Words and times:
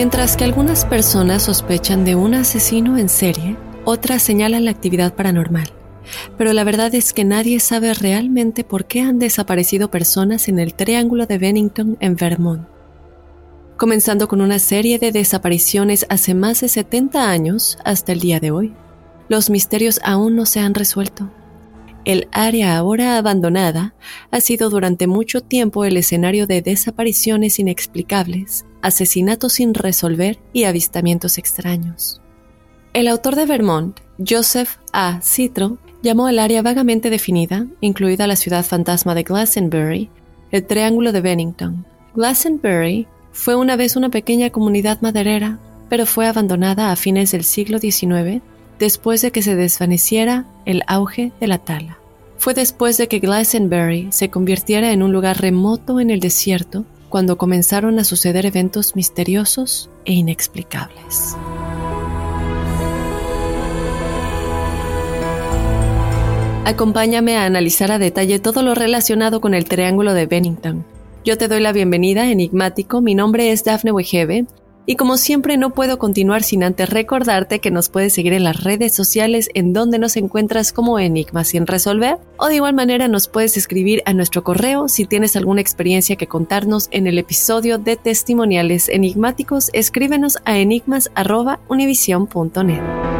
Mientras 0.00 0.34
que 0.34 0.44
algunas 0.44 0.86
personas 0.86 1.42
sospechan 1.42 2.06
de 2.06 2.14
un 2.14 2.32
asesino 2.32 2.96
en 2.96 3.10
serie, 3.10 3.58
otras 3.84 4.22
señalan 4.22 4.64
la 4.64 4.70
actividad 4.70 5.14
paranormal. 5.14 5.70
Pero 6.38 6.54
la 6.54 6.64
verdad 6.64 6.94
es 6.94 7.12
que 7.12 7.26
nadie 7.26 7.60
sabe 7.60 7.92
realmente 7.92 8.64
por 8.64 8.86
qué 8.86 9.02
han 9.02 9.18
desaparecido 9.18 9.90
personas 9.90 10.48
en 10.48 10.58
el 10.58 10.72
Triángulo 10.72 11.26
de 11.26 11.36
Bennington 11.36 11.98
en 12.00 12.16
Vermont. 12.16 12.66
Comenzando 13.76 14.26
con 14.26 14.40
una 14.40 14.58
serie 14.58 14.98
de 14.98 15.12
desapariciones 15.12 16.06
hace 16.08 16.32
más 16.32 16.62
de 16.62 16.70
70 16.70 17.28
años 17.28 17.76
hasta 17.84 18.12
el 18.12 18.20
día 18.20 18.40
de 18.40 18.52
hoy. 18.52 18.74
Los 19.28 19.50
misterios 19.50 20.00
aún 20.02 20.34
no 20.34 20.46
se 20.46 20.60
han 20.60 20.72
resuelto. 20.72 21.30
El 22.04 22.28
área 22.32 22.76
ahora 22.76 23.18
abandonada 23.18 23.94
ha 24.30 24.40
sido 24.40 24.70
durante 24.70 25.06
mucho 25.06 25.42
tiempo 25.42 25.84
el 25.84 25.98
escenario 25.98 26.46
de 26.46 26.62
desapariciones 26.62 27.58
inexplicables, 27.58 28.64
asesinatos 28.80 29.54
sin 29.54 29.74
resolver 29.74 30.38
y 30.54 30.64
avistamientos 30.64 31.36
extraños. 31.36 32.22
El 32.94 33.06
autor 33.06 33.36
de 33.36 33.44
Vermont, 33.44 34.00
Joseph 34.26 34.76
A. 34.92 35.20
Citro, 35.20 35.78
llamó 36.02 36.26
al 36.26 36.38
área 36.38 36.62
vagamente 36.62 37.10
definida, 37.10 37.66
incluida 37.80 38.26
la 38.26 38.36
ciudad 38.36 38.64
fantasma 38.64 39.14
de 39.14 39.22
Glastonbury, 39.22 40.08
el 40.50 40.64
Triángulo 40.64 41.12
de 41.12 41.20
Bennington. 41.20 41.86
Glastonbury 42.14 43.06
fue 43.32 43.54
una 43.56 43.76
vez 43.76 43.94
una 43.96 44.08
pequeña 44.08 44.50
comunidad 44.50 45.02
maderera, 45.02 45.58
pero 45.90 46.06
fue 46.06 46.26
abandonada 46.26 46.90
a 46.90 46.96
fines 46.96 47.32
del 47.32 47.44
siglo 47.44 47.78
XIX 47.78 48.42
después 48.80 49.20
de 49.20 49.30
que 49.30 49.42
se 49.42 49.54
desvaneciera 49.54 50.46
el 50.64 50.82
auge 50.86 51.32
de 51.38 51.46
la 51.46 51.58
tala. 51.58 51.98
Fue 52.38 52.54
después 52.54 52.96
de 52.96 53.06
que 53.06 53.18
Glastonbury 53.18 54.08
se 54.10 54.30
convirtiera 54.30 54.90
en 54.90 55.02
un 55.02 55.12
lugar 55.12 55.40
remoto 55.40 56.00
en 56.00 56.10
el 56.10 56.18
desierto 56.18 56.86
cuando 57.10 57.36
comenzaron 57.36 57.98
a 57.98 58.04
suceder 58.04 58.46
eventos 58.46 58.96
misteriosos 58.96 59.90
e 60.06 60.14
inexplicables. 60.14 61.36
Acompáñame 66.64 67.36
a 67.36 67.44
analizar 67.44 67.92
a 67.92 67.98
detalle 67.98 68.38
todo 68.38 68.62
lo 68.62 68.74
relacionado 68.74 69.42
con 69.42 69.54
el 69.54 69.66
Triángulo 69.66 70.14
de 70.14 70.26
Bennington. 70.26 70.86
Yo 71.24 71.36
te 71.36 71.48
doy 71.48 71.60
la 71.60 71.72
bienvenida, 71.72 72.30
enigmático. 72.30 73.02
Mi 73.02 73.14
nombre 73.14 73.52
es 73.52 73.64
Daphne 73.64 73.92
Wegebe 73.92 74.46
y 74.86 74.96
como 74.96 75.16
siempre 75.16 75.56
no 75.56 75.70
puedo 75.70 75.98
continuar 75.98 76.42
sin 76.42 76.64
antes 76.64 76.90
recordarte 76.90 77.60
que 77.60 77.70
nos 77.70 77.88
puedes 77.88 78.12
seguir 78.12 78.32
en 78.32 78.42
las 78.44 78.62
redes 78.62 78.94
sociales 78.94 79.48
en 79.54 79.72
donde 79.72 79.98
nos 79.98 80.16
encuentras 80.16 80.72
como 80.72 80.98
Enigma 80.98 81.44
sin 81.44 81.66
resolver 81.66 82.18
o 82.36 82.48
de 82.48 82.56
igual 82.56 82.74
manera 82.74 83.08
nos 83.08 83.28
puedes 83.28 83.56
escribir 83.56 84.02
a 84.06 84.12
nuestro 84.12 84.44
correo 84.44 84.88
si 84.88 85.06
tienes 85.06 85.36
alguna 85.36 85.60
experiencia 85.60 86.16
que 86.16 86.26
contarnos 86.26 86.88
en 86.90 87.06
el 87.06 87.18
episodio 87.18 87.78
de 87.78 87.94
testimoniales 87.96 88.88
enigmáticos 88.88 89.70
escríbenos 89.72 90.38
a 90.44 90.58
enigmas@univision.net. 90.58 93.19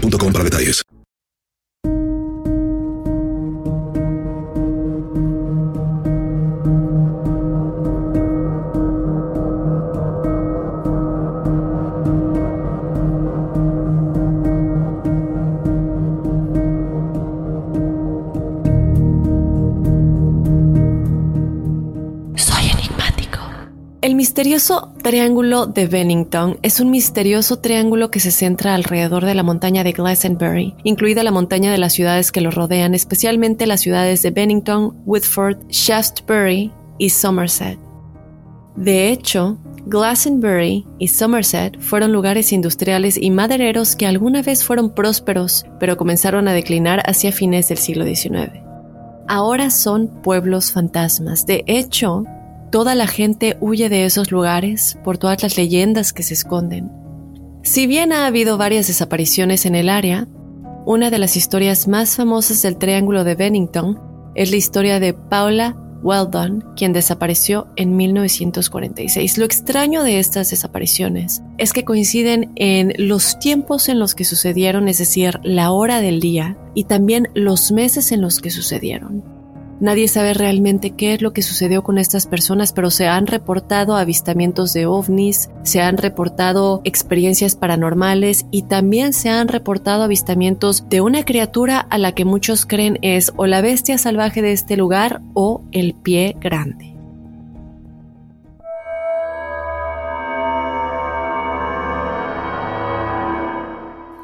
boostmobile.com 0.00 0.32
para 0.32 0.44
detalles. 0.44 0.85
El 24.16 24.20
misterioso 24.20 24.94
Triángulo 25.02 25.66
de 25.66 25.88
Bennington 25.88 26.58
es 26.62 26.80
un 26.80 26.90
misterioso 26.90 27.58
triángulo 27.58 28.10
que 28.10 28.18
se 28.18 28.30
centra 28.30 28.74
alrededor 28.74 29.26
de 29.26 29.34
la 29.34 29.42
montaña 29.42 29.84
de 29.84 29.92
Glastonbury, 29.92 30.74
incluida 30.84 31.22
la 31.22 31.32
montaña 31.32 31.70
de 31.70 31.76
las 31.76 31.92
ciudades 31.92 32.32
que 32.32 32.40
lo 32.40 32.50
rodean, 32.50 32.94
especialmente 32.94 33.66
las 33.66 33.82
ciudades 33.82 34.22
de 34.22 34.30
Bennington, 34.30 34.96
Woodford, 35.04 35.58
Shaftesbury 35.68 36.72
y 36.96 37.10
Somerset. 37.10 37.78
De 38.74 39.10
hecho, 39.10 39.58
Glastonbury 39.84 40.86
y 40.98 41.08
Somerset 41.08 41.78
fueron 41.78 42.10
lugares 42.10 42.54
industriales 42.54 43.18
y 43.20 43.30
madereros 43.30 43.96
que 43.96 44.06
alguna 44.06 44.40
vez 44.40 44.64
fueron 44.64 44.94
prósperos, 44.94 45.66
pero 45.78 45.98
comenzaron 45.98 46.48
a 46.48 46.54
declinar 46.54 47.02
hacia 47.04 47.32
fines 47.32 47.68
del 47.68 47.76
siglo 47.76 48.06
XIX. 48.06 48.62
Ahora 49.28 49.68
son 49.68 50.08
pueblos 50.22 50.72
fantasmas. 50.72 51.44
De 51.44 51.64
hecho, 51.66 52.24
Toda 52.70 52.94
la 52.94 53.06
gente 53.06 53.56
huye 53.60 53.88
de 53.88 54.04
esos 54.04 54.32
lugares 54.32 54.98
por 55.04 55.18
todas 55.18 55.42
las 55.42 55.56
leyendas 55.56 56.12
que 56.12 56.22
se 56.22 56.34
esconden. 56.34 56.90
Si 57.62 57.86
bien 57.86 58.12
ha 58.12 58.26
habido 58.26 58.58
varias 58.58 58.88
desapariciones 58.88 59.66
en 59.66 59.74
el 59.74 59.88
área, 59.88 60.28
una 60.84 61.10
de 61.10 61.18
las 61.18 61.36
historias 61.36 61.88
más 61.88 62.16
famosas 62.16 62.62
del 62.62 62.76
Triángulo 62.76 63.24
de 63.24 63.34
Bennington 63.34 64.00
es 64.34 64.50
la 64.50 64.56
historia 64.56 65.00
de 65.00 65.14
Paula 65.14 65.76
Weldon, 66.02 66.64
quien 66.76 66.92
desapareció 66.92 67.66
en 67.76 67.96
1946. 67.96 69.38
Lo 69.38 69.44
extraño 69.44 70.04
de 70.04 70.18
estas 70.18 70.50
desapariciones 70.50 71.42
es 71.58 71.72
que 71.72 71.84
coinciden 71.84 72.52
en 72.54 72.92
los 72.98 73.38
tiempos 73.38 73.88
en 73.88 73.98
los 73.98 74.14
que 74.14 74.24
sucedieron, 74.24 74.88
es 74.88 74.98
decir, 74.98 75.40
la 75.42 75.72
hora 75.72 76.00
del 76.00 76.20
día, 76.20 76.56
y 76.74 76.84
también 76.84 77.28
los 77.34 77.72
meses 77.72 78.12
en 78.12 78.20
los 78.20 78.40
que 78.40 78.50
sucedieron. 78.50 79.35
Nadie 79.78 80.08
sabe 80.08 80.32
realmente 80.32 80.92
qué 80.92 81.14
es 81.14 81.22
lo 81.22 81.32
que 81.32 81.42
sucedió 81.42 81.82
con 81.82 81.98
estas 81.98 82.26
personas, 82.26 82.72
pero 82.72 82.90
se 82.90 83.08
han 83.08 83.26
reportado 83.26 83.96
avistamientos 83.96 84.72
de 84.72 84.86
ovnis, 84.86 85.50
se 85.64 85.82
han 85.82 85.98
reportado 85.98 86.80
experiencias 86.84 87.56
paranormales 87.56 88.46
y 88.50 88.62
también 88.62 89.12
se 89.12 89.28
han 89.28 89.48
reportado 89.48 90.02
avistamientos 90.02 90.88
de 90.88 91.02
una 91.02 91.24
criatura 91.24 91.78
a 91.78 91.98
la 91.98 92.12
que 92.12 92.24
muchos 92.24 92.64
creen 92.64 92.98
es 93.02 93.32
o 93.36 93.46
la 93.46 93.60
bestia 93.60 93.98
salvaje 93.98 94.40
de 94.40 94.52
este 94.52 94.76
lugar 94.76 95.20
o 95.34 95.62
el 95.72 95.94
pie 95.94 96.36
grande. 96.40 96.95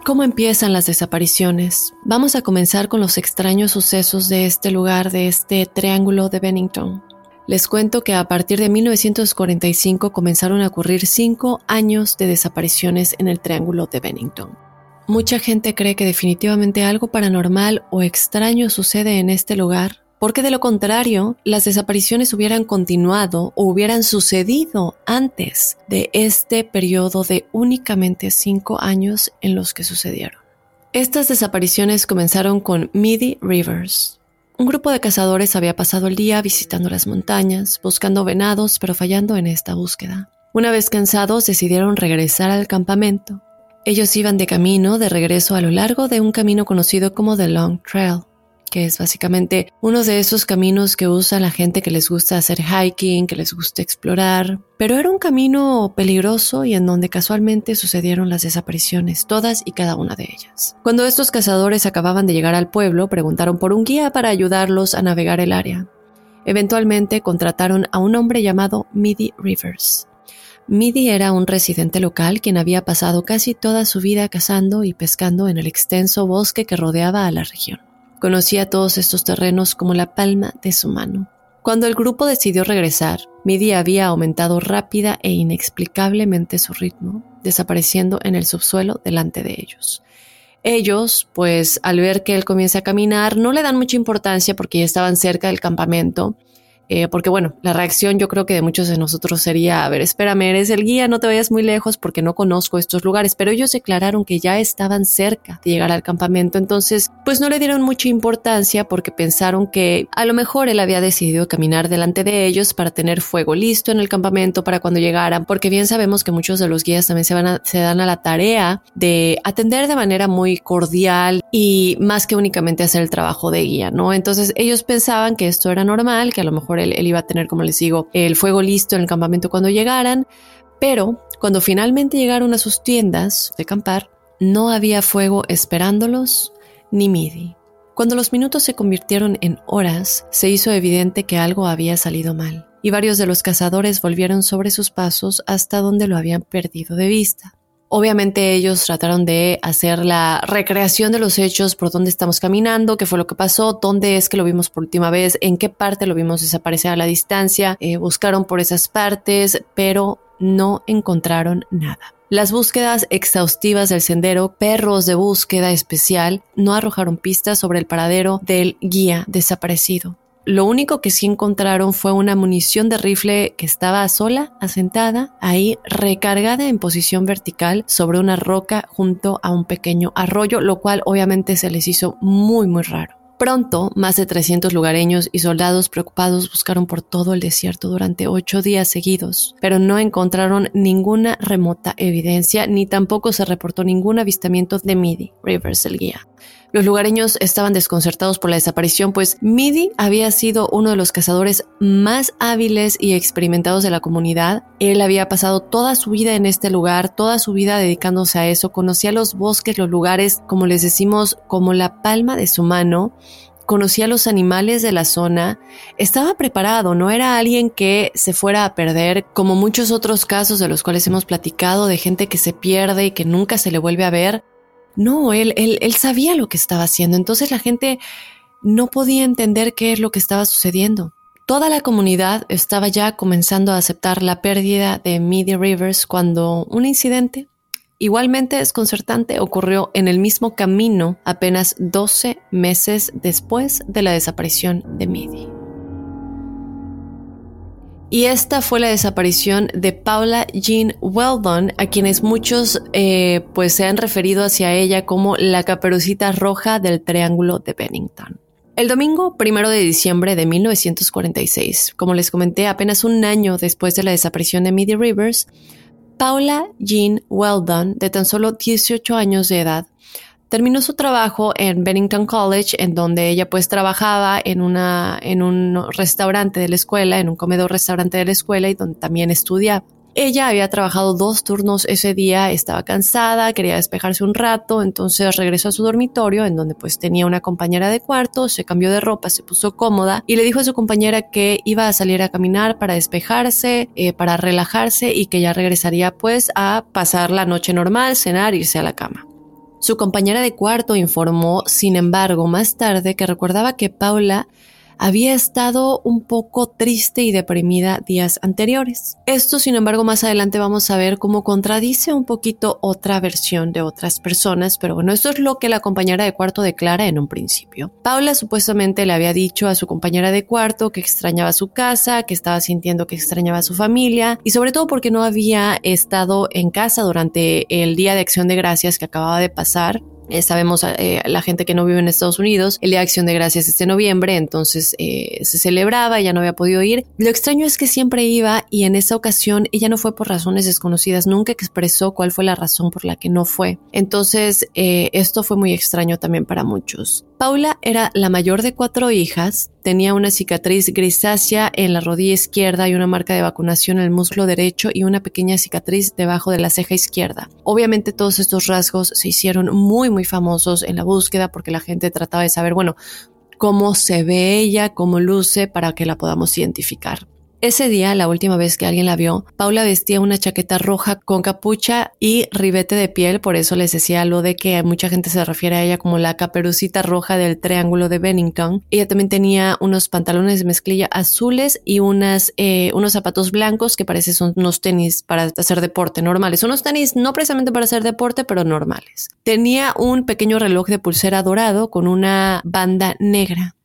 ¿Cómo 0.05 0.25
empiezan 0.25 0.73
las 0.73 0.87
desapariciones? 0.87 1.95
Vamos 2.05 2.35
a 2.35 2.43
comenzar 2.43 2.89
con 2.89 2.99
los 2.99 3.19
extraños 3.19 3.71
sucesos 3.71 4.29
de 4.29 4.47
este 4.47 4.73
lugar, 4.73 5.13
de 5.13 5.29
este 5.29 5.65
triángulo 5.65 6.29
de 6.29 6.41
Bennington. 6.41 7.05
Les 7.47 7.69
cuento 7.69 8.03
que 8.03 8.13
a 8.13 8.25
partir 8.25 8.59
de 8.59 8.69
1945 8.69 10.13
comenzaron 10.13 10.61
a 10.61 10.67
ocurrir 10.67 11.07
cinco 11.07 11.61
años 11.69 12.17
de 12.17 12.27
desapariciones 12.27 13.15
en 13.19 13.29
el 13.29 13.39
triángulo 13.39 13.87
de 13.87 14.01
Bennington. 14.01 14.59
Mucha 15.07 15.39
gente 15.39 15.77
cree 15.77 15.95
que 15.95 16.05
definitivamente 16.05 16.83
algo 16.83 17.07
paranormal 17.07 17.85
o 17.93 18.03
extraño 18.03 18.71
sucede 18.71 19.21
en 19.21 19.31
este 19.31 19.55
lugar 19.55 20.03
porque 20.23 20.45
de 20.45 20.53
lo 20.53 20.61
contrario, 20.61 21.37
las 21.43 21.65
desapariciones 21.65 22.33
hubieran 22.33 22.63
continuado 22.63 23.53
o 23.57 23.65
hubieran 23.65 24.05
sucedido 24.05 24.95
antes 25.05 25.79
de 25.89 26.11
este 26.13 26.63
periodo 26.63 27.25
de 27.25 27.47
únicamente 27.51 28.31
cinco 28.31 28.81
años 28.81 29.33
en 29.41 29.57
los 29.57 29.75
que 29.75 29.83
sucedieron. 29.83 30.41
Estas 30.93 31.27
desapariciones 31.27 32.07
comenzaron 32.07 32.61
con 32.61 32.89
Midi 32.93 33.37
Rivers. 33.43 34.21
Un 34.59 34.67
grupo 34.67 34.93
de 34.93 35.01
cazadores 35.01 35.57
había 35.57 35.75
pasado 35.75 36.07
el 36.07 36.15
día 36.15 36.41
visitando 36.41 36.89
las 36.89 37.09
montañas, 37.09 37.81
buscando 37.83 38.23
venados, 38.23 38.79
pero 38.79 38.95
fallando 38.95 39.35
en 39.35 39.49
esta 39.49 39.75
búsqueda. 39.75 40.31
Una 40.55 40.71
vez 40.71 40.89
cansados, 40.89 41.47
decidieron 41.47 41.97
regresar 41.97 42.53
al 42.53 42.69
campamento. 42.69 43.43
Ellos 43.85 44.15
iban 44.15 44.37
de 44.37 44.47
camino 44.47 44.99
de 44.99 45.09
regreso 45.09 45.57
a 45.57 45.61
lo 45.61 45.73
largo 45.73 46.07
de 46.07 46.21
un 46.21 46.31
camino 46.31 46.65
conocido 46.65 47.13
como 47.13 47.37
The 47.37 47.49
Long 47.49 47.83
Trail 47.83 48.21
que 48.73 48.87
es 48.87 48.97
básicamente 48.97 49.71
uno 49.83 50.03
de 50.03 50.19
esos 50.19 50.47
caminos 50.47 50.97
que 50.97 51.07
usa 51.07 51.39
la 51.39 51.51
gente 51.51 51.83
que 51.83 51.91
les 51.91 52.09
gusta 52.09 52.39
hacer 52.39 52.61
hiking, 52.61 53.27
que 53.27 53.37
les 53.37 53.53
gusta 53.53 53.83
explorar, 53.83 54.61
pero 54.79 54.97
era 54.97 55.11
un 55.11 55.19
camino 55.19 55.93
peligroso 55.95 56.65
y 56.65 56.73
en 56.73 56.87
donde 56.87 57.11
casualmente 57.11 57.75
sucedieron 57.75 58.31
las 58.31 58.43
desapariciones, 58.43 59.27
todas 59.27 59.63
y 59.67 59.73
cada 59.73 59.95
una 59.95 60.17
de 60.17 60.25
ellas. 60.25 60.75
Cuando 60.83 61.05
estos 61.05 61.31
cazadores 61.31 61.85
acababan 61.85 62.27
de 62.27 62.33
llegar 62.33 62.55
al 62.55 62.71
pueblo, 62.71 63.09
preguntaron 63.09 63.59
por 63.59 63.75
un 63.75 63.85
guía 63.85 64.11
para 64.11 64.31
ayudarlos 64.31 64.95
a 64.95 65.03
navegar 65.03 65.41
el 65.41 65.53
área. 65.53 65.87
Eventualmente 66.47 67.21
contrataron 67.21 67.89
a 67.93 67.99
un 67.99 68.17
hombre 68.17 68.43
llamado 68.43 68.87
Midi 68.95 69.35
Rivers. 69.37 70.09
Midi 70.67 71.11
era 71.11 71.33
un 71.33 71.47
residente 71.47 72.01
local 72.01 72.41
quien 72.41 72.57
había 72.57 72.87
pasado 72.87 73.23
casi 73.27 73.53
toda 73.53 73.85
su 73.85 74.01
vida 74.01 74.31
cazando 74.31 74.83
y 74.83 74.95
pescando 74.95 75.49
en 75.49 75.59
el 75.59 75.67
extenso 75.67 76.27
bosque 76.27 76.65
que 76.65 76.77
rodeaba 76.77 77.27
a 77.27 77.31
la 77.33 77.45
región. 77.45 77.92
Conocía 78.23 78.71
todos 78.71 78.99
estos 78.99 79.25
terrenos 79.25 79.75
como 79.75 79.95
la 79.95 80.15
palma 80.15 80.55
de 80.63 80.71
su 80.71 80.89
mano. 80.89 81.29
Cuando 81.61 81.89
el 81.89 81.97
grupo 81.97 82.25
decidió 82.25 82.63
regresar, 82.63 83.23
Midi 83.45 83.73
había 83.73 84.07
aumentado 84.07 84.61
rápida 84.61 85.19
e 85.25 85.33
inexplicablemente 85.33 86.61
su 86.61 86.73
ritmo, 86.73 87.25
desapareciendo 87.43 88.21
en 88.23 88.37
el 88.37 88.47
subsuelo 88.47 89.01
delante 89.05 89.43
de 89.43 89.57
ellos. 89.59 90.05
Ellos, 90.63 91.27
pues 91.33 91.81
al 91.83 91.99
ver 91.99 92.23
que 92.23 92.37
él 92.37 92.45
comienza 92.45 92.79
a 92.79 92.83
caminar, 92.83 93.37
no 93.37 93.53
le 93.53 93.65
dan 93.65 93.77
mucha 93.77 93.97
importancia 93.97 94.55
porque 94.55 94.79
ya 94.79 94.85
estaban 94.85 95.17
cerca 95.17 95.49
del 95.49 95.59
campamento 95.59 96.37
eh, 96.95 97.09
porque 97.09 97.31
bueno, 97.31 97.55
la 97.63 97.73
reacción 97.73 98.19
yo 98.19 98.29
creo 98.29 98.45
que 98.45 98.53
de 98.53 98.61
muchos 98.61 98.87
de 98.87 98.99
nosotros 98.99 99.41
sería, 99.41 99.87
a 99.87 99.89
ver, 99.89 100.03
espérame, 100.03 100.43
eres 100.43 100.69
el 100.69 100.85
guía, 100.85 101.09
no 101.09 101.21
te 101.21 101.27
vayas 101.27 101.51
muy 101.51 101.63
lejos 101.63 101.97
porque 101.97 102.21
no 102.21 102.35
conozco 102.35 102.77
estos 102.77 103.03
lugares, 103.03 103.35
pero 103.35 103.51
ellos 103.51 103.73
declararon 103.73 104.27
que 104.27 104.41
ya 104.41 104.59
estaban 104.59 105.07
cerca 105.07 105.59
de 105.65 105.71
llegar 105.71 105.91
al 105.91 106.03
campamento, 106.03 106.59
entonces 106.59 107.11
pues 107.25 107.41
no 107.41 107.49
le 107.49 107.59
dieron 107.59 107.81
mucha 107.81 108.09
importancia 108.09 108.85
porque 108.85 109.11
pensaron 109.11 109.69
que 109.69 110.07
a 110.15 110.27
lo 110.27 110.35
mejor 110.35 110.69
él 110.69 110.81
había 110.81 111.01
decidido 111.01 111.49
caminar 111.49 111.89
delante 111.89 112.25
de 112.25 112.45
ellos 112.45 112.75
para 112.75 112.91
tener 112.91 113.23
fuego 113.23 113.55
listo 113.55 113.91
en 113.91 113.99
el 113.99 114.11
campamento 114.11 114.63
para 114.63 114.81
cuando 114.81 115.01
llegaran, 115.01 115.47
porque 115.47 115.71
bien 115.71 115.87
sabemos 115.87 116.25
que 116.25 116.33
muchos 116.33 116.59
de 116.59 116.69
los 116.69 116.85
guías 116.85 117.07
también 117.07 117.25
se, 117.25 117.33
van 117.33 117.63
se 117.65 117.79
dan 117.79 118.01
a 118.03 118.07
la 118.07 118.19
tarea 118.19 118.83
de 118.95 119.39
atender 119.45 119.89
de 119.89 119.97
manera 119.97 120.29
muy 120.29 120.59
cordial 120.59 121.43
y 121.51 121.97
más 122.01 122.27
que 122.27 122.37
únicamente 122.37 122.83
hacer 122.83 123.01
el 123.01 123.09
trabajo 123.09 123.51
de 123.51 123.63
guía, 123.63 123.91
¿no? 123.91 124.13
Entonces 124.13 124.53
ellos 124.57 124.83
pensaban 124.83 125.37
que 125.37 125.49
esto 125.49 125.71
era 125.71 125.85
normal, 125.85 126.35
que 126.35 126.43
a 126.43 126.45
lo 126.45 126.53
mejor 126.53 126.82
él, 126.83 127.07
iba 127.07 127.21
a 127.21 127.27
tener, 127.27 127.47
como 127.47 127.63
les 127.63 127.79
digo, 127.79 128.09
el 128.13 128.37
fuego 128.37 128.63
listo 128.63 128.97
en 128.97 129.03
el 129.03 129.09
campamento 129.09 129.51
cuando 129.51 129.69
llegaran, 129.69 130.27
pero 130.81 131.25
cuando 131.41 131.61
finalmente 131.61 132.17
llegaron 132.17 132.55
a 132.55 132.59
sus 132.59 132.83
tiendas 132.83 133.53
de 133.57 133.63
acampar, 133.63 134.11
no 134.41 134.71
había 134.71 135.03
fuego 135.03 135.45
esperándolos 135.49 136.53
ni 136.91 137.09
midi. 137.09 137.57
Cuando 137.95 138.15
los 138.15 138.33
minutos 138.33 138.63
se 138.63 138.75
convirtieron 138.75 139.39
en 139.41 139.59
horas, 139.67 140.27
se 140.31 140.49
hizo 140.49 140.71
evidente 140.73 141.25
que 141.25 141.39
algo 141.39 141.67
había 141.67 141.97
salido 141.97 142.35
mal, 142.35 142.67
y 142.83 142.91
varios 142.91 143.19
de 143.19 143.27
los 143.27 143.43
cazadores 143.43 144.01
volvieron 144.01 144.43
sobre 144.43 144.71
sus 144.71 144.91
pasos 144.91 145.43
hasta 145.47 145.79
donde 145.79 146.09
lo 146.09 146.17
habían 146.17 146.43
perdido 146.43 146.97
de 146.97 147.09
vista. 147.09 147.55
Obviamente 147.95 148.55
ellos 148.55 148.87
trataron 148.87 149.27
de 149.27 149.59
hacer 149.61 150.03
la 150.03 150.41
recreación 150.47 151.13
de 151.13 151.19
los 151.19 151.39
hechos, 151.39 151.77
por 151.77 151.91
dónde 151.91 152.09
estamos 152.09 152.41
caminando, 152.41 152.97
qué 152.97 153.05
fue 153.05 153.19
lo 153.19 153.27
que 153.27 153.35
pasó, 153.35 153.75
dónde 153.83 154.17
es 154.17 154.31
que 154.31 154.39
lo 154.39 154.45
vimos 154.45 154.71
por 154.71 154.85
última 154.85 155.11
vez, 155.11 155.37
en 155.43 155.59
qué 155.59 155.69
parte 155.69 156.07
lo 156.07 156.15
vimos 156.15 156.41
desaparecer 156.41 156.91
a 156.91 156.97
la 156.97 157.05
distancia, 157.05 157.77
eh, 157.81 157.99
buscaron 157.99 158.47
por 158.47 158.61
esas 158.61 158.89
partes, 158.89 159.63
pero 159.75 160.19
no 160.39 160.83
encontraron 160.87 161.67
nada. 161.71 162.15
Las 162.31 162.51
búsquedas 162.51 163.07
exhaustivas 163.11 163.91
del 163.91 164.01
sendero, 164.01 164.57
perros 164.57 165.05
de 165.05 165.15
búsqueda 165.15 165.71
especial, 165.71 166.43
no 166.57 166.73
arrojaron 166.75 167.19
pistas 167.19 167.59
sobre 167.59 167.79
el 167.79 167.85
paradero 167.85 168.41
del 168.43 168.79
guía 168.81 169.25
desaparecido. 169.27 170.17
Lo 170.45 170.65
único 170.65 171.01
que 171.01 171.11
sí 171.11 171.27
encontraron 171.27 171.93
fue 171.93 172.13
una 172.13 172.35
munición 172.35 172.89
de 172.89 172.99
rifle 172.99 173.55
que 173.57 173.65
estaba 173.65 174.09
sola, 174.09 174.55
asentada, 174.61 175.37
ahí 175.41 175.79
recargada 175.85 176.69
en 176.69 176.81
posición 176.81 177.27
vertical 177.27 177.85
sobre 177.87 178.19
una 178.19 178.35
roca 178.35 178.87
junto 178.89 179.39
a 179.45 179.53
un 179.53 179.65
pequeño 179.65 180.13
arroyo, 180.17 180.61
lo 180.61 180.81
cual 180.81 181.03
obviamente 181.05 181.57
se 181.57 181.71
les 181.71 181.87
hizo 181.87 182.17
muy 182.21 182.67
muy 182.67 182.83
raro. 182.83 183.23
Pronto, 183.39 183.91
más 183.97 184.17
de 184.17 184.27
300 184.27 184.73
lugareños 184.73 185.29
y 185.33 185.41
soldados 185.41 185.89
preocupados 185.89 186.49
buscaron 186.51 186.87
por 186.87 187.03
todo 187.03 187.35
el 187.35 187.41
desierto 187.41 187.89
durante 187.89 188.29
ocho 188.29 188.63
días 188.63 188.87
seguidos, 188.87 189.57
pero 189.61 189.81
no 189.81 189.99
encontraron 189.99 190.71
ninguna 190.75 191.37
remota 191.41 191.95
evidencia 191.97 192.69
ni 192.69 192.87
tampoco 192.87 193.33
se 193.33 193.45
reportó 193.45 193.83
ningún 193.83 194.21
avistamiento 194.21 194.79
de 194.79 194.95
Midi, 194.95 195.33
Rivers 195.43 195.87
el 195.87 195.99
guía. 195.99 196.29
Los 196.73 196.87
lugareños 196.87 197.37
estaban 197.41 197.75
desconcertados 197.75 198.39
por 198.39 198.49
la 198.49 198.57
desaparición, 198.57 199.13
pues 199.13 199.37
Midi 199.43 199.91
había 199.99 200.31
sido 200.31 200.71
uno 200.71 200.89
de 200.89 200.97
los 200.97 201.13
cazadores 201.13 201.67
más 201.81 202.33
hábiles 202.41 202.97
y 202.99 203.13
experimentados 203.13 203.83
de 203.83 203.91
la 203.91 204.01
comunidad. 204.01 204.65
Él 204.81 205.03
había 205.03 205.29
pasado 205.29 205.61
toda 205.61 205.95
su 205.97 206.11
vida 206.11 206.35
en 206.35 206.47
este 206.47 206.71
lugar, 206.71 207.15
toda 207.15 207.39
su 207.39 207.53
vida 207.53 207.77
dedicándose 207.77 208.39
a 208.39 208.49
eso, 208.49 208.73
conocía 208.73 209.13
los 209.13 209.35
bosques, 209.35 209.77
los 209.77 209.91
lugares, 209.91 210.43
como 210.49 210.67
les 210.67 210.81
decimos, 210.81 211.37
como 211.47 211.75
la 211.75 212.01
palma 212.01 212.37
de 212.37 212.47
su 212.47 212.63
mano 212.63 213.15
conocía 213.67 214.07
los 214.07 214.27
animales 214.27 214.83
de 214.83 214.93
la 214.93 215.05
zona, 215.05 215.59
estaba 215.97 216.37
preparado, 216.37 216.95
no 216.95 217.11
era 217.11 217.39
alguien 217.39 217.71
que 217.71 218.11
se 218.15 218.33
fuera 218.33 218.65
a 218.65 218.75
perder, 218.75 219.25
como 219.33 219.55
muchos 219.55 219.91
otros 219.91 220.27
casos 220.27 220.59
de 220.59 220.69
los 220.69 220.83
cuales 220.83 221.07
hemos 221.07 221.25
platicado, 221.25 221.87
de 221.87 221.97
gente 221.97 222.27
que 222.27 222.39
se 222.39 222.53
pierde 222.53 223.07
y 223.07 223.11
que 223.13 223.25
nunca 223.25 223.59
se 223.59 223.71
le 223.71 223.79
vuelve 223.79 224.05
a 224.05 224.11
ver. 224.11 224.45
No, 224.97 225.33
él, 225.33 225.55
él, 225.57 225.79
él 225.81 225.95
sabía 225.95 226.35
lo 226.35 226.49
que 226.49 226.57
estaba 226.57 226.85
haciendo, 226.85 227.17
entonces 227.17 227.51
la 227.51 227.59
gente 227.59 227.99
no 228.63 228.87
podía 228.87 229.25
entender 229.25 229.75
qué 229.75 229.93
es 229.93 230.01
lo 230.01 230.11
que 230.11 230.19
estaba 230.19 230.47
sucediendo. 230.47 231.13
Toda 231.47 231.69
la 231.69 231.81
comunidad 231.81 232.47
estaba 232.49 232.89
ya 232.89 233.17
comenzando 233.17 233.73
a 233.73 233.77
aceptar 233.77 234.23
la 234.23 234.41
pérdida 234.41 235.01
de 235.03 235.19
Midi 235.19 235.57
Rivers 235.57 236.07
cuando 236.07 236.65
un 236.67 236.87
incidente 236.87 237.49
igualmente 237.99 238.57
desconcertante 238.57 239.39
ocurrió 239.39 239.91
en 239.95 240.09
el 240.09 240.19
mismo 240.19 240.55
camino 240.55 241.19
apenas 241.25 241.77
12 241.79 242.39
meses 242.51 243.13
después 243.15 243.83
de 243.87 244.03
la 244.03 244.13
desaparición 244.13 244.85
de 244.99 245.07
Midi. 245.07 245.52
Y 248.13 248.27
esta 248.27 248.61
fue 248.61 248.79
la 248.79 248.89
desaparición 248.89 249.71
de 249.73 249.95
Paula 249.95 250.47
Jean 250.53 250.97
Weldon, 251.01 251.73
a 251.79 251.87
quienes 251.87 252.23
muchos 252.23 252.83
eh, 252.93 253.41
pues 253.55 253.73
se 253.73 253.87
han 253.87 253.97
referido 253.97 254.45
hacia 254.45 254.75
ella 254.75 255.07
como 255.07 255.35
la 255.39 255.63
caperucita 255.63 256.31
roja 256.31 256.79
del 256.79 257.01
Triángulo 257.01 257.61
de 257.61 257.73
Bennington. 257.73 258.39
El 258.77 258.89
domingo 258.89 259.39
primero 259.39 259.71
de 259.71 259.79
diciembre 259.79 260.37
de 260.37 260.45
1946, 260.45 261.95
como 261.97 262.13
les 262.13 262.31
comenté, 262.31 262.67
apenas 262.67 263.03
un 263.03 263.25
año 263.25 263.57
después 263.57 263.95
de 263.95 264.03
la 264.03 264.11
desaparición 264.11 264.65
de 264.65 264.73
Midi 264.73 264.95
Rivers, 264.95 265.49
Paula 266.19 266.67
Jean 266.79 267.23
Weldon, 267.31 267.95
de 267.97 268.11
tan 268.11 268.27
solo 268.27 268.53
18 268.53 269.17
años 269.17 269.49
de 269.49 269.63
edad, 269.63 269.87
terminó 270.53 270.83
su 270.83 270.93
trabajo 270.93 271.55
en 271.57 271.83
Bennington 271.83 272.27
College, 272.27 272.77
en 272.79 272.95
donde 272.95 273.31
ella 273.31 273.49
pues 273.49 273.71
trabajaba 273.71 274.39
en, 274.45 274.61
una, 274.61 275.19
en 275.23 275.41
un 275.41 275.91
restaurante 275.97 276.61
de 276.61 276.69
la 276.69 276.75
escuela, 276.75 277.21
en 277.21 277.31
un 277.31 277.37
comedor 277.37 277.73
restaurante 277.73 278.19
de 278.19 278.27
la 278.27 278.33
escuela 278.33 278.69
y 278.69 278.75
donde 278.75 279.01
también 279.01 279.31
estudiaba. 279.31 279.87
Ella 280.15 280.49
había 280.49 280.69
trabajado 280.69 281.15
dos 281.15 281.43
turnos 281.43 281.87
ese 281.87 282.13
día, 282.13 282.51
estaba 282.51 282.83
cansada, 282.83 283.55
quería 283.55 283.77
despejarse 283.77 284.25
un 284.25 284.35
rato, 284.35 284.83
entonces 284.83 285.37
regresó 285.37 285.71
a 285.71 285.73
su 285.73 285.85
dormitorio 285.85 286.45
en 286.45 286.55
donde 286.55 286.75
pues 286.75 286.99
tenía 286.99 287.25
una 287.25 287.41
compañera 287.41 287.89
de 287.89 288.01
cuarto, 288.01 288.51
se 288.51 288.67
cambió 288.67 288.91
de 288.91 289.01
ropa, 289.01 289.31
se 289.31 289.43
puso 289.43 289.75
cómoda 289.75 290.23
y 290.27 290.37
le 290.37 290.43
dijo 290.43 290.61
a 290.61 290.65
su 290.65 290.75
compañera 290.75 291.31
que 291.31 291.61
iba 291.65 291.89
a 291.89 291.95
salir 291.95 292.21
a 292.21 292.29
caminar 292.29 292.79
para 292.79 292.93
despejarse, 292.93 293.89
eh, 293.97 294.13
para 294.13 294.37
relajarse 294.37 295.15
y 295.15 295.25
que 295.25 295.41
ya 295.41 295.55
regresaría 295.55 296.11
pues 296.11 296.51
a 296.55 296.85
pasar 296.93 297.31
la 297.31 297.47
noche 297.47 297.73
normal, 297.73 298.17
cenar, 298.17 298.55
irse 298.55 298.79
a 298.79 298.83
la 298.83 298.93
cama. 298.93 299.32
Su 299.83 299.97
compañera 299.97 300.43
de 300.43 300.55
cuarto 300.55 300.95
informó, 300.95 301.65
sin 301.67 301.97
embargo, 301.97 302.47
más 302.47 302.77
tarde 302.77 303.17
que 303.17 303.27
recordaba 303.27 303.77
que 303.77 303.91
Paula 303.91 304.47
había 305.03 305.35
estado 305.35 306.01
un 306.05 306.23
poco 306.23 306.69
triste 306.69 307.23
y 307.23 307.33
deprimida 307.33 307.99
días 308.07 308.39
anteriores. 308.41 309.19
Esto, 309.27 309.59
sin 309.59 309.75
embargo, 309.75 310.05
más 310.05 310.23
adelante 310.23 310.61
vamos 310.61 310.91
a 310.91 310.97
ver 310.97 311.19
cómo 311.19 311.43
contradice 311.43 312.13
un 312.13 312.25
poquito 312.25 312.79
otra 312.83 313.19
versión 313.19 313.73
de 313.73 313.83
otras 313.83 314.21
personas, 314.21 314.79
pero 314.79 314.95
bueno, 314.95 315.13
esto 315.13 315.31
es 315.31 315.41
lo 315.41 315.59
que 315.59 315.69
la 315.69 315.81
compañera 315.81 316.25
de 316.25 316.33
cuarto 316.33 316.63
declara 316.63 317.09
en 317.09 317.19
un 317.19 317.27
principio. 317.27 317.91
Paula 318.05 318.37
supuestamente 318.37 319.05
le 319.05 319.13
había 319.13 319.33
dicho 319.33 319.67
a 319.67 319.75
su 319.75 319.89
compañera 319.89 320.31
de 320.31 320.47
cuarto 320.47 320.91
que 320.91 321.01
extrañaba 321.01 321.53
su 321.53 321.67
casa, 321.67 322.23
que 322.23 322.35
estaba 322.35 322.61
sintiendo 322.61 323.09
que 323.09 323.17
extrañaba 323.17 323.59
a 323.59 323.63
su 323.63 323.75
familia 323.75 324.39
y 324.45 324.51
sobre 324.53 324.71
todo 324.71 324.87
porque 324.87 325.11
no 325.11 325.25
había 325.25 325.81
estado 325.83 326.47
en 326.53 326.71
casa 326.71 327.03
durante 327.03 327.83
el 327.83 327.97
Día 327.97 328.15
de 328.15 328.21
Acción 328.21 328.47
de 328.47 328.55
Gracias 328.55 329.01
que 329.01 329.07
acababa 329.07 329.41
de 329.41 329.49
pasar 329.49 330.01
eh, 330.33 330.43
sabemos 330.43 330.85
eh, 330.85 331.21
la 331.27 331.43
gente 331.43 331.65
que 331.65 331.75
no 331.75 331.85
vive 331.85 331.99
en 331.99 332.09
Estados 332.09 332.39
Unidos, 332.39 332.79
el 332.81 332.91
Día 332.91 333.01
de 333.01 333.05
Acción 333.05 333.27
de 333.27 333.35
Gracias 333.35 333.69
este 333.69 333.87
noviembre, 333.87 334.37
entonces 334.37 334.95
eh, 334.99 335.45
se 335.45 335.59
celebraba, 335.59 336.21
ya 336.21 336.33
no 336.33 336.41
había 336.41 336.55
podido 336.55 336.83
ir. 336.83 337.05
Lo 337.19 337.29
extraño 337.29 337.67
es 337.67 337.77
que 337.77 337.87
siempre 337.87 338.25
iba 338.25 338.65
y 338.71 338.85
en 338.85 338.97
esa 338.97 339.15
ocasión 339.15 339.69
ella 339.73 339.89
no 339.89 339.99
fue 339.99 340.15
por 340.15 340.29
razones 340.29 340.65
desconocidas, 340.65 341.27
nunca 341.27 341.53
expresó 341.53 342.13
cuál 342.13 342.33
fue 342.33 342.45
la 342.45 342.55
razón 342.55 342.91
por 342.91 343.05
la 343.05 343.17
que 343.17 343.29
no 343.29 343.45
fue. 343.45 343.79
Entonces 343.93 344.67
esto 344.75 345.43
fue 345.43 345.57
muy 345.57 345.73
extraño 345.73 346.19
también 346.19 346.47
para 346.47 346.65
muchos. 346.65 347.27
Paula 347.43 347.77
era 347.83 348.13
la 348.15 348.29
mayor 348.29 348.63
de 348.63 348.73
cuatro 348.73 349.11
hijas, 349.11 349.73
tenía 349.83 350.15
una 350.15 350.31
cicatriz 350.31 350.95
grisácea 350.95 351.73
en 351.75 351.93
la 351.93 351.99
rodilla 351.99 352.35
izquierda 352.35 352.89
y 352.89 352.95
una 352.95 353.09
marca 353.09 353.35
de 353.35 353.43
vacunación 353.43 353.99
en 353.99 354.05
el 354.05 354.11
muslo 354.13 354.47
derecho 354.47 354.91
y 354.95 355.03
una 355.03 355.25
pequeña 355.25 355.59
cicatriz 355.59 356.15
debajo 356.15 356.53
de 356.53 356.61
la 356.61 356.71
ceja 356.71 356.95
izquierda. 356.95 357.51
Obviamente 357.65 358.13
todos 358.13 358.39
estos 358.39 358.69
rasgos 358.69 359.09
se 359.15 359.27
hicieron 359.27 359.75
muy 359.75 360.09
muy 360.09 360.25
famosos 360.25 360.85
en 360.85 360.95
la 360.95 361.03
búsqueda 361.03 361.49
porque 361.49 361.73
la 361.73 361.81
gente 361.81 362.13
trataba 362.13 362.45
de 362.45 362.49
saber, 362.49 362.75
bueno, 362.75 362.95
cómo 363.59 363.97
se 363.97 364.23
ve 364.23 364.61
ella, 364.61 364.95
cómo 364.95 365.19
luce 365.19 365.67
para 365.67 365.97
que 365.97 366.07
la 366.07 366.17
podamos 366.17 366.57
identificar. 366.57 367.27
Ese 367.63 367.89
día, 367.89 368.17
la 368.17 368.27
última 368.27 368.57
vez 368.57 368.77
que 368.77 368.87
alguien 368.87 369.07
la 369.07 369.15
vio, 369.15 369.47
Paula 369.55 369.85
vestía 369.85 370.21
una 370.21 370.37
chaqueta 370.37 370.79
roja 370.79 371.21
con 371.21 371.43
capucha 371.43 372.11
y 372.19 372.49
ribete 372.51 372.97
de 372.97 373.09
piel, 373.09 373.41
por 373.41 373.55
eso 373.55 373.77
les 373.77 373.93
decía 373.93 374.25
lo 374.25 374.43
de 374.43 374.57
que 374.57 374.83
mucha 374.83 375.09
gente 375.09 375.31
se 375.31 375.45
refiere 375.45 375.77
a 375.77 375.85
ella 375.85 375.97
como 375.97 376.19
la 376.19 376.37
caperucita 376.37 377.03
roja 377.03 377.37
del 377.37 377.61
Triángulo 377.61 378.09
de 378.09 378.19
Bennington. 378.19 378.83
Ella 378.91 379.07
también 379.07 379.29
tenía 379.29 379.77
unos 379.79 380.09
pantalones 380.09 380.59
de 380.59 380.65
mezclilla 380.65 381.07
azules 381.13 381.81
y 381.85 382.01
eh, 382.57 382.91
unos 382.95 383.13
zapatos 383.13 383.53
blancos 383.53 383.97
que 383.97 384.05
parece 384.05 384.33
son 384.33 384.55
unos 384.57 384.81
tenis 384.81 385.23
para 385.23 385.45
hacer 385.57 385.81
deporte 385.81 386.21
normales. 386.21 386.65
Unos 386.65 386.83
tenis 386.83 387.15
no 387.15 387.33
precisamente 387.33 387.71
para 387.71 387.85
hacer 387.85 388.03
deporte, 388.03 388.43
pero 388.43 388.65
normales. 388.65 389.29
Tenía 389.45 389.95
un 389.97 390.27
pequeño 390.27 390.59
reloj 390.59 390.89
de 390.89 390.99
pulsera 390.99 391.45
dorado 391.45 391.91
con 391.91 392.09
una 392.09 392.61
banda 392.65 393.15
negra. 393.21 393.77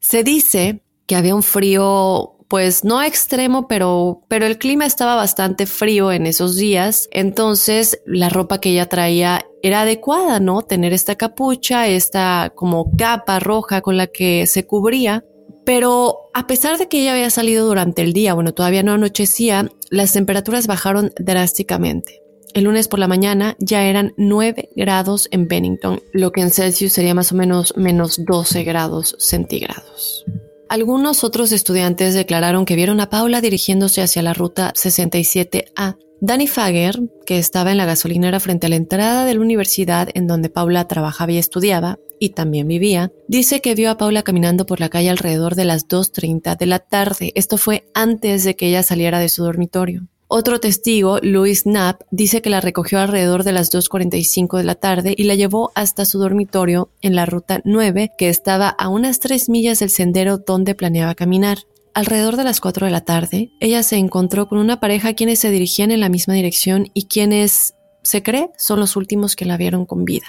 Se 0.00 0.24
dice 0.24 0.80
que 1.06 1.16
había 1.16 1.34
un 1.34 1.42
frío 1.42 2.35
pues 2.48 2.84
no 2.84 3.02
extremo, 3.02 3.66
pero, 3.66 4.22
pero 4.28 4.46
el 4.46 4.58
clima 4.58 4.86
estaba 4.86 5.14
bastante 5.14 5.66
frío 5.66 6.12
en 6.12 6.26
esos 6.26 6.56
días, 6.56 7.08
entonces 7.12 8.00
la 8.06 8.28
ropa 8.28 8.60
que 8.60 8.70
ella 8.70 8.88
traía 8.88 9.44
era 9.62 9.82
adecuada, 9.82 10.38
¿no? 10.38 10.62
Tener 10.62 10.92
esta 10.92 11.16
capucha, 11.16 11.88
esta 11.88 12.52
como 12.54 12.90
capa 12.96 13.40
roja 13.40 13.80
con 13.80 13.96
la 13.96 14.06
que 14.06 14.46
se 14.46 14.66
cubría. 14.66 15.24
Pero 15.64 16.30
a 16.32 16.46
pesar 16.46 16.78
de 16.78 16.86
que 16.86 17.00
ella 17.00 17.12
había 17.12 17.30
salido 17.30 17.66
durante 17.66 18.02
el 18.02 18.12
día, 18.12 18.34
bueno, 18.34 18.54
todavía 18.54 18.84
no 18.84 18.92
anochecía, 18.92 19.68
las 19.90 20.12
temperaturas 20.12 20.68
bajaron 20.68 21.12
drásticamente. 21.18 22.22
El 22.54 22.64
lunes 22.64 22.86
por 22.86 23.00
la 23.00 23.08
mañana 23.08 23.56
ya 23.58 23.84
eran 23.84 24.14
9 24.16 24.70
grados 24.76 25.28
en 25.32 25.48
Bennington, 25.48 26.00
lo 26.12 26.30
que 26.30 26.42
en 26.42 26.50
Celsius 26.50 26.92
sería 26.92 27.14
más 27.14 27.32
o 27.32 27.34
menos 27.34 27.76
menos 27.76 28.24
12 28.24 28.62
grados 28.62 29.16
centígrados. 29.18 30.24
Algunos 30.68 31.22
otros 31.22 31.52
estudiantes 31.52 32.14
declararon 32.14 32.64
que 32.64 32.74
vieron 32.74 33.00
a 33.00 33.08
Paula 33.08 33.40
dirigiéndose 33.40 34.02
hacia 34.02 34.22
la 34.22 34.34
ruta 34.34 34.72
67A. 34.74 35.96
Danny 36.20 36.48
Fager, 36.48 36.98
que 37.24 37.38
estaba 37.38 37.70
en 37.70 37.78
la 37.78 37.84
gasolinera 37.84 38.40
frente 38.40 38.66
a 38.66 38.70
la 38.70 38.76
entrada 38.76 39.24
de 39.24 39.34
la 39.34 39.40
universidad 39.40 40.08
en 40.14 40.26
donde 40.26 40.48
Paula 40.48 40.88
trabajaba 40.88 41.30
y 41.30 41.38
estudiaba, 41.38 41.98
y 42.18 42.30
también 42.30 42.66
vivía, 42.66 43.12
dice 43.28 43.60
que 43.60 43.74
vio 43.74 43.90
a 43.90 43.96
Paula 43.96 44.22
caminando 44.22 44.66
por 44.66 44.80
la 44.80 44.88
calle 44.88 45.10
alrededor 45.10 45.54
de 45.54 45.66
las 45.66 45.86
2.30 45.86 46.56
de 46.56 46.66
la 46.66 46.80
tarde. 46.80 47.32
Esto 47.36 47.58
fue 47.58 47.86
antes 47.94 48.42
de 48.42 48.56
que 48.56 48.68
ella 48.68 48.82
saliera 48.82 49.20
de 49.20 49.28
su 49.28 49.44
dormitorio. 49.44 50.08
Otro 50.28 50.58
testigo, 50.58 51.20
Louis 51.22 51.62
Knapp, 51.62 52.02
dice 52.10 52.42
que 52.42 52.50
la 52.50 52.60
recogió 52.60 52.98
alrededor 52.98 53.44
de 53.44 53.52
las 53.52 53.70
2.45 53.70 54.58
de 54.58 54.64
la 54.64 54.74
tarde 54.74 55.14
y 55.16 55.22
la 55.24 55.36
llevó 55.36 55.70
hasta 55.76 56.04
su 56.04 56.18
dormitorio 56.18 56.90
en 57.00 57.14
la 57.14 57.26
ruta 57.26 57.60
9, 57.64 58.10
que 58.18 58.28
estaba 58.28 58.68
a 58.68 58.88
unas 58.88 59.20
tres 59.20 59.48
millas 59.48 59.78
del 59.78 59.90
sendero 59.90 60.38
donde 60.38 60.74
planeaba 60.74 61.14
caminar. 61.14 61.58
alrededor 61.94 62.36
de 62.36 62.44
las 62.44 62.60
4 62.60 62.86
de 62.86 62.92
la 62.92 63.02
tarde, 63.02 63.52
ella 63.58 63.82
se 63.82 63.96
encontró 63.96 64.48
con 64.48 64.58
una 64.58 64.80
pareja 64.80 65.14
quienes 65.14 65.38
se 65.38 65.50
dirigían 65.50 65.90
en 65.90 66.00
la 66.00 66.10
misma 66.10 66.34
dirección 66.34 66.90
y 66.92 67.06
quienes, 67.06 67.74
se 68.02 68.22
cree, 68.22 68.50
son 68.58 68.80
los 68.80 68.96
últimos 68.96 69.34
que 69.34 69.46
la 69.46 69.56
vieron 69.56 69.86
con 69.86 70.04
vida. 70.04 70.26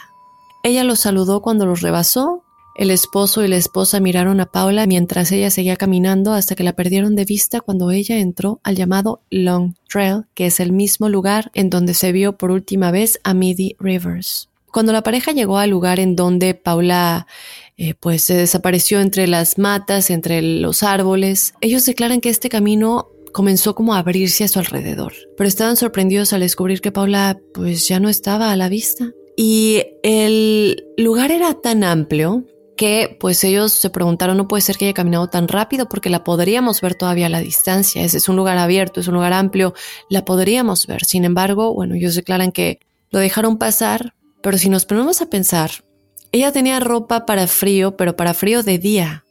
Ella 0.63 0.83
los 0.83 0.99
saludó 0.99 1.41
cuando 1.41 1.65
los 1.65 1.81
rebasó. 1.81 2.43
El 2.77 2.91
esposo 2.91 3.43
y 3.43 3.47
la 3.47 3.57
esposa 3.57 3.99
miraron 3.99 4.39
a 4.39 4.45
Paula 4.45 4.85
mientras 4.85 5.31
ella 5.31 5.49
seguía 5.49 5.77
caminando 5.77 6.33
hasta 6.33 6.53
que 6.53 6.63
la 6.63 6.73
perdieron 6.73 7.15
de 7.15 7.25
vista 7.25 7.59
cuando 7.59 7.89
ella 7.89 8.19
entró 8.19 8.59
al 8.63 8.75
llamado 8.75 9.23
Long 9.31 9.73
Trail, 9.89 10.25
que 10.35 10.45
es 10.45 10.59
el 10.59 10.71
mismo 10.73 11.09
lugar 11.09 11.49
en 11.55 11.71
donde 11.71 11.95
se 11.95 12.11
vio 12.11 12.37
por 12.37 12.51
última 12.51 12.91
vez 12.91 13.19
a 13.23 13.33
Midi 13.33 13.75
Rivers. 13.79 14.49
Cuando 14.71 14.93
la 14.93 15.01
pareja 15.01 15.31
llegó 15.31 15.57
al 15.57 15.71
lugar 15.71 15.99
en 15.99 16.15
donde 16.15 16.53
Paula 16.53 17.25
eh, 17.77 17.95
pues 17.99 18.21
se 18.21 18.35
desapareció 18.35 19.01
entre 19.01 19.25
las 19.25 19.57
matas, 19.57 20.11
entre 20.11 20.43
los 20.43 20.83
árboles, 20.83 21.55
ellos 21.61 21.83
declaran 21.83 22.21
que 22.21 22.29
este 22.29 22.49
camino 22.49 23.09
comenzó 23.33 23.73
como 23.73 23.95
a 23.95 23.99
abrirse 23.99 24.43
a 24.43 24.47
su 24.47 24.59
alrededor, 24.59 25.13
pero 25.35 25.47
estaban 25.47 25.77
sorprendidos 25.77 26.31
al 26.31 26.41
descubrir 26.41 26.81
que 26.81 26.91
Paula 26.91 27.39
pues 27.55 27.87
ya 27.87 27.99
no 27.99 28.07
estaba 28.07 28.51
a 28.51 28.55
la 28.55 28.69
vista. 28.69 29.13
Y 29.35 29.83
el 30.03 30.85
lugar 30.97 31.31
era 31.31 31.55
tan 31.55 31.83
amplio 31.83 32.45
que 32.77 33.17
pues 33.19 33.43
ellos 33.43 33.73
se 33.73 33.89
preguntaron, 33.89 34.37
no 34.37 34.47
puede 34.47 34.61
ser 34.61 34.77
que 34.77 34.85
haya 34.85 34.93
caminado 34.93 35.27
tan 35.27 35.49
rápido 35.49 35.89
porque 35.89 36.09
la 36.09 36.23
podríamos 36.23 36.79
ver 36.79 36.95
todavía 36.95 37.25
a 37.25 37.29
la 37.29 37.41
distancia. 37.41 38.03
Ese 38.03 38.17
es 38.17 38.29
un 38.29 38.37
lugar 38.37 38.57
abierto, 38.57 39.01
es 39.01 39.07
un 39.07 39.15
lugar 39.15 39.33
amplio, 39.33 39.73
la 40.09 40.23
podríamos 40.23 40.87
ver. 40.87 41.03
Sin 41.03 41.25
embargo, 41.25 41.73
bueno, 41.73 41.95
ellos 41.95 42.15
declaran 42.15 42.53
que 42.53 42.79
lo 43.09 43.19
dejaron 43.19 43.57
pasar, 43.57 44.13
pero 44.41 44.57
si 44.57 44.69
nos 44.69 44.85
ponemos 44.85 45.21
a 45.21 45.29
pensar, 45.29 45.71
ella 46.31 46.53
tenía 46.53 46.79
ropa 46.79 47.25
para 47.25 47.47
frío, 47.47 47.97
pero 47.97 48.15
para 48.15 48.33
frío 48.33 48.63
de 48.63 48.77
día. 48.77 49.25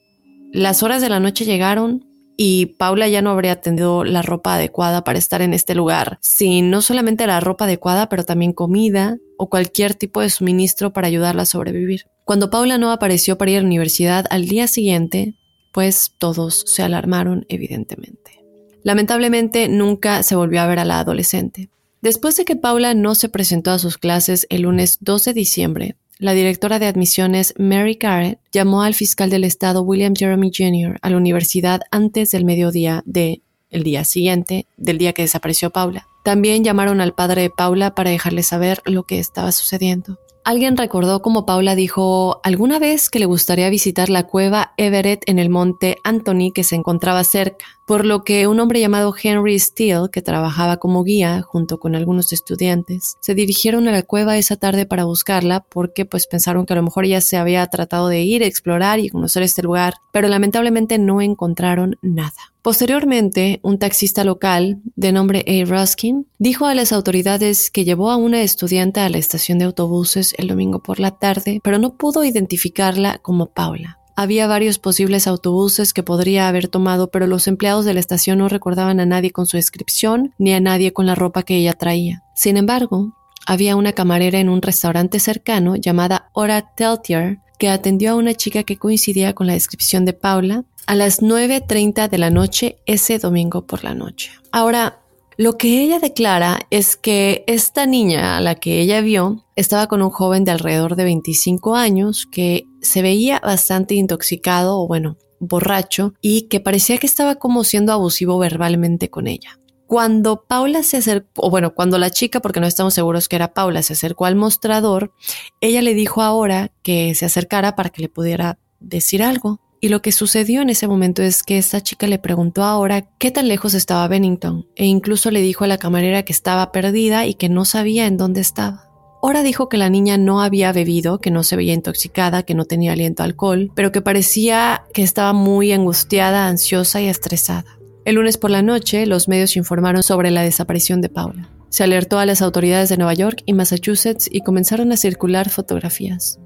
Las 0.52 0.82
horas 0.82 1.00
de 1.00 1.08
la 1.08 1.20
noche 1.20 1.44
llegaron, 1.44 2.04
y 2.36 2.66
Paula 2.66 3.08
ya 3.08 3.22
no 3.22 3.30
habría 3.30 3.60
tenido 3.60 4.04
la 4.04 4.22
ropa 4.22 4.56
adecuada 4.56 5.04
para 5.04 5.18
estar 5.18 5.40
en 5.40 5.54
este 5.54 5.74
lugar, 5.74 6.18
sin 6.20 6.70
no 6.70 6.82
solamente 6.82 7.26
la 7.26 7.40
ropa 7.40 7.64
adecuada, 7.64 8.08
pero 8.08 8.24
también 8.24 8.52
comida 8.52 9.16
o 9.38 9.48
cualquier 9.48 9.94
tipo 9.94 10.20
de 10.20 10.30
suministro 10.30 10.92
para 10.92 11.08
ayudarla 11.08 11.42
a 11.42 11.46
sobrevivir. 11.46 12.06
Cuando 12.26 12.50
Paula 12.50 12.76
no 12.76 12.90
apareció 12.90 13.38
para 13.38 13.52
ir 13.52 13.59
a 13.59 13.61
la 13.61 13.68
universidad 13.68 14.25
al 14.30 14.49
día 14.49 14.66
siguiente, 14.66 15.37
pues 15.71 16.12
todos 16.18 16.64
se 16.66 16.83
alarmaron 16.83 17.47
evidentemente. 17.49 18.42
Lamentablemente 18.83 19.68
nunca 19.68 20.25
se 20.25 20.35
volvió 20.35 20.61
a 20.61 20.66
ver 20.66 20.80
a 20.80 20.85
la 20.85 20.99
adolescente. 20.99 21.71
Después 22.02 22.37
de 22.37 22.45
que 22.45 22.56
Paula 22.56 22.95
no 22.95 23.14
se 23.14 23.28
presentó 23.28 23.71
a 23.71 23.78
sus 23.78 23.97
clases 23.97 24.49
el 24.50 24.62
lunes 24.62 24.99
2 25.02 25.23
de 25.23 25.33
diciembre, 25.35 25.97
la 26.18 26.33
directora 26.33 26.80
de 26.80 26.87
admisiones 26.87 27.54
Mary 27.59 27.95
Garrett 27.95 28.40
llamó 28.50 28.83
al 28.83 28.95
fiscal 28.95 29.30
del 29.30 29.45
estado 29.45 29.83
William 29.83 30.14
Jeremy 30.16 30.50
Jr. 30.52 30.99
a 31.02 31.11
la 31.11 31.18
universidad 31.18 31.83
antes 31.92 32.33
del 32.33 32.45
mediodía 32.45 33.04
de 33.06 33.40
día 33.71 34.02
siguiente 34.02 34.66
del 34.76 34.99
día 34.99 35.12
que 35.12 35.23
desapareció 35.23 35.71
Paula. 35.71 36.09
También 36.25 36.64
llamaron 36.64 37.00
al 37.00 37.14
padre 37.14 37.42
de 37.42 37.50
Paula 37.50 37.95
para 37.95 38.11
dejarle 38.11 38.42
saber 38.42 38.83
lo 38.85 39.04
que 39.04 39.21
estaba 39.21 39.52
sucediendo. 39.52 40.18
Alguien 40.46 40.76
recordó 40.76 41.22
como 41.22 41.44
Paula 41.44 41.74
dijo 41.74 42.40
alguna 42.44 42.78
vez 42.78 43.10
que 43.10 43.18
le 43.18 43.26
gustaría 43.26 43.68
visitar 43.68 44.10
la 44.10 44.28
cueva 44.28 44.74
Everett 44.76 45.28
en 45.28 45.40
el 45.40 45.50
monte 45.50 45.96
Anthony 46.04 46.52
que 46.54 46.62
se 46.62 46.76
encontraba 46.76 47.24
cerca, 47.24 47.66
por 47.84 48.06
lo 48.06 48.22
que 48.22 48.46
un 48.46 48.60
hombre 48.60 48.78
llamado 48.78 49.12
Henry 49.20 49.58
Steele, 49.58 50.08
que 50.12 50.22
trabajaba 50.22 50.76
como 50.76 51.02
guía 51.02 51.42
junto 51.42 51.80
con 51.80 51.96
algunos 51.96 52.32
estudiantes, 52.32 53.16
se 53.20 53.34
dirigieron 53.34 53.88
a 53.88 53.90
la 53.90 54.04
cueva 54.04 54.38
esa 54.38 54.54
tarde 54.54 54.86
para 54.86 55.02
buscarla 55.02 55.64
porque 55.68 56.04
pues 56.04 56.28
pensaron 56.28 56.64
que 56.64 56.74
a 56.74 56.76
lo 56.76 56.84
mejor 56.84 57.06
ella 57.06 57.20
se 57.20 57.36
había 57.36 57.66
tratado 57.66 58.06
de 58.06 58.22
ir 58.22 58.44
a 58.44 58.46
explorar 58.46 59.00
y 59.00 59.08
conocer 59.08 59.42
este 59.42 59.64
lugar, 59.64 59.94
pero 60.12 60.28
lamentablemente 60.28 60.96
no 61.00 61.20
encontraron 61.20 61.98
nada. 62.02 62.54
Posteriormente, 62.66 63.61
un 63.62 63.78
taxista 63.78 64.25
local 64.25 64.80
de 64.96 65.12
nombre 65.12 65.44
A. 65.46 65.64
Ruskin 65.66 66.26
dijo 66.40 66.66
a 66.66 66.75
las 66.75 66.92
autoridades 66.92 67.70
que 67.70 67.85
llevó 67.85 68.11
a 68.11 68.16
una 68.16 68.42
estudiante 68.42 68.99
a 68.99 69.08
la 69.08 69.18
estación 69.18 69.61
de 69.61 69.66
autobuses 69.66 70.35
el 70.37 70.49
domingo 70.49 70.82
por 70.82 70.99
la 70.99 71.12
tarde, 71.12 71.61
pero 71.62 71.78
no 71.78 71.96
pudo 71.96 72.25
identificarla 72.25 73.18
como 73.18 73.52
Paula. 73.52 74.00
Había 74.16 74.49
varios 74.49 74.80
posibles 74.80 75.28
autobuses 75.28 75.92
que 75.92 76.02
podría 76.02 76.49
haber 76.49 76.66
tomado, 76.66 77.08
pero 77.12 77.28
los 77.28 77.46
empleados 77.46 77.85
de 77.85 77.94
la 77.94 78.00
estación 78.00 78.38
no 78.38 78.49
recordaban 78.49 78.98
a 78.98 79.07
nadie 79.07 79.31
con 79.31 79.46
su 79.46 79.57
descripción 79.57 80.35
ni 80.37 80.52
a 80.52 80.59
nadie 80.59 80.92
con 80.92 81.07
la 81.07 81.14
ropa 81.14 81.44
que 81.44 81.55
ella 81.55 81.74
traía. 81.74 82.24
Sin 82.35 82.57
embargo, 82.57 83.16
había 83.46 83.76
una 83.76 83.92
camarera 83.92 84.40
en 84.40 84.48
un 84.48 84.61
restaurante 84.61 85.20
cercano 85.20 85.76
llamada 85.76 86.31
Ora 86.33 86.74
Teltier 86.74 87.38
que 87.61 87.68
atendió 87.68 88.11
a 88.11 88.16
una 88.16 88.35
chica 88.35 88.64
que 88.64 88.76
coincidía 88.76 89.35
con 89.35 89.46
la 89.46 89.52
descripción 89.52 90.05
de 90.05 90.14
Paula 90.14 90.64
a 90.87 90.94
las 90.94 91.22
9.30 91.22 92.09
de 92.09 92.18
la 92.18 92.31
noche 92.31 92.79
ese 92.87 93.18
domingo 93.18 93.66
por 93.66 93.85
la 93.85 93.94
noche. 93.94 94.31
Ahora, 94.53 95.01
lo 95.38 95.59
que 95.59 95.83
ella 95.83 95.99
declara 95.99 96.61
es 96.70 96.96
que 96.96 97.44
esta 97.46 97.85
niña 97.85 98.38
a 98.38 98.40
la 98.40 98.55
que 98.55 98.81
ella 98.81 99.03
vio 99.03 99.44
estaba 99.55 99.87
con 99.87 100.01
un 100.01 100.11
joven 100.11 100.44
de 100.44 100.53
alrededor 100.53 100.96
de 100.96 101.05
25 101.05 101.75
años 101.77 102.27
que 102.31 102.64
se 102.81 103.03
veía 103.03 103.40
bastante 103.40 103.94
intoxicado 103.94 104.79
o 104.79 104.88
bueno, 104.88 105.18
borracho 105.38 106.14
y 106.22 106.49
que 106.49 106.61
parecía 106.61 106.96
que 106.99 107.07
estaba 107.07 107.35
como 107.35 107.64
siendo 107.64 107.92
abusivo 107.92 108.38
verbalmente 108.38 109.11
con 109.11 109.27
ella. 109.27 109.59
Cuando 109.87 110.44
Paula 110.49 110.83
se 110.83 110.96
acercó, 110.96 111.46
o 111.46 111.51
bueno, 111.51 111.75
cuando 111.75 111.99
la 111.99 112.11
chica, 112.11 112.40
porque 112.40 112.61
no 112.61 112.66
estamos 112.66 112.94
seguros 112.94 113.29
que 113.29 113.37
era 113.37 113.55
Paula, 113.55 113.83
se 113.83 113.92
acercó 113.92 114.25
al 114.25 114.35
mostrador, 114.35 115.12
ella 115.61 115.81
le 115.81 115.94
dijo 115.94 116.22
ahora 116.22 116.72
que 116.83 117.14
se 117.14 117.27
acercara 117.27 117.77
para 117.77 117.90
que 117.90 118.03
le 118.03 118.09
pudiera 118.09 118.59
decir 118.81 119.22
algo. 119.22 119.61
Y 119.87 119.88
lo 119.88 120.03
que 120.03 120.11
sucedió 120.11 120.62
en 120.62 120.70
ese 120.70 120.88
momento 120.88 121.22
es 121.22 121.44
que 121.44 121.59
esta 121.59 121.81
chica 121.81 122.09
le 122.09 122.18
preguntó 122.18 122.64
ahora 122.64 123.03
qué 123.18 123.31
tan 123.31 123.46
lejos 123.46 123.72
estaba 123.72 124.09
Bennington 124.09 124.66
e 124.75 124.85
incluso 124.85 125.31
le 125.31 125.40
dijo 125.40 125.62
a 125.62 125.68
la 125.68 125.79
camarera 125.79 126.25
que 126.25 126.33
estaba 126.33 126.72
perdida 126.72 127.25
y 127.25 127.35
que 127.35 127.49
no 127.49 127.64
sabía 127.64 128.09
en 128.09 128.16
dónde 128.16 128.40
estaba. 128.40 128.90
Ora 129.22 129.44
dijo 129.44 129.68
que 129.68 129.77
la 129.77 129.88
niña 129.88 130.18
no 130.18 130.42
había 130.42 130.72
bebido, 130.72 131.20
que 131.20 131.31
no 131.31 131.44
se 131.44 131.55
veía 131.55 131.72
intoxicada, 131.72 132.42
que 132.42 132.57
no 132.57 132.64
tenía 132.64 132.94
aliento 132.94 133.22
a 133.22 133.27
alcohol, 133.27 133.70
pero 133.77 133.92
que 133.92 134.01
parecía 134.01 134.83
que 134.92 135.05
estaba 135.05 135.33
muy 135.33 135.70
angustiada, 135.70 136.49
ansiosa 136.49 137.01
y 137.01 137.07
estresada. 137.07 137.79
El 138.05 138.16
lunes 138.16 138.38
por 138.38 138.51
la 138.51 138.62
noche, 138.62 139.07
los 139.07 139.29
medios 139.29 139.57
informaron 139.57 140.03
sobre 140.03 140.33
la 140.33 140.42
desaparición 140.42 141.01
de 141.01 141.11
Paula. 141.11 141.49
Se 141.68 141.85
alertó 141.85 142.18
a 142.18 142.26
las 142.26 142.42
autoridades 142.42 142.88
de 142.88 142.96
Nueva 142.96 143.14
York 143.14 143.42
y 143.44 143.52
Massachusetts 143.52 144.29
y 144.31 144.40
comenzaron 144.40 144.92
a 144.92 144.96
circular 144.96 145.50
fotografías. 145.50 146.38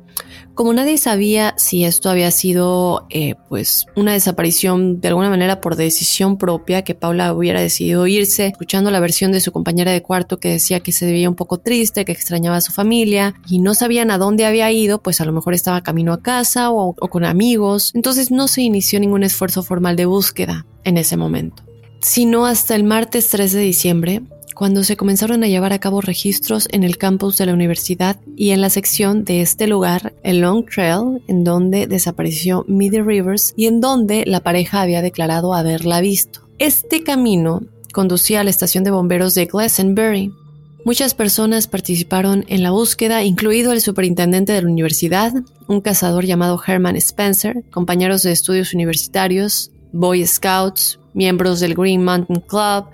Como 0.54 0.74
nadie 0.74 0.98
sabía 0.98 1.54
si 1.56 1.84
esto 1.84 2.10
había 2.10 2.30
sido 2.30 3.06
eh, 3.08 3.34
pues 3.48 3.86
una 3.96 4.12
desaparición 4.12 5.00
de 5.00 5.08
alguna 5.08 5.30
manera 5.30 5.60
por 5.60 5.76
decisión 5.76 6.36
propia, 6.36 6.82
que 6.82 6.94
Paula 6.94 7.32
hubiera 7.32 7.60
decidido 7.60 8.06
irse, 8.06 8.46
escuchando 8.46 8.90
la 8.90 9.00
versión 9.00 9.32
de 9.32 9.40
su 9.40 9.52
compañera 9.52 9.92
de 9.92 10.02
cuarto 10.02 10.38
que 10.38 10.50
decía 10.50 10.80
que 10.80 10.92
se 10.92 11.06
veía 11.06 11.30
un 11.30 11.36
poco 11.36 11.58
triste, 11.58 12.04
que 12.04 12.12
extrañaba 12.12 12.56
a 12.56 12.60
su 12.60 12.72
familia 12.72 13.34
y 13.48 13.60
no 13.60 13.74
sabían 13.74 14.10
a 14.10 14.18
dónde 14.18 14.44
había 14.44 14.70
ido, 14.70 15.02
pues 15.02 15.20
a 15.20 15.24
lo 15.24 15.32
mejor 15.32 15.54
estaba 15.54 15.82
camino 15.82 16.12
a 16.12 16.20
casa 16.20 16.70
o 16.70 16.94
con 16.94 17.24
amigos. 17.24 17.92
Entonces 17.94 18.30
no 18.30 18.48
se 18.48 18.62
inició 18.62 19.00
ningún 19.00 19.22
esfuerzo 19.22 19.62
formal 19.62 19.96
de 19.96 20.06
búsqueda 20.06 20.66
en 20.84 20.98
ese 20.98 21.16
momento. 21.16 21.62
Sino 22.00 22.46
hasta 22.46 22.74
el 22.74 22.84
martes 22.84 23.28
3 23.28 23.52
de 23.52 23.60
diciembre, 23.60 24.22
cuando 24.60 24.84
se 24.84 24.98
comenzaron 24.98 25.42
a 25.42 25.48
llevar 25.48 25.72
a 25.72 25.78
cabo 25.78 26.02
registros 26.02 26.68
en 26.70 26.84
el 26.84 26.98
campus 26.98 27.38
de 27.38 27.46
la 27.46 27.54
universidad 27.54 28.20
y 28.36 28.50
en 28.50 28.60
la 28.60 28.68
sección 28.68 29.24
de 29.24 29.40
este 29.40 29.66
lugar, 29.66 30.12
el 30.22 30.42
Long 30.42 30.66
Trail, 30.66 31.22
en 31.28 31.44
donde 31.44 31.86
desapareció 31.86 32.66
Midi 32.68 33.00
Rivers 33.00 33.54
y 33.56 33.68
en 33.68 33.80
donde 33.80 34.26
la 34.26 34.40
pareja 34.40 34.82
había 34.82 35.00
declarado 35.00 35.54
haberla 35.54 36.02
visto. 36.02 36.46
Este 36.58 37.02
camino 37.02 37.62
conducía 37.94 38.40
a 38.40 38.44
la 38.44 38.50
estación 38.50 38.84
de 38.84 38.90
bomberos 38.90 39.32
de 39.32 39.46
Glastonbury. 39.46 40.30
Muchas 40.84 41.14
personas 41.14 41.66
participaron 41.66 42.44
en 42.48 42.62
la 42.62 42.70
búsqueda, 42.70 43.24
incluido 43.24 43.72
el 43.72 43.80
superintendente 43.80 44.52
de 44.52 44.60
la 44.60 44.68
universidad, 44.68 45.32
un 45.68 45.80
cazador 45.80 46.26
llamado 46.26 46.60
Herman 46.62 46.96
Spencer, 46.96 47.64
compañeros 47.70 48.24
de 48.24 48.32
estudios 48.32 48.74
universitarios, 48.74 49.70
Boy 49.90 50.26
Scouts, 50.26 50.98
miembros 51.14 51.60
del 51.60 51.74
Green 51.74 52.04
Mountain 52.04 52.42
Club 52.46 52.88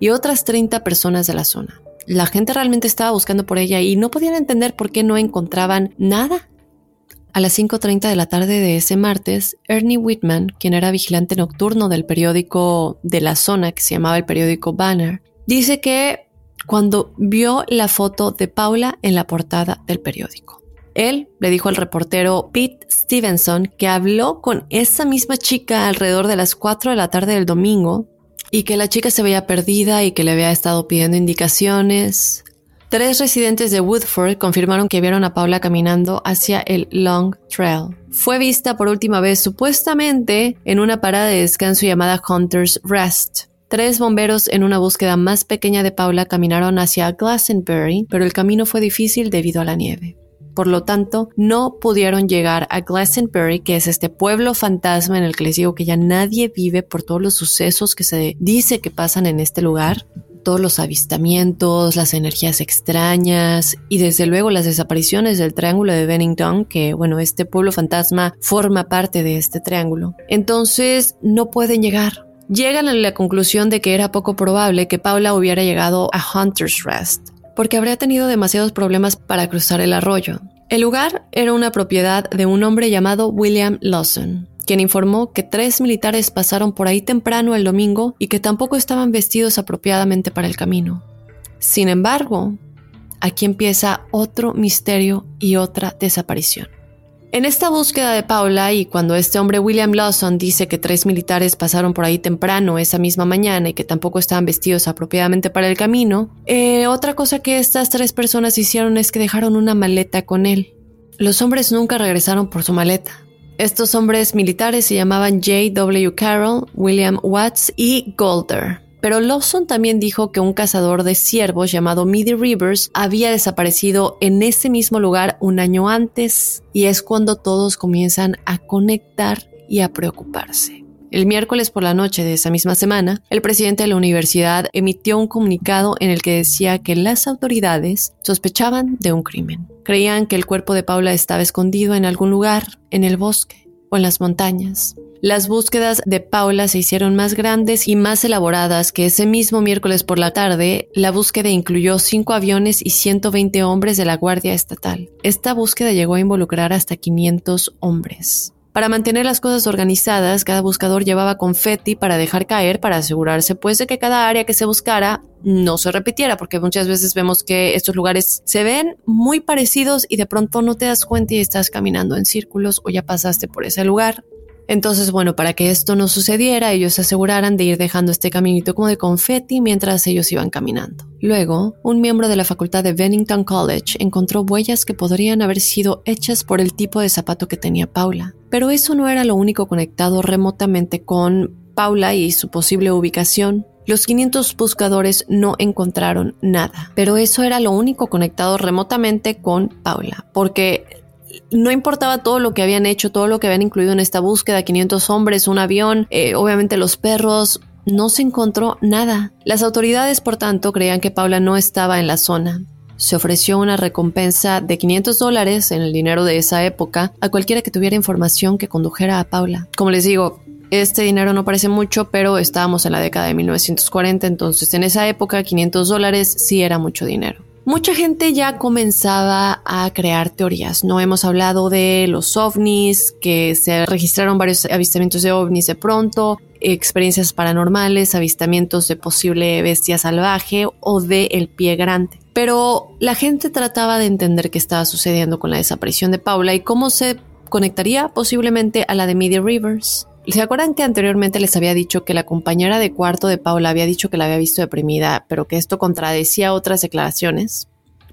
y 0.00 0.10
otras 0.10 0.44
30 0.44 0.84
personas 0.84 1.26
de 1.26 1.34
la 1.34 1.44
zona. 1.44 1.80
La 2.06 2.26
gente 2.26 2.52
realmente 2.52 2.86
estaba 2.86 3.10
buscando 3.10 3.46
por 3.46 3.58
ella 3.58 3.80
y 3.80 3.96
no 3.96 4.10
podían 4.10 4.34
entender 4.34 4.76
por 4.76 4.90
qué 4.90 5.02
no 5.02 5.16
encontraban 5.16 5.94
nada. 5.98 6.48
A 7.32 7.40
las 7.40 7.58
5.30 7.58 8.08
de 8.08 8.16
la 8.16 8.26
tarde 8.26 8.60
de 8.60 8.76
ese 8.76 8.96
martes, 8.96 9.58
Ernie 9.68 9.98
Whitman, 9.98 10.54
quien 10.58 10.72
era 10.72 10.90
vigilante 10.90 11.36
nocturno 11.36 11.88
del 11.88 12.06
periódico 12.06 12.98
de 13.02 13.20
la 13.20 13.36
zona 13.36 13.72
que 13.72 13.82
se 13.82 13.94
llamaba 13.94 14.16
el 14.16 14.24
periódico 14.24 14.72
Banner, 14.72 15.20
dice 15.46 15.80
que 15.80 16.28
cuando 16.66 17.12
vio 17.16 17.64
la 17.68 17.88
foto 17.88 18.30
de 18.30 18.48
Paula 18.48 18.98
en 19.02 19.14
la 19.14 19.26
portada 19.26 19.82
del 19.86 20.00
periódico. 20.00 20.62
Él 20.94 21.28
le 21.40 21.50
dijo 21.50 21.68
al 21.68 21.76
reportero 21.76 22.48
Pete 22.52 22.86
Stevenson 22.90 23.70
que 23.76 23.86
habló 23.86 24.40
con 24.40 24.64
esa 24.70 25.04
misma 25.04 25.36
chica 25.36 25.88
alrededor 25.88 26.26
de 26.26 26.36
las 26.36 26.54
4 26.54 26.92
de 26.92 26.96
la 26.96 27.08
tarde 27.08 27.34
del 27.34 27.44
domingo 27.44 28.08
y 28.50 28.62
que 28.62 28.76
la 28.76 28.88
chica 28.88 29.10
se 29.10 29.22
veía 29.22 29.46
perdida 29.46 30.04
y 30.04 30.12
que 30.12 30.24
le 30.24 30.32
había 30.32 30.52
estado 30.52 30.88
pidiendo 30.88 31.16
indicaciones. 31.16 32.44
Tres 32.88 33.18
residentes 33.18 33.72
de 33.72 33.80
Woodford 33.80 34.38
confirmaron 34.38 34.88
que 34.88 35.00
vieron 35.00 35.24
a 35.24 35.34
Paula 35.34 35.58
caminando 35.58 36.22
hacia 36.24 36.60
el 36.60 36.86
Long 36.92 37.34
Trail. 37.48 37.96
Fue 38.12 38.38
vista 38.38 38.76
por 38.76 38.88
última 38.88 39.20
vez 39.20 39.40
supuestamente 39.40 40.56
en 40.64 40.78
una 40.78 41.00
parada 41.00 41.26
de 41.26 41.40
descanso 41.40 41.84
llamada 41.84 42.22
Hunter's 42.26 42.80
Rest. 42.84 43.46
Tres 43.68 43.98
bomberos 43.98 44.46
en 44.48 44.62
una 44.62 44.78
búsqueda 44.78 45.16
más 45.16 45.44
pequeña 45.44 45.82
de 45.82 45.90
Paula 45.90 46.26
caminaron 46.26 46.78
hacia 46.78 47.10
Glastonbury, 47.10 48.06
pero 48.08 48.24
el 48.24 48.32
camino 48.32 48.64
fue 48.64 48.80
difícil 48.80 49.30
debido 49.30 49.60
a 49.60 49.64
la 49.64 49.74
nieve. 49.74 50.16
Por 50.56 50.66
lo 50.66 50.84
tanto, 50.84 51.28
no 51.36 51.76
pudieron 51.78 52.28
llegar 52.28 52.66
a 52.70 52.80
Glastonbury, 52.80 53.60
que 53.60 53.76
es 53.76 53.86
este 53.86 54.08
pueblo 54.08 54.54
fantasma 54.54 55.18
en 55.18 55.24
el 55.24 55.36
que 55.36 55.44
les 55.44 55.56
digo 55.56 55.74
que 55.74 55.84
ya 55.84 55.98
nadie 55.98 56.48
vive 56.48 56.82
por 56.82 57.02
todos 57.02 57.20
los 57.20 57.34
sucesos 57.34 57.94
que 57.94 58.04
se 58.04 58.36
dice 58.40 58.80
que 58.80 58.90
pasan 58.90 59.26
en 59.26 59.38
este 59.38 59.60
lugar 59.60 60.06
todos 60.46 60.60
los 60.60 60.78
avistamientos, 60.78 61.96
las 61.96 62.14
energías 62.14 62.60
extrañas 62.60 63.76
y 63.88 63.98
desde 63.98 64.26
luego 64.26 64.50
las 64.50 64.64
desapariciones 64.64 65.38
del 65.38 65.54
Triángulo 65.54 65.92
de 65.92 66.06
Bennington, 66.06 66.64
que 66.64 66.94
bueno, 66.94 67.18
este 67.18 67.44
pueblo 67.44 67.72
fantasma 67.72 68.32
forma 68.40 68.84
parte 68.84 69.24
de 69.24 69.38
este 69.38 69.60
triángulo. 69.60 70.14
Entonces 70.28 71.16
no 71.20 71.50
pueden 71.50 71.82
llegar. 71.82 72.26
Llegan 72.48 72.88
a 72.88 72.94
la 72.94 73.12
conclusión 73.12 73.70
de 73.70 73.80
que 73.80 73.92
era 73.92 74.12
poco 74.12 74.36
probable 74.36 74.86
que 74.86 75.00
Paula 75.00 75.34
hubiera 75.34 75.64
llegado 75.64 76.08
a 76.12 76.24
Hunter's 76.32 76.84
Rest, 76.84 77.30
porque 77.56 77.78
habría 77.78 77.96
tenido 77.96 78.28
demasiados 78.28 78.70
problemas 78.70 79.16
para 79.16 79.48
cruzar 79.48 79.80
el 79.80 79.92
arroyo. 79.92 80.40
El 80.68 80.82
lugar 80.82 81.26
era 81.32 81.52
una 81.52 81.72
propiedad 81.72 82.28
de 82.30 82.46
un 82.46 82.62
hombre 82.62 82.90
llamado 82.90 83.28
William 83.28 83.78
Lawson, 83.80 84.48
quien 84.66 84.78
informó 84.78 85.32
que 85.32 85.42
tres 85.42 85.80
militares 85.80 86.30
pasaron 86.30 86.72
por 86.72 86.86
ahí 86.86 87.00
temprano 87.00 87.54
el 87.54 87.64
domingo 87.64 88.14
y 88.18 88.28
que 88.28 88.40
tampoco 88.40 88.76
estaban 88.76 89.10
vestidos 89.10 89.58
apropiadamente 89.58 90.30
para 90.30 90.46
el 90.46 90.56
camino. 90.56 91.02
Sin 91.58 91.88
embargo, 91.88 92.54
aquí 93.20 93.44
empieza 93.44 94.02
otro 94.10 94.54
misterio 94.54 95.26
y 95.38 95.56
otra 95.56 95.96
desaparición. 95.98 96.68
En 97.36 97.44
esta 97.44 97.68
búsqueda 97.68 98.12
de 98.12 98.22
Paula 98.22 98.72
y 98.72 98.86
cuando 98.86 99.14
este 99.14 99.38
hombre 99.38 99.58
William 99.58 99.92
Lawson 99.92 100.38
dice 100.38 100.68
que 100.68 100.78
tres 100.78 101.04
militares 101.04 101.54
pasaron 101.54 101.92
por 101.92 102.06
ahí 102.06 102.18
temprano 102.18 102.78
esa 102.78 102.96
misma 102.96 103.26
mañana 103.26 103.68
y 103.68 103.74
que 103.74 103.84
tampoco 103.84 104.18
estaban 104.18 104.46
vestidos 104.46 104.88
apropiadamente 104.88 105.50
para 105.50 105.68
el 105.68 105.76
camino, 105.76 106.30
eh, 106.46 106.86
otra 106.86 107.12
cosa 107.12 107.40
que 107.40 107.58
estas 107.58 107.90
tres 107.90 108.14
personas 108.14 108.56
hicieron 108.56 108.96
es 108.96 109.12
que 109.12 109.18
dejaron 109.18 109.54
una 109.54 109.74
maleta 109.74 110.22
con 110.22 110.46
él. 110.46 110.72
Los 111.18 111.42
hombres 111.42 111.72
nunca 111.72 111.98
regresaron 111.98 112.48
por 112.48 112.62
su 112.62 112.72
maleta. 112.72 113.22
Estos 113.58 113.94
hombres 113.94 114.34
militares 114.34 114.86
se 114.86 114.94
llamaban 114.94 115.42
J.W. 115.42 116.14
Carroll, 116.14 116.70
William 116.72 117.18
Watts 117.22 117.70
y 117.76 118.14
Golder. 118.16 118.85
Pero 119.06 119.20
Lawson 119.20 119.68
también 119.68 120.00
dijo 120.00 120.32
que 120.32 120.40
un 120.40 120.52
cazador 120.52 121.04
de 121.04 121.14
ciervos 121.14 121.70
llamado 121.70 122.06
Midi 122.06 122.34
Rivers 122.34 122.90
había 122.92 123.30
desaparecido 123.30 124.18
en 124.20 124.42
ese 124.42 124.68
mismo 124.68 124.98
lugar 124.98 125.36
un 125.40 125.60
año 125.60 125.88
antes 125.88 126.64
y 126.72 126.86
es 126.86 127.02
cuando 127.02 127.36
todos 127.36 127.76
comienzan 127.76 128.34
a 128.46 128.58
conectar 128.58 129.48
y 129.68 129.78
a 129.78 129.92
preocuparse. 129.92 130.84
El 131.12 131.26
miércoles 131.26 131.70
por 131.70 131.84
la 131.84 131.94
noche 131.94 132.24
de 132.24 132.32
esa 132.32 132.50
misma 132.50 132.74
semana, 132.74 133.22
el 133.30 133.42
presidente 133.42 133.84
de 133.84 133.90
la 133.90 133.96
universidad 133.96 134.66
emitió 134.72 135.18
un 135.18 135.28
comunicado 135.28 135.94
en 136.00 136.10
el 136.10 136.20
que 136.20 136.38
decía 136.38 136.80
que 136.80 136.96
las 136.96 137.28
autoridades 137.28 138.12
sospechaban 138.22 138.96
de 138.98 139.12
un 139.12 139.22
crimen. 139.22 139.68
Creían 139.84 140.26
que 140.26 140.34
el 140.34 140.46
cuerpo 140.46 140.74
de 140.74 140.82
Paula 140.82 141.12
estaba 141.12 141.42
escondido 141.42 141.94
en 141.94 142.06
algún 142.06 142.30
lugar, 142.30 142.80
en 142.90 143.04
el 143.04 143.16
bosque 143.18 143.68
o 143.88 143.98
en 143.98 144.02
las 144.02 144.20
montañas. 144.20 144.96
Las 145.22 145.48
búsquedas 145.48 146.02
de 146.04 146.20
Paula 146.20 146.68
se 146.68 146.78
hicieron 146.78 147.16
más 147.16 147.34
grandes 147.34 147.88
y 147.88 147.96
más 147.96 148.24
elaboradas 148.24 148.92
que 148.92 149.06
ese 149.06 149.24
mismo 149.26 149.62
miércoles 149.62 150.04
por 150.04 150.18
la 150.18 150.32
tarde, 150.32 150.88
la 150.94 151.10
búsqueda 151.10 151.48
incluyó 151.48 151.98
cinco 151.98 152.34
aviones 152.34 152.84
y 152.84 152.90
120 152.90 153.62
hombres 153.64 153.96
de 153.96 154.04
la 154.04 154.16
Guardia 154.16 154.52
Estatal. 154.52 155.10
Esta 155.22 155.54
búsqueda 155.54 155.92
llegó 155.92 156.14
a 156.14 156.20
involucrar 156.20 156.72
hasta 156.72 156.96
500 156.96 157.76
hombres. 157.80 158.52
Para 158.76 158.90
mantener 158.90 159.24
las 159.24 159.40
cosas 159.40 159.66
organizadas, 159.66 160.44
cada 160.44 160.60
buscador 160.60 161.02
llevaba 161.02 161.38
confeti 161.38 161.96
para 161.96 162.18
dejar 162.18 162.46
caer, 162.46 162.78
para 162.78 162.98
asegurarse 162.98 163.54
pues 163.54 163.78
de 163.78 163.86
que 163.86 163.98
cada 163.98 164.28
área 164.28 164.44
que 164.44 164.52
se 164.52 164.66
buscara 164.66 165.22
no 165.42 165.78
se 165.78 165.92
repitiera, 165.92 166.36
porque 166.36 166.60
muchas 166.60 166.86
veces 166.86 167.14
vemos 167.14 167.42
que 167.42 167.74
estos 167.74 167.96
lugares 167.96 168.42
se 168.44 168.64
ven 168.64 168.96
muy 169.06 169.40
parecidos 169.40 170.04
y 170.10 170.16
de 170.16 170.26
pronto 170.26 170.60
no 170.60 170.74
te 170.74 170.84
das 170.84 171.06
cuenta 171.06 171.32
y 171.32 171.38
estás 171.38 171.70
caminando 171.70 172.16
en 172.16 172.26
círculos 172.26 172.82
o 172.84 172.90
ya 172.90 173.00
pasaste 173.00 173.48
por 173.48 173.64
ese 173.64 173.82
lugar. 173.82 174.24
Entonces, 174.68 175.10
bueno, 175.10 175.36
para 175.36 175.52
que 175.52 175.70
esto 175.70 175.96
no 175.96 176.08
sucediera, 176.08 176.72
ellos 176.72 176.94
se 176.94 177.02
aseguraran 177.02 177.56
de 177.56 177.64
ir 177.64 177.78
dejando 177.78 178.12
este 178.12 178.30
caminito 178.30 178.74
como 178.74 178.88
de 178.88 178.96
confeti 178.96 179.60
mientras 179.60 180.06
ellos 180.06 180.30
iban 180.32 180.50
caminando. 180.50 181.06
Luego, 181.20 181.76
un 181.82 182.00
miembro 182.00 182.28
de 182.28 182.36
la 182.36 182.44
facultad 182.44 182.82
de 182.82 182.92
Bennington 182.92 183.44
College 183.44 183.96
encontró 184.00 184.42
huellas 184.42 184.84
que 184.84 184.94
podrían 184.94 185.42
haber 185.42 185.60
sido 185.60 186.02
hechas 186.04 186.44
por 186.44 186.60
el 186.60 186.74
tipo 186.74 187.00
de 187.00 187.08
zapato 187.08 187.48
que 187.48 187.56
tenía 187.56 187.86
Paula. 187.86 188.34
Pero 188.50 188.70
eso 188.70 188.94
no 188.94 189.08
era 189.08 189.24
lo 189.24 189.34
único 189.34 189.66
conectado 189.66 190.22
remotamente 190.22 191.04
con 191.04 191.54
Paula 191.74 192.14
y 192.14 192.32
su 192.32 192.48
posible 192.48 192.90
ubicación. 192.90 193.66
Los 193.86 194.06
500 194.06 194.56
buscadores 194.56 195.26
no 195.28 195.54
encontraron 195.58 196.34
nada, 196.42 196.90
pero 196.96 197.16
eso 197.16 197.44
era 197.44 197.60
lo 197.60 197.70
único 197.70 198.08
conectado 198.08 198.58
remotamente 198.58 199.40
con 199.40 199.68
Paula, 199.68 200.26
porque 200.32 201.05
no 201.50 201.70
importaba 201.70 202.22
todo 202.22 202.38
lo 202.38 202.54
que 202.54 202.62
habían 202.62 202.86
hecho, 202.86 203.10
todo 203.10 203.26
lo 203.26 203.40
que 203.40 203.46
habían 203.46 203.62
incluido 203.62 203.92
en 203.92 204.00
esta 204.00 204.20
búsqueda, 204.20 204.62
500 204.62 205.10
hombres, 205.10 205.48
un 205.48 205.58
avión, 205.58 206.06
eh, 206.10 206.34
obviamente 206.34 206.76
los 206.76 206.96
perros, 206.96 207.60
no 207.86 208.08
se 208.08 208.22
encontró 208.22 208.78
nada. 208.80 209.32
Las 209.44 209.62
autoridades, 209.62 210.20
por 210.20 210.36
tanto, 210.36 210.72
creían 210.72 211.00
que 211.00 211.10
Paula 211.10 211.40
no 211.40 211.56
estaba 211.56 212.00
en 212.00 212.06
la 212.06 212.16
zona. 212.16 212.62
Se 212.96 213.14
ofreció 213.14 213.58
una 213.58 213.76
recompensa 213.76 214.60
de 214.60 214.78
500 214.78 215.18
dólares 215.18 215.70
en 215.70 215.82
el 215.82 215.92
dinero 215.92 216.24
de 216.24 216.38
esa 216.38 216.64
época 216.64 217.12
a 217.20 217.28
cualquiera 217.28 217.62
que 217.62 217.70
tuviera 217.70 217.94
información 217.94 218.58
que 218.58 218.68
condujera 218.68 219.20
a 219.20 219.24
Paula. 219.24 219.68
Como 219.76 219.90
les 219.90 220.04
digo, 220.04 220.40
este 220.70 221.02
dinero 221.02 221.32
no 221.32 221.44
parece 221.44 221.68
mucho, 221.68 222.10
pero 222.10 222.38
estábamos 222.38 222.86
en 222.86 222.92
la 222.92 223.00
década 223.00 223.26
de 223.26 223.34
1940, 223.34 224.26
entonces 224.26 224.72
en 224.74 224.82
esa 224.82 225.06
época 225.06 225.42
500 225.42 225.88
dólares 225.88 226.34
sí 226.38 226.62
era 226.62 226.78
mucho 226.78 227.06
dinero. 227.06 227.45
Mucha 227.66 227.96
gente 227.96 228.32
ya 228.32 228.58
comenzaba 228.58 229.60
a 229.64 229.90
crear 229.92 230.30
teorías. 230.30 230.84
No 230.84 231.00
hemos 231.00 231.24
hablado 231.24 231.68
de 231.68 232.06
los 232.08 232.36
ovnis, 232.36 233.12
que 233.20 233.56
se 233.56 233.84
registraron 233.86 234.38
varios 234.38 234.66
avistamientos 234.66 235.22
de 235.22 235.32
ovnis 235.32 235.66
de 235.66 235.74
pronto, 235.74 236.38
experiencias 236.60 237.32
paranormales, 237.32 238.14
avistamientos 238.14 238.86
de 238.86 238.94
posible 238.94 239.62
bestia 239.62 239.98
salvaje 239.98 240.68
o 240.78 241.00
de 241.00 241.24
el 241.32 241.48
pie 241.48 241.74
grande. 241.74 242.20
Pero 242.32 242.92
la 243.00 243.16
gente 243.16 243.50
trataba 243.50 243.98
de 243.98 244.06
entender 244.06 244.52
qué 244.52 244.58
estaba 244.58 244.84
sucediendo 244.84 245.40
con 245.40 245.50
la 245.50 245.56
desaparición 245.56 246.12
de 246.12 246.20
Paula 246.20 246.54
y 246.54 246.60
cómo 246.60 246.88
se 246.88 247.16
conectaría 247.48 248.10
posiblemente 248.10 248.84
a 248.86 248.94
la 248.94 249.08
de 249.08 249.16
Media 249.16 249.40
Rivers. 249.40 250.06
¿Se 250.28 250.42
acuerdan 250.42 250.74
que 250.74 250.82
anteriormente 250.82 251.38
les 251.40 251.56
había 251.56 251.72
dicho 251.72 252.04
que 252.04 252.14
la 252.14 252.24
compañera 252.24 252.78
de 252.78 252.92
cuarto 252.92 253.28
de 253.28 253.38
Paula 253.38 253.70
había 253.70 253.86
dicho 253.86 254.10
que 254.10 254.16
la 254.16 254.24
había 254.24 254.38
visto 254.38 254.60
deprimida, 254.60 255.24
pero 255.28 255.46
que 255.46 255.56
esto 255.56 255.78
contradecía 255.78 256.52
otras 256.52 256.80
declaraciones? 256.80 257.68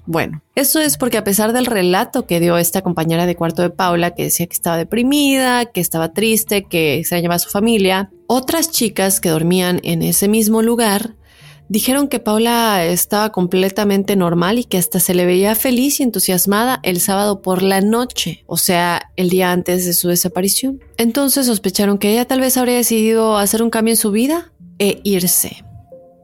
Bueno, 0.06 0.42
eso 0.56 0.80
es 0.80 0.98
porque 0.98 1.18
a 1.18 1.24
pesar 1.24 1.54
del 1.54 1.66
relato 1.66 2.28
que 2.28 2.40
dio 2.40 2.58
esta 2.58 2.82
compañera 2.82 3.26
de 3.26 3.36
cuarto 3.36 3.62
de 3.62 3.70
Paula, 3.70 4.12
que 4.12 4.24
decía 4.24 4.48
que 4.48 4.54
estaba 4.54 4.78
deprimida, 4.78 5.66
que 5.66 5.80
estaba 5.80 6.14
triste, 6.14 6.66
que 6.66 7.00
extrañaba 7.00 7.36
a 7.36 7.40
su 7.40 7.50
familia, 7.50 8.12
otras 8.28 8.70
chicas 8.70 9.22
que 9.22 9.30
dormían 9.30 9.80
en 9.84 10.04
ese 10.04 10.28
mismo 10.28 10.62
lugar 10.62 11.16
Dijeron 11.70 12.08
que 12.08 12.20
Paula 12.20 12.86
estaba 12.86 13.32
completamente 13.32 14.16
normal 14.16 14.60
y 14.60 14.64
que 14.64 14.78
hasta 14.78 15.00
se 15.00 15.14
le 15.14 15.26
veía 15.26 15.56
feliz 15.56 16.00
y 16.00 16.04
entusiasmada 16.04 16.80
el 16.84 17.00
sábado 17.00 17.42
por 17.42 17.64
la 17.64 17.82
noche, 17.82 18.44
o 18.48 18.58
sea, 18.58 19.12
el 19.16 19.30
día 19.30 19.52
antes 19.52 19.86
de 19.86 19.94
su 19.94 20.10
desaparición. 20.10 20.82
Entonces 20.98 21.46
sospecharon 21.46 21.98
que 21.98 22.12
ella 22.12 22.26
tal 22.26 22.42
vez 22.42 22.58
habría 22.58 22.76
decidido 22.76 23.38
hacer 23.38 23.64
un 23.64 23.70
cambio 23.70 23.94
en 23.94 23.98
su 23.98 24.12
vida 24.12 24.52
e 24.78 25.00
irse, 25.04 25.64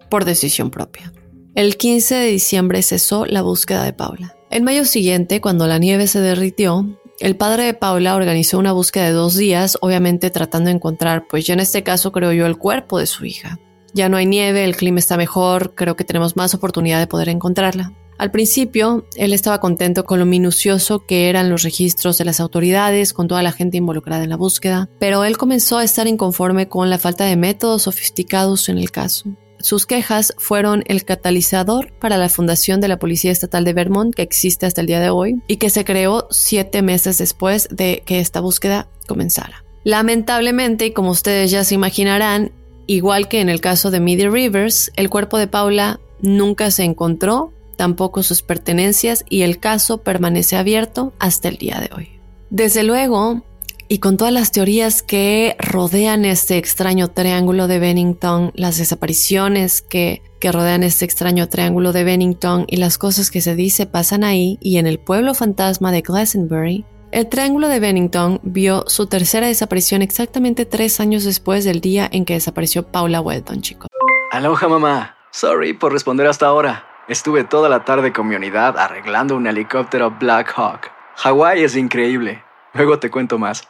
por 0.10 0.26
decisión 0.26 0.72
propia. 0.72 1.14
El 1.56 1.78
15 1.78 2.16
de 2.16 2.28
diciembre 2.28 2.82
cesó 2.84 3.26
la 3.26 3.42
búsqueda 3.42 3.84
de 3.84 3.94
Paula. 3.94 4.36
El 4.52 4.64
mayo 4.64 4.86
siguiente, 4.86 5.42
cuando 5.42 5.68
la 5.68 5.78
nieve 5.78 6.08
se 6.08 6.20
derritió, 6.20 7.00
el 7.20 7.36
padre 7.36 7.64
de 7.64 7.74
Paula 7.74 8.16
organizó 8.16 8.58
una 8.60 8.72
búsqueda 8.72 9.06
de 9.06 9.12
dos 9.12 9.36
días, 9.36 9.78
obviamente 9.82 10.30
tratando 10.30 10.70
de 10.70 10.76
encontrar, 10.76 11.28
pues 11.28 11.46
ya 11.46 11.54
en 11.54 11.60
este 11.60 11.84
caso 11.84 12.12
creo 12.12 12.32
yo, 12.32 12.46
el 12.46 12.58
cuerpo 12.58 12.98
de 12.98 13.08
su 13.08 13.26
hija. 13.26 13.60
Ya 13.94 14.10
no 14.10 14.18
hay 14.18 14.26
nieve, 14.26 14.64
el 14.64 14.76
clima 14.76 15.00
está 15.00 15.18
mejor, 15.18 15.74
creo 15.76 15.96
que 15.96 16.04
tenemos 16.04 16.36
más 16.36 16.54
oportunidad 16.54 17.00
de 17.00 17.08
poder 17.08 17.30
encontrarla. 17.30 17.94
Al 18.20 18.32
principio, 18.32 19.06
él 19.16 19.32
estaba 19.32 19.62
contento 19.62 20.04
con 20.04 20.20
lo 20.20 20.26
minucioso 20.26 21.06
que 21.06 21.30
eran 21.30 21.50
los 21.50 21.64
registros 21.64 22.18
de 22.18 22.26
las 22.26 22.42
autoridades, 22.42 23.14
con 23.14 23.30
toda 23.30 23.42
la 23.44 23.54
gente 23.54 23.78
involucrada 23.78 24.26
en 24.26 24.30
la 24.30 24.36
búsqueda, 24.36 24.90
pero 25.00 25.24
él 25.24 25.38
comenzó 25.38 25.78
a 25.78 25.86
estar 25.86 26.06
inconforme 26.06 26.68
con 26.68 26.90
la 26.90 26.98
falta 26.98 27.24
de 27.24 27.38
métodos 27.38 27.84
sofisticados 27.84 28.68
en 28.68 28.78
el 28.78 28.92
caso. 28.92 29.30
Sus 29.62 29.86
quejas 29.86 30.34
fueron 30.38 30.84
el 30.88 31.06
catalizador 31.06 31.94
para 32.00 32.18
la 32.18 32.28
fundación 32.28 32.82
de 32.82 32.90
la 32.90 33.00
Policía 33.00 33.32
Estatal 33.32 33.64
de 33.64 33.74
Vermont, 33.74 34.14
que 34.14 34.22
existe 34.22 34.66
hasta 34.66 34.82
el 34.82 34.88
día 34.88 35.00
de 35.00 35.10
hoy, 35.10 35.42
y 35.48 35.58
que 35.58 35.70
se 35.70 35.86
creó 35.86 36.28
siete 36.30 36.82
meses 36.82 37.18
después 37.18 37.70
de 37.72 38.04
que 38.06 38.20
esta 38.20 38.42
búsqueda 38.42 38.90
comenzara. 39.08 39.64
Lamentablemente, 39.84 40.88
y 40.88 40.92
como 40.92 41.12
ustedes 41.12 41.52
ya 41.52 41.64
se 41.64 41.76
imaginarán, 41.76 42.52
Igual 42.90 43.28
que 43.28 43.40
en 43.40 43.50
el 43.50 43.62
caso 43.62 43.92
de 43.92 44.00
Midi 44.00 44.28
Rivers, 44.28 44.92
el 44.96 45.12
cuerpo 45.12 45.38
de 45.38 45.46
Paula 45.46 46.00
nunca 46.22 46.72
se 46.72 46.86
encontró 46.86 47.54
tampoco 47.76 48.24
sus 48.24 48.42
pertenencias 48.42 49.24
y 49.30 49.44
el 49.44 49.60
caso 49.60 50.00
permanece 50.00 50.56
abierto 50.56 51.14
hasta 51.20 51.50
el 51.50 51.58
día 51.58 51.80
de 51.80 51.96
hoy. 51.96 52.10
Desde 52.50 52.82
luego, 52.82 53.44
y 53.88 54.00
con 54.00 54.18
todas 54.18 54.34
las 54.34 54.52
teorías 54.52 55.04
que 55.04 55.56
rodean 55.60 56.26
este 56.26 56.58
extraño 56.58 57.10
triángulo 57.10 57.68
de 57.68 57.78
Bennington, 57.78 58.54
las 58.56 58.80
desapariciones 58.80 59.84
que, 59.84 60.24
que 60.40 60.52
rodean 60.52 60.82
este 60.82 61.06
extraño 61.06 61.48
triángulo 61.48 61.94
de 61.94 62.04
Bennington 62.04 62.66
y 62.68 62.78
las 62.78 62.98
cosas 62.98 63.30
que 63.30 63.42
se 63.42 63.56
dice 63.56 63.86
pasan 63.86 64.24
ahí 64.24 64.58
y 64.62 64.78
en 64.78 64.88
el 64.88 64.98
pueblo 64.98 65.36
fantasma 65.36 65.92
de 65.92 66.02
Glastonbury, 66.02 66.86
el 67.12 67.28
Triángulo 67.28 67.68
de 67.68 67.80
Bennington 67.80 68.40
vio 68.44 68.84
su 68.88 69.08
tercera 69.08 69.48
desaparición 69.48 70.02
exactamente 70.02 70.66
tres 70.66 71.00
años 71.00 71.24
después 71.24 71.66
del 71.66 71.82
día 71.82 72.08
en 72.12 72.26
que 72.26 72.34
desapareció 72.34 72.84
Paula 72.84 73.22
Weldon, 73.22 73.62
chicos. 73.62 73.88
Aloha 74.32 74.68
mamá. 74.68 75.16
Sorry 75.32 75.74
por 75.74 75.92
responder 75.92 76.28
hasta 76.28 76.48
ahora. 76.48 76.86
Estuve 77.08 77.44
toda 77.44 77.70
la 77.70 77.86
tarde 77.86 78.14
con 78.14 78.28
mi 78.28 78.36
unidad 78.36 78.78
arreglando 78.78 79.36
un 79.36 79.48
helicóptero 79.48 80.16
Black 80.20 80.54
Hawk. 80.56 80.92
Hawái 81.18 81.64
es 81.64 81.76
increíble. 81.76 82.44
Luego 82.74 83.00
te 83.00 83.10
cuento 83.10 83.38
más. 83.38 83.64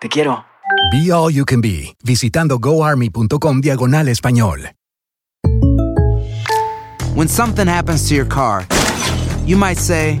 Te 0.00 0.08
quiero. 0.08 0.44
Be 0.92 1.12
All 1.12 1.32
You 1.32 1.44
Can 1.44 1.60
Be, 1.60 1.94
visitando 2.02 2.58
goarmy.com 2.58 3.60
diagonal 3.60 4.08
español. 4.08 4.70
When 7.14 7.28
something 7.28 7.66
happens 7.66 8.08
to 8.08 8.14
your 8.14 8.28
car, 8.28 8.64
you 9.44 9.56
might 9.56 9.78
say, 9.78 10.20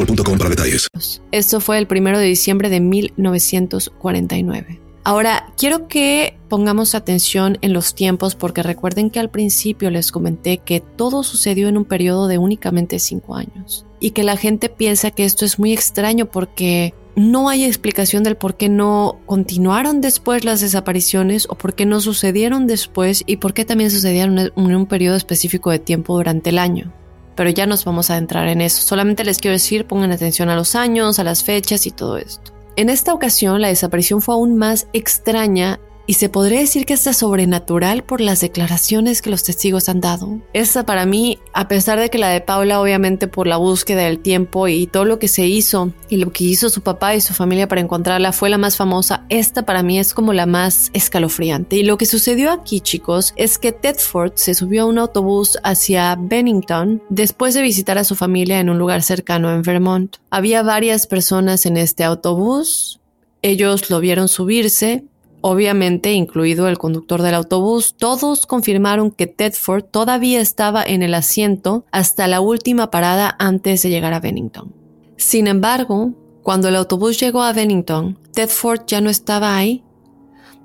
boostmobile.com 0.05 0.37
para 0.37 0.49
detalles. 0.49 0.87
Esto 1.31 1.59
fue 1.59 1.77
el 1.77 1.87
primero 1.87 2.19
de 2.19 2.25
diciembre 2.25 2.69
de 2.69 2.79
1949. 2.79 4.79
Ahora, 5.03 5.51
quiero 5.57 5.87
que 5.87 6.37
pongamos 6.47 6.93
atención 6.93 7.57
en 7.61 7.73
los 7.73 7.95
tiempos 7.95 8.35
porque 8.35 8.61
recuerden 8.61 9.09
que 9.09 9.19
al 9.19 9.31
principio 9.31 9.89
les 9.89 10.11
comenté 10.11 10.59
que 10.59 10.79
todo 10.79 11.23
sucedió 11.23 11.69
en 11.69 11.77
un 11.77 11.85
periodo 11.85 12.27
de 12.27 12.37
únicamente 12.37 12.99
cinco 12.99 13.35
años 13.35 13.87
y 13.99 14.11
que 14.11 14.23
la 14.23 14.37
gente 14.37 14.69
piensa 14.69 15.09
que 15.09 15.25
esto 15.25 15.43
es 15.43 15.57
muy 15.57 15.73
extraño 15.73 16.27
porque 16.27 16.93
no 17.15 17.49
hay 17.49 17.63
explicación 17.63 18.23
del 18.23 18.37
por 18.37 18.57
qué 18.57 18.69
no 18.69 19.19
continuaron 19.25 20.01
después 20.01 20.45
las 20.45 20.61
desapariciones 20.61 21.47
o 21.49 21.55
por 21.55 21.73
qué 21.73 21.87
no 21.87 21.99
sucedieron 21.99 22.67
después 22.67 23.23
y 23.25 23.37
por 23.37 23.55
qué 23.55 23.65
también 23.65 23.89
sucedieron 23.89 24.37
en 24.37 24.51
un 24.55 24.85
periodo 24.85 25.17
específico 25.17 25.71
de 25.71 25.79
tiempo 25.79 26.15
durante 26.15 26.51
el 26.51 26.59
año 26.59 26.93
pero 27.41 27.49
ya 27.49 27.65
nos 27.65 27.85
vamos 27.85 28.11
a 28.11 28.13
adentrar 28.13 28.47
en 28.49 28.61
eso. 28.61 28.83
Solamente 28.83 29.23
les 29.23 29.39
quiero 29.39 29.53
decir, 29.53 29.87
pongan 29.87 30.11
atención 30.11 30.49
a 30.49 30.55
los 30.55 30.75
años, 30.75 31.17
a 31.17 31.23
las 31.23 31.43
fechas 31.43 31.87
y 31.87 31.89
todo 31.89 32.17
esto. 32.17 32.53
En 32.75 32.87
esta 32.87 33.15
ocasión, 33.15 33.61
la 33.61 33.69
desaparición 33.69 34.21
fue 34.21 34.35
aún 34.35 34.57
más 34.57 34.85
extraña 34.93 35.79
y 36.11 36.15
se 36.15 36.27
podría 36.27 36.59
decir 36.59 36.85
que 36.85 36.93
está 36.93 37.13
sobrenatural 37.13 38.03
por 38.03 38.19
las 38.19 38.41
declaraciones 38.41 39.21
que 39.21 39.29
los 39.29 39.45
testigos 39.45 39.87
han 39.87 40.01
dado. 40.01 40.41
Esta 40.51 40.85
para 40.85 41.05
mí, 41.05 41.39
a 41.53 41.69
pesar 41.69 42.01
de 42.01 42.09
que 42.09 42.17
la 42.17 42.27
de 42.27 42.41
Paula 42.41 42.81
obviamente 42.81 43.29
por 43.29 43.47
la 43.47 43.55
búsqueda 43.55 44.01
del 44.01 44.19
tiempo 44.19 44.67
y 44.67 44.87
todo 44.87 45.05
lo 45.05 45.19
que 45.19 45.29
se 45.29 45.47
hizo 45.47 45.93
y 46.09 46.17
lo 46.17 46.33
que 46.33 46.43
hizo 46.43 46.69
su 46.69 46.81
papá 46.81 47.15
y 47.15 47.21
su 47.21 47.33
familia 47.33 47.69
para 47.69 47.79
encontrarla 47.79 48.33
fue 48.33 48.49
la 48.49 48.57
más 48.57 48.75
famosa, 48.75 49.25
esta 49.29 49.65
para 49.65 49.83
mí 49.83 49.99
es 49.99 50.13
como 50.13 50.33
la 50.33 50.45
más 50.45 50.89
escalofriante. 50.91 51.77
Y 51.77 51.83
lo 51.83 51.97
que 51.97 52.05
sucedió 52.05 52.51
aquí 52.51 52.81
chicos 52.81 53.31
es 53.37 53.57
que 53.57 53.71
Tedford 53.71 54.33
se 54.35 54.53
subió 54.53 54.83
a 54.83 54.87
un 54.87 54.97
autobús 54.97 55.59
hacia 55.63 56.17
Bennington 56.19 57.01
después 57.07 57.53
de 57.53 57.61
visitar 57.61 57.97
a 57.97 58.03
su 58.03 58.15
familia 58.17 58.59
en 58.59 58.69
un 58.69 58.77
lugar 58.77 59.01
cercano 59.01 59.49
en 59.49 59.61
Vermont. 59.61 60.17
Había 60.29 60.61
varias 60.61 61.07
personas 61.07 61.65
en 61.65 61.77
este 61.77 62.03
autobús, 62.03 62.99
ellos 63.43 63.89
lo 63.89 64.01
vieron 64.01 64.27
subirse, 64.27 65.05
obviamente 65.41 66.13
incluido 66.13 66.67
el 66.67 66.77
conductor 66.77 67.21
del 67.21 67.35
autobús, 67.35 67.95
todos 67.97 68.45
confirmaron 68.45 69.11
que 69.11 69.27
Tedford 69.27 69.83
todavía 69.83 70.39
estaba 70.39 70.83
en 70.83 71.03
el 71.03 71.13
asiento 71.13 71.85
hasta 71.91 72.27
la 72.27 72.41
última 72.41 72.91
parada 72.91 73.35
antes 73.39 73.81
de 73.81 73.89
llegar 73.89 74.13
a 74.13 74.19
Bennington. 74.19 74.73
Sin 75.17 75.47
embargo, 75.47 76.13
cuando 76.43 76.69
el 76.69 76.75
autobús 76.75 77.19
llegó 77.19 77.43
a 77.43 77.53
Bennington, 77.53 78.17
Tedford 78.33 78.81
ya 78.87 79.01
no 79.01 79.09
estaba 79.09 79.57
ahí. 79.57 79.83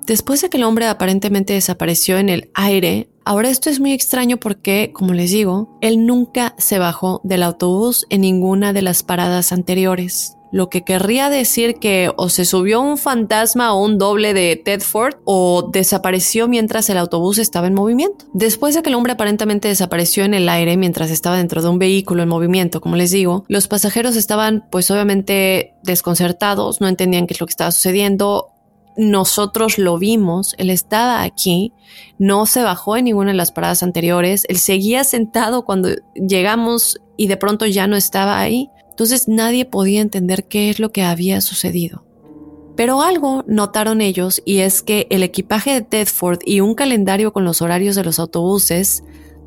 Después 0.05 0.41
de 0.41 0.49
que 0.49 0.57
el 0.57 0.63
hombre 0.63 0.87
aparentemente 0.87 1.53
desapareció 1.53 2.17
en 2.17 2.29
el 2.29 2.49
aire, 2.53 3.09
ahora 3.25 3.49
esto 3.49 3.69
es 3.69 3.79
muy 3.79 3.91
extraño 3.91 4.37
porque, 4.37 4.91
como 4.93 5.13
les 5.13 5.31
digo, 5.31 5.77
él 5.81 6.05
nunca 6.05 6.55
se 6.57 6.79
bajó 6.79 7.19
del 7.25 7.43
autobús 7.43 8.05
en 8.09 8.21
ninguna 8.21 8.71
de 8.71 8.81
las 8.83 9.03
paradas 9.03 9.51
anteriores 9.51 10.36
lo 10.51 10.69
que 10.69 10.83
querría 10.83 11.29
decir 11.29 11.75
que 11.75 12.11
o 12.15 12.29
se 12.29 12.45
subió 12.45 12.81
un 12.81 12.97
fantasma 12.97 13.73
o 13.73 13.83
un 13.83 13.97
doble 13.97 14.33
de 14.33 14.55
Tedford 14.63 15.15
o 15.25 15.69
desapareció 15.71 16.47
mientras 16.47 16.89
el 16.89 16.97
autobús 16.97 17.37
estaba 17.37 17.67
en 17.67 17.73
movimiento. 17.73 18.25
Después 18.33 18.75
de 18.75 18.81
que 18.81 18.89
el 18.89 18.95
hombre 18.95 19.13
aparentemente 19.13 19.67
desapareció 19.67 20.23
en 20.23 20.33
el 20.33 20.49
aire 20.49 20.77
mientras 20.77 21.11
estaba 21.11 21.37
dentro 21.37 21.61
de 21.61 21.69
un 21.69 21.79
vehículo 21.79 22.23
en 22.23 22.29
movimiento, 22.29 22.81
como 22.81 22.95
les 22.95 23.11
digo, 23.11 23.45
los 23.47 23.67
pasajeros 23.67 24.15
estaban 24.15 24.65
pues 24.71 24.89
obviamente 24.91 25.73
desconcertados, 25.83 26.81
no 26.81 26.87
entendían 26.87 27.27
qué 27.27 27.33
es 27.33 27.39
lo 27.39 27.47
que 27.47 27.51
estaba 27.51 27.71
sucediendo. 27.71 28.53
Nosotros 28.99 29.77
lo 29.77 29.99
vimos, 29.99 30.55
él 30.57 30.71
estaba 30.71 31.21
aquí, 31.21 31.71
no 32.17 32.47
se 32.47 32.63
bajó 32.63 32.97
en 32.97 33.05
ninguna 33.05 33.29
de 33.29 33.37
las 33.37 33.51
paradas 33.51 33.83
anteriores, 33.83 34.43
él 34.49 34.57
seguía 34.57 35.03
sentado 35.03 35.65
cuando 35.65 35.89
llegamos 36.15 36.99
y 37.15 37.27
de 37.27 37.37
pronto 37.37 37.67
ya 37.67 37.85
no 37.85 37.95
estaba 37.95 38.39
ahí. 38.39 38.71
Entonces 38.97 39.27
nadie 39.27 39.63
podía 39.63 40.01
entender 40.01 40.45
qué 40.45 40.71
es 40.71 40.79
lo 40.79 40.91
que 40.91 41.03
había 41.03 41.39
sucedido. 41.41 42.03
Pero 42.75 43.03
algo 43.03 43.43
notaron 43.45 44.01
ellos 44.01 44.41
y 44.43 44.61
es 44.61 44.81
que 44.81 45.05
el 45.11 45.21
equipaje 45.21 45.71
de 45.71 45.81
Tedford 45.81 46.39
y 46.43 46.61
un 46.61 46.73
calendario 46.73 47.31
con 47.31 47.45
los 47.45 47.61
horarios 47.61 47.95
de 47.95 48.03
los 48.03 48.17
autobuses 48.17 49.03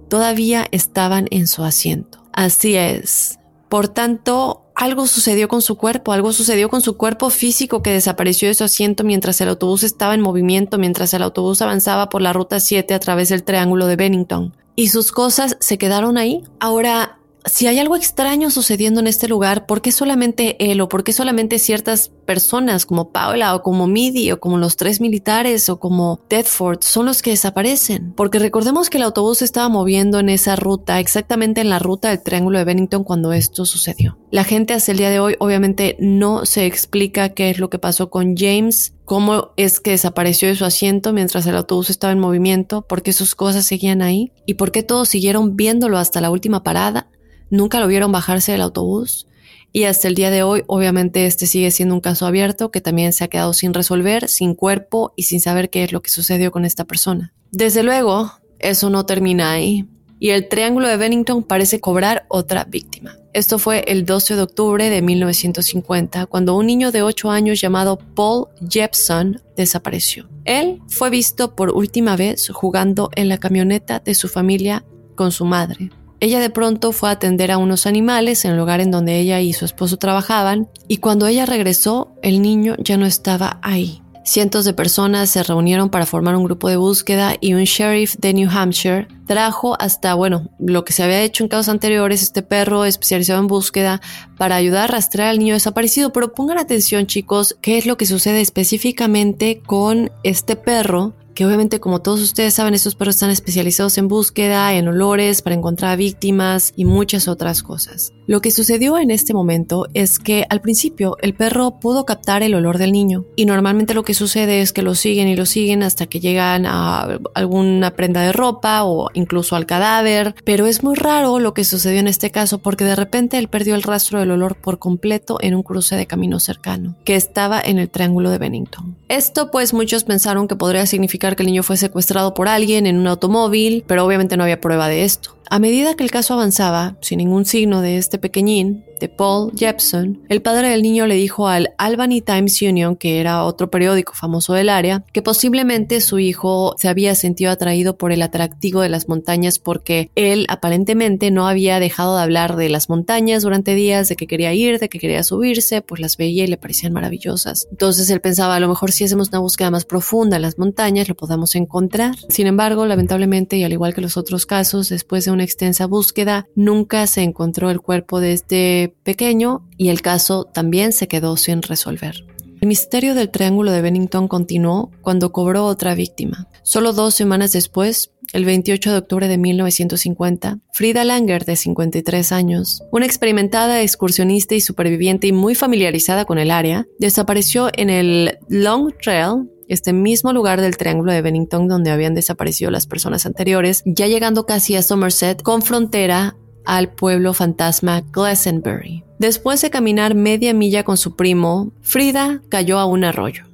todavía 0.08 0.68
estaban 0.70 1.26
en 1.32 1.48
su 1.48 1.64
asiento. 1.64 2.22
Así 2.32 2.76
es. 2.76 3.40
Por 3.68 3.88
tanto, 3.88 4.70
algo 4.76 5.08
sucedió 5.08 5.48
con 5.48 5.62
su 5.62 5.74
cuerpo, 5.76 6.12
algo 6.12 6.32
sucedió 6.32 6.68
con 6.68 6.80
su 6.80 6.96
cuerpo 6.96 7.28
físico 7.28 7.82
que 7.82 7.90
desapareció 7.90 8.46
de 8.46 8.54
su 8.54 8.62
asiento 8.62 9.02
mientras 9.02 9.40
el 9.40 9.48
autobús 9.48 9.82
estaba 9.82 10.14
en 10.14 10.20
movimiento, 10.20 10.78
mientras 10.78 11.12
el 11.12 11.22
autobús 11.22 11.60
avanzaba 11.60 12.08
por 12.08 12.22
la 12.22 12.32
ruta 12.32 12.60
7 12.60 12.94
a 12.94 13.00
través 13.00 13.30
del 13.30 13.42
triángulo 13.42 13.88
de 13.88 13.96
Bennington. 13.96 14.56
Y 14.76 14.90
sus 14.90 15.10
cosas 15.10 15.56
se 15.58 15.76
quedaron 15.76 16.18
ahí. 16.18 16.44
Ahora, 16.60 17.19
si 17.46 17.66
hay 17.66 17.78
algo 17.78 17.96
extraño 17.96 18.50
sucediendo 18.50 19.00
en 19.00 19.06
este 19.06 19.28
lugar, 19.28 19.66
¿por 19.66 19.80
qué 19.80 19.92
solamente 19.92 20.70
él 20.70 20.80
o 20.80 20.88
por 20.88 21.04
qué 21.04 21.12
solamente 21.12 21.58
ciertas 21.58 22.10
personas 22.26 22.86
como 22.86 23.10
Paula 23.10 23.54
o 23.54 23.62
como 23.62 23.86
Midi 23.86 24.30
o 24.30 24.40
como 24.40 24.58
los 24.58 24.76
tres 24.76 25.00
militares 25.00 25.68
o 25.68 25.80
como 25.80 26.20
Tedford 26.28 26.80
son 26.82 27.06
los 27.06 27.22
que 27.22 27.30
desaparecen? 27.30 28.12
Porque 28.14 28.38
recordemos 28.38 28.90
que 28.90 28.98
el 28.98 29.04
autobús 29.04 29.42
estaba 29.42 29.68
moviendo 29.68 30.18
en 30.18 30.28
esa 30.28 30.54
ruta, 30.56 31.00
exactamente 31.00 31.60
en 31.60 31.70
la 31.70 31.78
ruta 31.78 32.10
del 32.10 32.22
Triángulo 32.22 32.58
de 32.58 32.64
Bennington 32.64 33.04
cuando 33.04 33.32
esto 33.32 33.64
sucedió. 33.64 34.18
La 34.30 34.44
gente 34.44 34.74
hasta 34.74 34.92
el 34.92 34.98
día 34.98 35.10
de 35.10 35.20
hoy 35.20 35.36
obviamente 35.38 35.96
no 35.98 36.46
se 36.46 36.66
explica 36.66 37.30
qué 37.30 37.50
es 37.50 37.58
lo 37.58 37.70
que 37.70 37.78
pasó 37.78 38.10
con 38.10 38.36
James, 38.36 38.94
cómo 39.04 39.52
es 39.56 39.80
que 39.80 39.92
desapareció 39.92 40.48
de 40.48 40.56
su 40.56 40.64
asiento 40.64 41.12
mientras 41.12 41.46
el 41.46 41.56
autobús 41.56 41.90
estaba 41.90 42.12
en 42.12 42.20
movimiento, 42.20 42.82
por 42.82 43.02
qué 43.02 43.12
sus 43.12 43.34
cosas 43.34 43.64
seguían 43.64 44.02
ahí 44.02 44.32
y 44.46 44.54
por 44.54 44.70
qué 44.70 44.82
todos 44.82 45.08
siguieron 45.08 45.56
viéndolo 45.56 45.98
hasta 45.98 46.20
la 46.20 46.30
última 46.30 46.62
parada 46.62 47.08
nunca 47.50 47.80
lo 47.80 47.86
vieron 47.86 48.12
bajarse 48.12 48.52
del 48.52 48.62
autobús 48.62 49.26
y 49.72 49.84
hasta 49.84 50.08
el 50.08 50.14
día 50.14 50.30
de 50.30 50.42
hoy 50.42 50.64
obviamente 50.66 51.26
este 51.26 51.46
sigue 51.46 51.70
siendo 51.70 51.94
un 51.94 52.00
caso 52.00 52.26
abierto 52.26 52.70
que 52.70 52.80
también 52.80 53.12
se 53.12 53.24
ha 53.24 53.28
quedado 53.28 53.52
sin 53.52 53.74
resolver, 53.74 54.28
sin 54.28 54.54
cuerpo 54.54 55.12
y 55.16 55.24
sin 55.24 55.40
saber 55.40 55.70
qué 55.70 55.84
es 55.84 55.92
lo 55.92 56.02
que 56.02 56.10
sucedió 56.10 56.50
con 56.50 56.64
esta 56.64 56.84
persona. 56.84 57.32
Desde 57.52 57.82
luego, 57.82 58.32
eso 58.58 58.90
no 58.90 59.06
termina 59.06 59.52
ahí 59.52 59.86
y 60.20 60.30
el 60.30 60.48
Triángulo 60.48 60.86
de 60.86 60.98
Bennington 60.98 61.42
parece 61.42 61.80
cobrar 61.80 62.26
otra 62.28 62.64
víctima. 62.64 63.16
Esto 63.32 63.58
fue 63.58 63.84
el 63.88 64.04
12 64.04 64.36
de 64.36 64.42
octubre 64.42 64.90
de 64.90 65.02
1950, 65.02 66.26
cuando 66.26 66.56
un 66.56 66.66
niño 66.66 66.92
de 66.92 67.02
8 67.02 67.30
años 67.30 67.60
llamado 67.60 67.98
Paul 68.14 68.48
Jepson 68.68 69.40
desapareció. 69.56 70.28
Él 70.44 70.80
fue 70.88 71.10
visto 71.10 71.54
por 71.54 71.70
última 71.70 72.16
vez 72.16 72.48
jugando 72.52 73.08
en 73.14 73.28
la 73.28 73.38
camioneta 73.38 74.00
de 74.00 74.14
su 74.14 74.28
familia 74.28 74.84
con 75.14 75.32
su 75.32 75.44
madre. 75.44 75.90
Ella 76.20 76.38
de 76.38 76.50
pronto 76.50 76.92
fue 76.92 77.08
a 77.08 77.12
atender 77.12 77.50
a 77.50 77.56
unos 77.56 77.86
animales 77.86 78.44
en 78.44 78.52
el 78.52 78.58
lugar 78.58 78.80
en 78.80 78.90
donde 78.90 79.18
ella 79.18 79.40
y 79.40 79.54
su 79.54 79.64
esposo 79.64 79.96
trabajaban, 79.96 80.68
y 80.86 80.98
cuando 80.98 81.26
ella 81.26 81.46
regresó, 81.46 82.12
el 82.22 82.42
niño 82.42 82.76
ya 82.78 82.98
no 82.98 83.06
estaba 83.06 83.58
ahí. 83.62 84.02
Cientos 84.22 84.66
de 84.66 84.74
personas 84.74 85.30
se 85.30 85.42
reunieron 85.42 85.88
para 85.88 86.04
formar 86.04 86.36
un 86.36 86.44
grupo 86.44 86.68
de 86.68 86.76
búsqueda 86.76 87.36
y 87.40 87.54
un 87.54 87.64
sheriff 87.64 88.16
de 88.18 88.34
New 88.34 88.50
Hampshire 88.50 89.08
trajo 89.26 89.80
hasta, 89.80 90.12
bueno, 90.12 90.50
lo 90.58 90.84
que 90.84 90.92
se 90.92 91.02
había 91.02 91.22
hecho 91.22 91.42
en 91.42 91.48
casos 91.48 91.70
anteriores, 91.70 92.22
este 92.22 92.42
perro 92.42 92.84
especializado 92.84 93.40
en 93.40 93.46
búsqueda 93.46 94.02
para 94.36 94.56
ayudar 94.56 94.84
a 94.84 94.92
rastrear 94.92 95.30
al 95.30 95.38
niño 95.38 95.54
desaparecido. 95.54 96.12
Pero 96.12 96.34
pongan 96.34 96.58
atención 96.58 97.06
chicos, 97.06 97.56
qué 97.62 97.78
es 97.78 97.86
lo 97.86 97.96
que 97.96 98.04
sucede 98.04 98.42
específicamente 98.42 99.62
con 99.64 100.12
este 100.22 100.54
perro 100.54 101.14
que 101.34 101.46
obviamente 101.46 101.80
como 101.80 102.02
todos 102.02 102.20
ustedes 102.20 102.54
saben, 102.54 102.74
estos 102.74 102.94
perros 102.94 103.16
están 103.16 103.30
especializados 103.30 103.98
en 103.98 104.08
búsqueda, 104.08 104.74
en 104.74 104.88
olores, 104.88 105.42
para 105.42 105.54
encontrar 105.54 105.96
víctimas 105.96 106.72
y 106.76 106.84
muchas 106.84 107.28
otras 107.28 107.62
cosas. 107.62 108.12
Lo 108.30 108.40
que 108.40 108.52
sucedió 108.52 108.96
en 108.96 109.10
este 109.10 109.34
momento 109.34 109.88
es 109.92 110.20
que 110.20 110.46
al 110.50 110.60
principio 110.60 111.16
el 111.20 111.34
perro 111.34 111.80
pudo 111.80 112.06
captar 112.06 112.44
el 112.44 112.54
olor 112.54 112.78
del 112.78 112.92
niño 112.92 113.24
y 113.34 113.44
normalmente 113.44 113.92
lo 113.92 114.04
que 114.04 114.14
sucede 114.14 114.60
es 114.60 114.72
que 114.72 114.82
lo 114.82 114.94
siguen 114.94 115.26
y 115.26 115.34
lo 115.34 115.46
siguen 115.46 115.82
hasta 115.82 116.06
que 116.06 116.20
llegan 116.20 116.64
a 116.64 117.18
alguna 117.34 117.96
prenda 117.96 118.22
de 118.22 118.30
ropa 118.30 118.84
o 118.84 119.10
incluso 119.14 119.56
al 119.56 119.66
cadáver, 119.66 120.36
pero 120.44 120.66
es 120.66 120.84
muy 120.84 120.94
raro 120.94 121.40
lo 121.40 121.54
que 121.54 121.64
sucedió 121.64 121.98
en 121.98 122.06
este 122.06 122.30
caso 122.30 122.58
porque 122.58 122.84
de 122.84 122.94
repente 122.94 123.36
él 123.36 123.48
perdió 123.48 123.74
el 123.74 123.82
rastro 123.82 124.20
del 124.20 124.30
olor 124.30 124.54
por 124.54 124.78
completo 124.78 125.38
en 125.40 125.56
un 125.56 125.64
cruce 125.64 125.96
de 125.96 126.06
camino 126.06 126.38
cercano, 126.38 126.94
que 127.02 127.16
estaba 127.16 127.60
en 127.60 127.80
el 127.80 127.90
triángulo 127.90 128.30
de 128.30 128.38
Bennington. 128.38 128.94
Esto 129.08 129.50
pues 129.50 129.74
muchos 129.74 130.04
pensaron 130.04 130.46
que 130.46 130.54
podría 130.54 130.86
significar 130.86 131.34
que 131.34 131.42
el 131.42 131.48
niño 131.48 131.64
fue 131.64 131.76
secuestrado 131.76 132.32
por 132.32 132.46
alguien 132.46 132.86
en 132.86 132.96
un 132.96 133.08
automóvil, 133.08 133.82
pero 133.88 134.06
obviamente 134.06 134.36
no 134.36 134.44
había 134.44 134.60
prueba 134.60 134.86
de 134.86 135.02
esto. 135.02 135.39
A 135.52 135.58
medida 135.58 135.96
que 135.96 136.04
el 136.04 136.12
caso 136.12 136.34
avanzaba, 136.34 136.94
sin 137.00 137.18
ningún 137.18 137.44
signo 137.44 137.80
de 137.80 137.98
este 137.98 138.18
pequeñín, 138.18 138.84
Paul 139.08 139.52
Jepson, 139.54 140.22
el 140.28 140.42
padre 140.42 140.68
del 140.68 140.82
niño 140.82 141.06
le 141.06 141.14
dijo 141.14 141.48
al 141.48 141.74
Albany 141.78 142.20
Times 142.20 142.60
Union, 142.62 142.96
que 142.96 143.20
era 143.20 143.44
otro 143.44 143.70
periódico 143.70 144.12
famoso 144.14 144.52
del 144.52 144.68
área, 144.68 145.04
que 145.12 145.22
posiblemente 145.22 146.00
su 146.00 146.18
hijo 146.18 146.74
se 146.78 146.88
había 146.88 147.14
sentido 147.14 147.50
atraído 147.50 147.96
por 147.96 148.12
el 148.12 148.22
atractivo 148.22 148.80
de 148.80 148.88
las 148.88 149.08
montañas 149.08 149.58
porque 149.58 150.10
él 150.14 150.46
aparentemente 150.48 151.30
no 151.30 151.46
había 151.46 151.80
dejado 151.80 152.16
de 152.16 152.22
hablar 152.22 152.56
de 152.56 152.68
las 152.68 152.88
montañas 152.88 153.42
durante 153.42 153.74
días, 153.74 154.08
de 154.08 154.16
que 154.16 154.26
quería 154.26 154.52
ir, 154.54 154.78
de 154.78 154.88
que 154.88 154.98
quería 154.98 155.22
subirse, 155.22 155.82
pues 155.82 156.00
las 156.00 156.16
veía 156.16 156.44
y 156.44 156.48
le 156.48 156.56
parecían 156.56 156.92
maravillosas. 156.92 157.66
Entonces 157.70 158.10
él 158.10 158.20
pensaba, 158.20 158.56
a 158.56 158.60
lo 158.60 158.68
mejor 158.68 158.92
si 158.92 159.04
hacemos 159.04 159.28
una 159.28 159.38
búsqueda 159.38 159.70
más 159.70 159.84
profunda 159.84 160.36
en 160.36 160.42
las 160.42 160.58
montañas, 160.58 161.08
lo 161.08 161.14
podamos 161.14 161.54
encontrar. 161.54 162.16
Sin 162.28 162.46
embargo, 162.46 162.86
lamentablemente, 162.86 163.56
y 163.56 163.64
al 163.64 163.72
igual 163.72 163.94
que 163.94 164.00
los 164.00 164.16
otros 164.16 164.46
casos, 164.46 164.88
después 164.88 165.24
de 165.24 165.30
una 165.30 165.44
extensa 165.44 165.86
búsqueda, 165.86 166.46
nunca 166.54 167.06
se 167.06 167.22
encontró 167.22 167.70
el 167.70 167.80
cuerpo 167.80 168.20
de 168.20 168.32
este 168.32 168.89
pequeño 168.90 169.68
y 169.76 169.88
el 169.88 170.02
caso 170.02 170.44
también 170.44 170.92
se 170.92 171.08
quedó 171.08 171.36
sin 171.36 171.62
resolver. 171.62 172.24
El 172.60 172.68
misterio 172.68 173.14
del 173.14 173.30
Triángulo 173.30 173.72
de 173.72 173.80
Bennington 173.80 174.28
continuó 174.28 174.90
cuando 175.00 175.32
cobró 175.32 175.64
otra 175.64 175.94
víctima. 175.94 176.46
Solo 176.62 176.92
dos 176.92 177.14
semanas 177.14 177.52
después, 177.52 178.12
el 178.34 178.44
28 178.44 178.92
de 178.92 178.98
octubre 178.98 179.28
de 179.28 179.38
1950, 179.38 180.58
Frida 180.74 181.04
Langer, 181.04 181.46
de 181.46 181.56
53 181.56 182.32
años, 182.32 182.82
una 182.92 183.06
experimentada 183.06 183.80
excursionista 183.80 184.54
y 184.54 184.60
superviviente 184.60 185.26
y 185.26 185.32
muy 185.32 185.54
familiarizada 185.54 186.26
con 186.26 186.38
el 186.38 186.50
área, 186.50 186.86
desapareció 186.98 187.70
en 187.72 187.88
el 187.88 188.38
Long 188.48 188.92
Trail 189.02 189.48
este 189.68 189.92
mismo 189.94 190.32
lugar 190.34 190.60
del 190.60 190.76
Triángulo 190.76 191.12
de 191.12 191.22
Bennington 191.22 191.66
donde 191.66 191.90
habían 191.90 192.14
desaparecido 192.14 192.70
las 192.70 192.86
personas 192.86 193.24
anteriores, 193.24 193.82
ya 193.86 194.06
llegando 194.06 194.44
casi 194.44 194.76
a 194.76 194.82
Somerset 194.82 195.42
con 195.42 195.62
frontera 195.62 196.36
al 196.64 196.90
pueblo 196.90 197.34
fantasma 197.34 198.02
Glastonbury. 198.12 199.04
Después 199.18 199.60
de 199.60 199.70
caminar 199.70 200.14
media 200.14 200.54
milla 200.54 200.82
con 200.82 200.96
su 200.96 201.16
primo, 201.16 201.72
Frida 201.82 202.40
cayó 202.48 202.78
a 202.78 202.86
un 202.86 203.04
arroyo. 203.04 203.44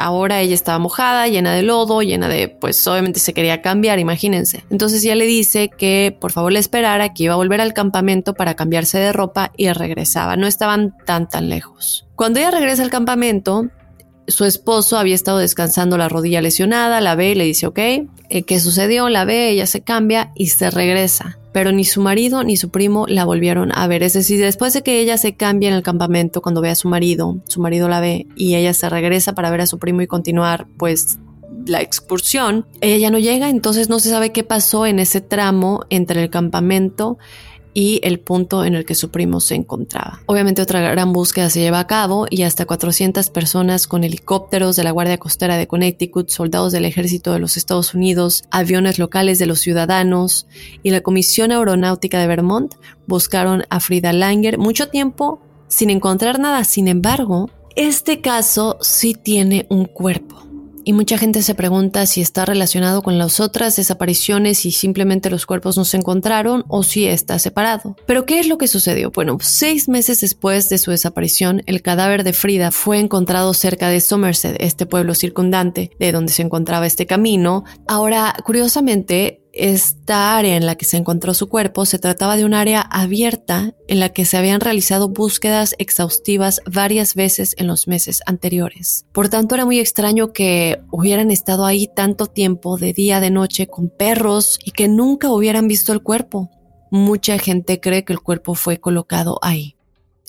Ahora 0.00 0.40
ella 0.40 0.54
estaba 0.54 0.78
mojada, 0.78 1.26
llena 1.26 1.52
de 1.52 1.62
lodo, 1.62 2.02
llena 2.02 2.28
de, 2.28 2.48
pues 2.48 2.86
obviamente 2.86 3.18
se 3.18 3.34
quería 3.34 3.62
cambiar, 3.62 3.98
imagínense. 3.98 4.64
Entonces 4.70 5.04
ella 5.04 5.16
le 5.16 5.26
dice 5.26 5.70
que 5.76 6.16
por 6.20 6.30
favor 6.30 6.52
le 6.52 6.60
esperara, 6.60 7.12
que 7.14 7.24
iba 7.24 7.34
a 7.34 7.36
volver 7.36 7.60
al 7.60 7.74
campamento 7.74 8.34
para 8.34 8.54
cambiarse 8.54 8.98
de 8.98 9.12
ropa 9.12 9.50
y 9.56 9.72
regresaba. 9.72 10.36
No 10.36 10.46
estaban 10.46 10.94
tan 11.04 11.28
tan 11.28 11.48
lejos. 11.48 12.06
Cuando 12.14 12.38
ella 12.38 12.52
regresa 12.52 12.84
al 12.84 12.90
campamento, 12.90 13.70
su 14.28 14.44
esposo 14.44 14.98
había 14.98 15.14
estado 15.14 15.38
descansando 15.38 15.96
la 15.98 16.08
rodilla 16.08 16.40
lesionada, 16.40 17.00
la 17.00 17.14
ve 17.14 17.30
y 17.30 17.34
le 17.34 17.44
dice, 17.44 17.66
ok, 17.66 17.78
eh, 17.78 18.42
¿qué 18.46 18.60
sucedió? 18.60 19.08
La 19.08 19.24
ve, 19.24 19.50
ella 19.50 19.66
se 19.66 19.80
cambia 19.80 20.32
y 20.34 20.48
se 20.48 20.70
regresa. 20.70 21.38
Pero 21.52 21.72
ni 21.72 21.84
su 21.84 22.02
marido 22.02 22.44
ni 22.44 22.56
su 22.56 22.70
primo 22.70 23.06
la 23.08 23.24
volvieron 23.24 23.72
a 23.74 23.86
ver. 23.86 24.02
Es 24.02 24.12
decir, 24.12 24.40
después 24.40 24.74
de 24.74 24.82
que 24.82 25.00
ella 25.00 25.16
se 25.18 25.34
cambia 25.34 25.70
en 25.70 25.74
el 25.74 25.82
campamento, 25.82 26.42
cuando 26.42 26.60
ve 26.60 26.68
a 26.70 26.74
su 26.74 26.88
marido, 26.88 27.38
su 27.48 27.60
marido 27.60 27.88
la 27.88 28.00
ve 28.00 28.26
y 28.36 28.54
ella 28.54 28.74
se 28.74 28.88
regresa 28.88 29.34
para 29.34 29.50
ver 29.50 29.62
a 29.62 29.66
su 29.66 29.78
primo 29.78 30.02
y 30.02 30.06
continuar, 30.06 30.66
pues 30.76 31.18
la 31.66 31.80
excursión, 31.80 32.66
ella 32.80 32.98
ya 32.98 33.10
no 33.10 33.18
llega, 33.18 33.48
entonces 33.48 33.88
no 33.88 33.98
se 33.98 34.10
sabe 34.10 34.32
qué 34.32 34.44
pasó 34.44 34.86
en 34.86 34.98
ese 34.98 35.20
tramo 35.20 35.80
entre 35.90 36.22
el 36.22 36.30
campamento 36.30 37.18
y 37.78 38.00
el 38.02 38.18
punto 38.18 38.64
en 38.64 38.74
el 38.74 38.84
que 38.84 38.96
su 38.96 39.12
primo 39.12 39.38
se 39.38 39.54
encontraba. 39.54 40.20
Obviamente 40.26 40.60
otra 40.60 40.80
gran 40.80 41.12
búsqueda 41.12 41.48
se 41.48 41.60
lleva 41.60 41.78
a 41.78 41.86
cabo 41.86 42.26
y 42.28 42.42
hasta 42.42 42.66
400 42.66 43.30
personas 43.30 43.86
con 43.86 44.02
helicópteros 44.02 44.74
de 44.74 44.82
la 44.82 44.90
Guardia 44.90 45.18
Costera 45.18 45.56
de 45.56 45.68
Connecticut, 45.68 46.28
soldados 46.28 46.72
del 46.72 46.86
ejército 46.86 47.32
de 47.32 47.38
los 47.38 47.56
Estados 47.56 47.94
Unidos, 47.94 48.42
aviones 48.50 48.98
locales 48.98 49.38
de 49.38 49.46
los 49.46 49.60
ciudadanos 49.60 50.48
y 50.82 50.90
la 50.90 51.02
Comisión 51.02 51.52
Aeronáutica 51.52 52.18
de 52.18 52.26
Vermont 52.26 52.74
buscaron 53.06 53.62
a 53.70 53.78
Frida 53.78 54.12
Langer 54.12 54.58
mucho 54.58 54.88
tiempo 54.88 55.40
sin 55.68 55.90
encontrar 55.90 56.40
nada. 56.40 56.64
Sin 56.64 56.88
embargo, 56.88 57.48
este 57.76 58.20
caso 58.20 58.78
sí 58.80 59.14
tiene 59.14 59.66
un 59.70 59.84
cuerpo 59.84 60.47
y 60.88 60.94
mucha 60.94 61.18
gente 61.18 61.42
se 61.42 61.54
pregunta 61.54 62.06
si 62.06 62.22
está 62.22 62.46
relacionado 62.46 63.02
con 63.02 63.18
las 63.18 63.40
otras 63.40 63.76
desapariciones 63.76 64.64
y 64.64 64.72
simplemente 64.72 65.28
los 65.28 65.44
cuerpos 65.44 65.76
no 65.76 65.84
se 65.84 65.98
encontraron 65.98 66.64
o 66.66 66.82
si 66.82 67.06
está 67.06 67.38
separado. 67.38 67.94
Pero 68.06 68.24
¿qué 68.24 68.38
es 68.38 68.48
lo 68.48 68.56
que 68.56 68.68
sucedió? 68.68 69.10
Bueno, 69.10 69.36
seis 69.38 69.86
meses 69.90 70.22
después 70.22 70.70
de 70.70 70.78
su 70.78 70.90
desaparición, 70.90 71.62
el 71.66 71.82
cadáver 71.82 72.24
de 72.24 72.32
Frida 72.32 72.70
fue 72.70 73.00
encontrado 73.00 73.52
cerca 73.52 73.90
de 73.90 74.00
Somerset, 74.00 74.56
este 74.60 74.86
pueblo 74.86 75.14
circundante 75.14 75.90
de 76.00 76.10
donde 76.10 76.32
se 76.32 76.40
encontraba 76.40 76.86
este 76.86 77.04
camino. 77.04 77.64
Ahora, 77.86 78.34
curiosamente, 78.46 79.42
esta 79.58 80.36
área 80.36 80.56
en 80.56 80.66
la 80.66 80.76
que 80.76 80.84
se 80.84 80.96
encontró 80.96 81.34
su 81.34 81.48
cuerpo 81.48 81.84
se 81.84 81.98
trataba 81.98 82.36
de 82.36 82.44
un 82.44 82.54
área 82.54 82.80
abierta 82.80 83.74
en 83.88 83.98
la 83.98 84.10
que 84.10 84.24
se 84.24 84.36
habían 84.36 84.60
realizado 84.60 85.08
búsquedas 85.08 85.74
exhaustivas 85.78 86.62
varias 86.64 87.14
veces 87.14 87.54
en 87.58 87.66
los 87.66 87.88
meses 87.88 88.22
anteriores. 88.26 89.04
Por 89.12 89.28
tanto, 89.28 89.56
era 89.56 89.64
muy 89.64 89.80
extraño 89.80 90.32
que 90.32 90.80
hubieran 90.90 91.30
estado 91.30 91.66
ahí 91.66 91.90
tanto 91.94 92.26
tiempo, 92.26 92.78
de 92.78 92.92
día, 92.92 93.20
de 93.20 93.30
noche, 93.30 93.66
con 93.66 93.88
perros 93.88 94.58
y 94.64 94.70
que 94.70 94.86
nunca 94.86 95.30
hubieran 95.30 95.66
visto 95.66 95.92
el 95.92 96.02
cuerpo. 96.02 96.50
Mucha 96.90 97.38
gente 97.38 97.80
cree 97.80 98.04
que 98.04 98.12
el 98.12 98.20
cuerpo 98.20 98.54
fue 98.54 98.78
colocado 98.78 99.38
ahí. 99.42 99.76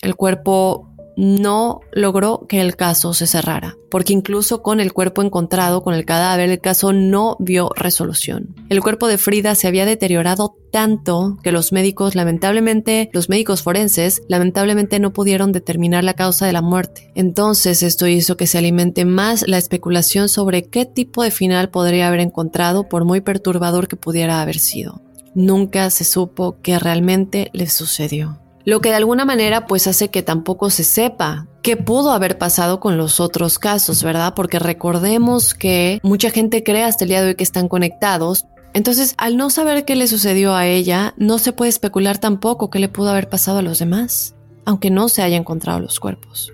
El 0.02 0.16
cuerpo 0.16 0.89
no 1.20 1.82
logró 1.92 2.46
que 2.48 2.62
el 2.62 2.78
caso 2.78 3.14
se 3.14 3.28
cerrara, 3.28 3.76
porque 3.92 4.14
incluso 4.14 4.64
con 4.64 4.80
el 4.80 4.94
cuerpo 4.94 5.22
encontrado 5.22 5.84
con 5.84 5.94
el 5.94 6.06
cadáver, 6.06 6.50
el 6.50 6.62
caso 6.62 6.94
no 6.94 7.36
vio 7.40 7.72
resolución. 7.76 8.56
El 8.70 8.82
cuerpo 8.82 9.10
de 9.10 9.18
Frida 9.18 9.54
se 9.56 9.68
había 9.68 9.86
deteriorado 9.86 10.56
tanto 10.72 11.38
que 11.44 11.52
los 11.52 11.74
médicos, 11.74 12.16
lamentablemente, 12.16 13.10
los 13.12 13.28
médicos 13.28 13.64
forenses, 13.64 14.22
lamentablemente 14.30 14.98
no 15.02 15.12
pudieron 15.12 15.52
determinar 15.52 16.06
la 16.06 16.14
causa 16.14 16.46
de 16.46 16.54
la 16.54 16.62
muerte. 16.62 17.12
Entonces 17.16 17.84
esto 17.84 18.08
hizo 18.08 18.38
que 18.38 18.48
se 18.48 18.58
alimente 18.58 19.04
más 19.04 19.46
la 19.46 19.58
especulación 19.58 20.30
sobre 20.30 20.64
qué 20.70 20.86
tipo 20.86 21.24
de 21.24 21.32
final 21.32 21.70
podría 21.70 22.08
haber 22.08 22.22
encontrado 22.22 22.88
por 22.88 23.04
muy 23.04 23.20
perturbador 23.20 23.90
que 23.90 23.98
pudiera 23.98 24.42
haber 24.42 24.58
sido. 24.58 25.02
Nunca 25.36 25.90
se 25.90 26.06
supo 26.06 26.56
qué 26.62 26.80
realmente 26.80 27.50
le 27.52 27.68
sucedió 27.68 28.40
lo 28.70 28.82
que 28.82 28.90
de 28.90 28.96
alguna 28.96 29.26
manera 29.26 29.66
pues 29.66 29.88
hace 29.88 30.10
que 30.10 30.22
tampoco 30.22 30.70
se 30.70 30.84
sepa 30.84 31.48
qué 31.64 31.76
pudo 31.76 32.12
haber 32.12 32.38
pasado 32.38 32.80
con 32.80 32.98
los 32.98 33.20
otros 33.20 33.58
casos, 33.58 34.04
¿verdad? 34.04 34.34
Porque 34.36 34.60
recordemos 34.60 35.54
que 35.54 36.00
mucha 36.04 36.30
gente 36.30 36.64
cree 36.64 36.84
hasta 36.84 37.04
el 37.04 37.10
día 37.10 37.22
de 37.22 37.30
hoy 37.30 37.36
que 37.36 37.44
están 37.44 37.68
conectados. 37.68 38.46
Entonces, 38.74 39.16
al 39.18 39.36
no 39.36 39.50
saber 39.50 39.86
qué 39.86 39.96
le 39.96 40.08
sucedió 40.08 40.54
a 40.54 40.68
ella, 40.68 41.16
no 41.18 41.40
se 41.40 41.52
puede 41.52 41.70
especular 41.70 42.20
tampoco 42.20 42.70
qué 42.70 42.78
le 42.78 42.90
pudo 42.90 43.10
haber 43.10 43.28
pasado 43.28 43.58
a 43.58 43.64
los 43.64 43.80
demás, 43.80 44.36
aunque 44.66 44.92
no 44.92 45.10
se 45.10 45.24
hayan 45.24 45.42
encontrado 45.42 45.80
los 45.80 46.00
cuerpos. 46.00 46.54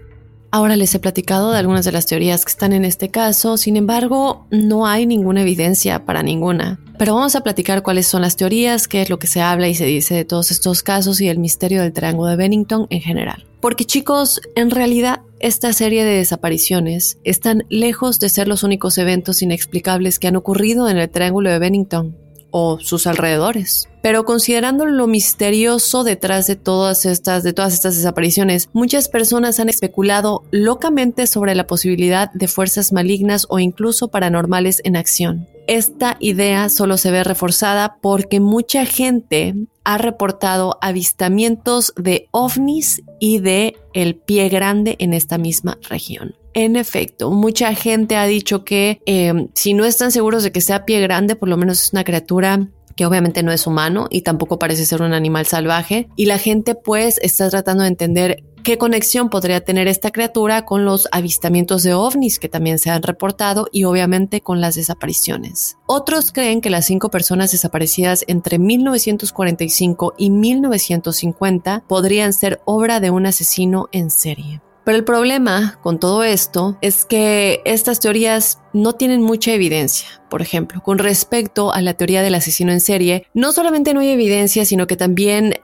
Ahora 0.56 0.78
les 0.78 0.96
he 0.96 1.00
platicado 1.00 1.52
de 1.52 1.58
algunas 1.60 1.84
de 1.84 1.92
las 1.92 2.06
teorías 2.06 2.46
que 2.46 2.50
están 2.50 2.72
en 2.72 2.86
este 2.86 3.10
caso, 3.10 3.58
sin 3.58 3.76
embargo, 3.76 4.48
no 4.52 4.88
hay 4.88 5.06
ninguna 5.06 5.42
evidencia 5.42 6.06
para 6.06 6.24
ninguna. 6.24 6.80
Pero 6.98 7.14
vamos 7.14 7.36
a 7.36 7.42
platicar 7.42 7.84
cuáles 7.84 8.08
son 8.08 8.22
las 8.22 8.38
teorías, 8.38 8.88
qué 8.88 9.02
es 9.02 9.10
lo 9.10 9.20
que 9.20 9.28
se 9.28 9.42
habla 9.42 9.68
y 9.68 9.76
se 9.76 9.84
dice 9.84 10.16
de 10.16 10.24
todos 10.24 10.52
estos 10.52 10.82
casos 10.82 11.20
y 11.20 11.28
el 11.28 11.40
misterio 11.40 11.82
del 11.82 11.92
Triángulo 11.92 12.30
de 12.30 12.38
Bennington 12.38 12.88
en 12.90 13.02
general. 13.02 13.46
Porque 13.60 13.84
chicos, 13.84 14.40
en 14.56 14.72
realidad 14.72 15.24
esta 15.42 15.74
serie 15.74 16.06
de 16.06 16.16
desapariciones 16.16 17.18
están 17.26 17.66
lejos 17.68 18.22
de 18.22 18.30
ser 18.30 18.48
los 18.48 18.64
únicos 18.64 18.98
eventos 18.98 19.42
inexplicables 19.42 20.20
que 20.20 20.30
han 20.30 20.38
ocurrido 20.38 20.88
en 20.88 20.96
el 20.96 21.10
Triángulo 21.10 21.50
de 21.50 21.60
Bennington 21.60 22.16
o 22.52 22.80
sus 22.80 23.08
alrededores. 23.08 23.90
Pero 24.06 24.24
considerando 24.24 24.86
lo 24.86 25.08
misterioso 25.08 26.04
detrás 26.04 26.46
de 26.46 26.56
todas 26.56 27.08
estas, 27.08 27.42
de 27.42 27.54
todas 27.54 27.74
estas 27.74 27.96
desapariciones, 27.96 28.70
muchas 28.72 29.10
personas 29.10 29.60
han 29.60 29.68
especulado 29.68 30.44
locamente 30.52 31.26
sobre 31.26 31.56
la 31.56 31.66
posibilidad 31.66 32.32
de 32.32 32.48
fuerzas 32.48 32.94
malignas 32.94 33.48
o 33.50 33.58
incluso 33.58 34.10
paranormales 34.10 34.80
en 34.84 34.96
acción. 34.96 35.48
Esta 35.66 36.18
idea 36.20 36.70
solo 36.70 37.00
se 37.00 37.10
ve 37.10 37.24
reforzada 37.24 37.98
porque 38.00 38.40
mucha 38.40 38.86
gente 38.86 39.56
ha 39.84 39.98
reportado 39.98 40.78
avistamientos 40.84 41.92
de 41.98 42.28
ovnis 42.30 43.02
y 43.20 43.40
de 43.40 43.76
el 43.94 44.18
pie 44.18 44.50
grande 44.50 44.98
en 45.00 45.14
esta 45.14 45.40
misma 45.40 45.80
región. 45.90 46.36
En 46.54 46.76
efecto, 46.76 47.32
mucha 47.32 47.74
gente 47.74 48.18
ha 48.18 48.26
dicho 48.26 48.64
que 48.64 49.02
eh, 49.08 49.50
si 49.56 49.74
no 49.74 49.84
están 49.84 50.12
seguros 50.12 50.44
de 50.44 50.52
que 50.52 50.62
sea 50.62 50.86
pie 50.86 51.02
grande, 51.02 51.36
por 51.36 51.50
lo 51.50 51.58
menos 51.58 51.82
es 51.82 51.92
una 51.92 52.04
criatura 52.04 52.70
que 52.96 53.06
obviamente 53.06 53.44
no 53.44 53.52
es 53.52 53.68
humano 53.68 54.08
y 54.10 54.22
tampoco 54.22 54.60
parece 54.60 54.86
ser 54.86 55.02
un 55.02 55.14
animal 55.14 55.46
salvaje. 55.46 56.08
Y 56.16 56.26
la 56.26 56.38
gente 56.38 56.76
pues 56.76 57.20
está 57.22 57.50
tratando 57.50 57.84
de 57.84 57.90
entender 57.90 58.44
qué 58.66 58.80
conexión 58.80 59.30
podría 59.30 59.62
tener 59.62 59.88
esta 59.88 60.12
criatura 60.12 60.66
con 60.66 60.86
los 60.86 61.08
avistamientos 61.12 61.84
de 61.84 61.94
ovnis 61.94 62.40
que 62.40 62.50
también 62.50 62.80
se 62.80 62.90
han 62.90 63.04
reportado 63.04 63.68
y 63.72 63.84
obviamente 63.84 64.42
con 64.42 64.60
las 64.60 64.74
desapariciones. 64.74 65.78
Otros 65.86 66.32
creen 66.32 66.62
que 66.62 66.72
las 66.72 66.88
cinco 66.88 67.12
personas 67.12 67.52
desaparecidas 67.52 68.26
entre 68.28 68.58
1945 68.58 70.16
y 70.18 70.32
1950 70.32 71.84
podrían 71.88 72.34
ser 72.34 72.60
obra 72.66 73.00
de 73.00 73.12
un 73.12 73.28
asesino 73.28 73.88
en 73.92 74.10
serie. 74.10 74.62
Pero 74.86 74.98
el 74.98 75.04
problema 75.04 75.80
con 75.82 76.00
todo 76.00 76.24
esto 76.24 76.78
es 76.82 77.06
que 77.06 77.62
estas 77.66 78.00
teorías 78.00 78.60
no 78.72 78.94
tienen 78.94 79.24
mucha 79.24 79.52
evidencia. 79.52 80.08
Por 80.30 80.44
ejemplo, 80.44 80.82
con 80.84 81.00
respecto 81.00 81.74
a 81.74 81.82
la 81.82 81.96
teoría 81.96 82.22
del 82.22 82.36
asesino 82.36 82.72
en 82.72 82.82
serie, 82.82 83.26
no 83.34 83.52
solamente 83.52 83.96
no 83.96 84.02
hay 84.02 84.10
evidencia, 84.10 84.64
sino 84.64 84.86
que 84.86 84.96
también 84.96 85.56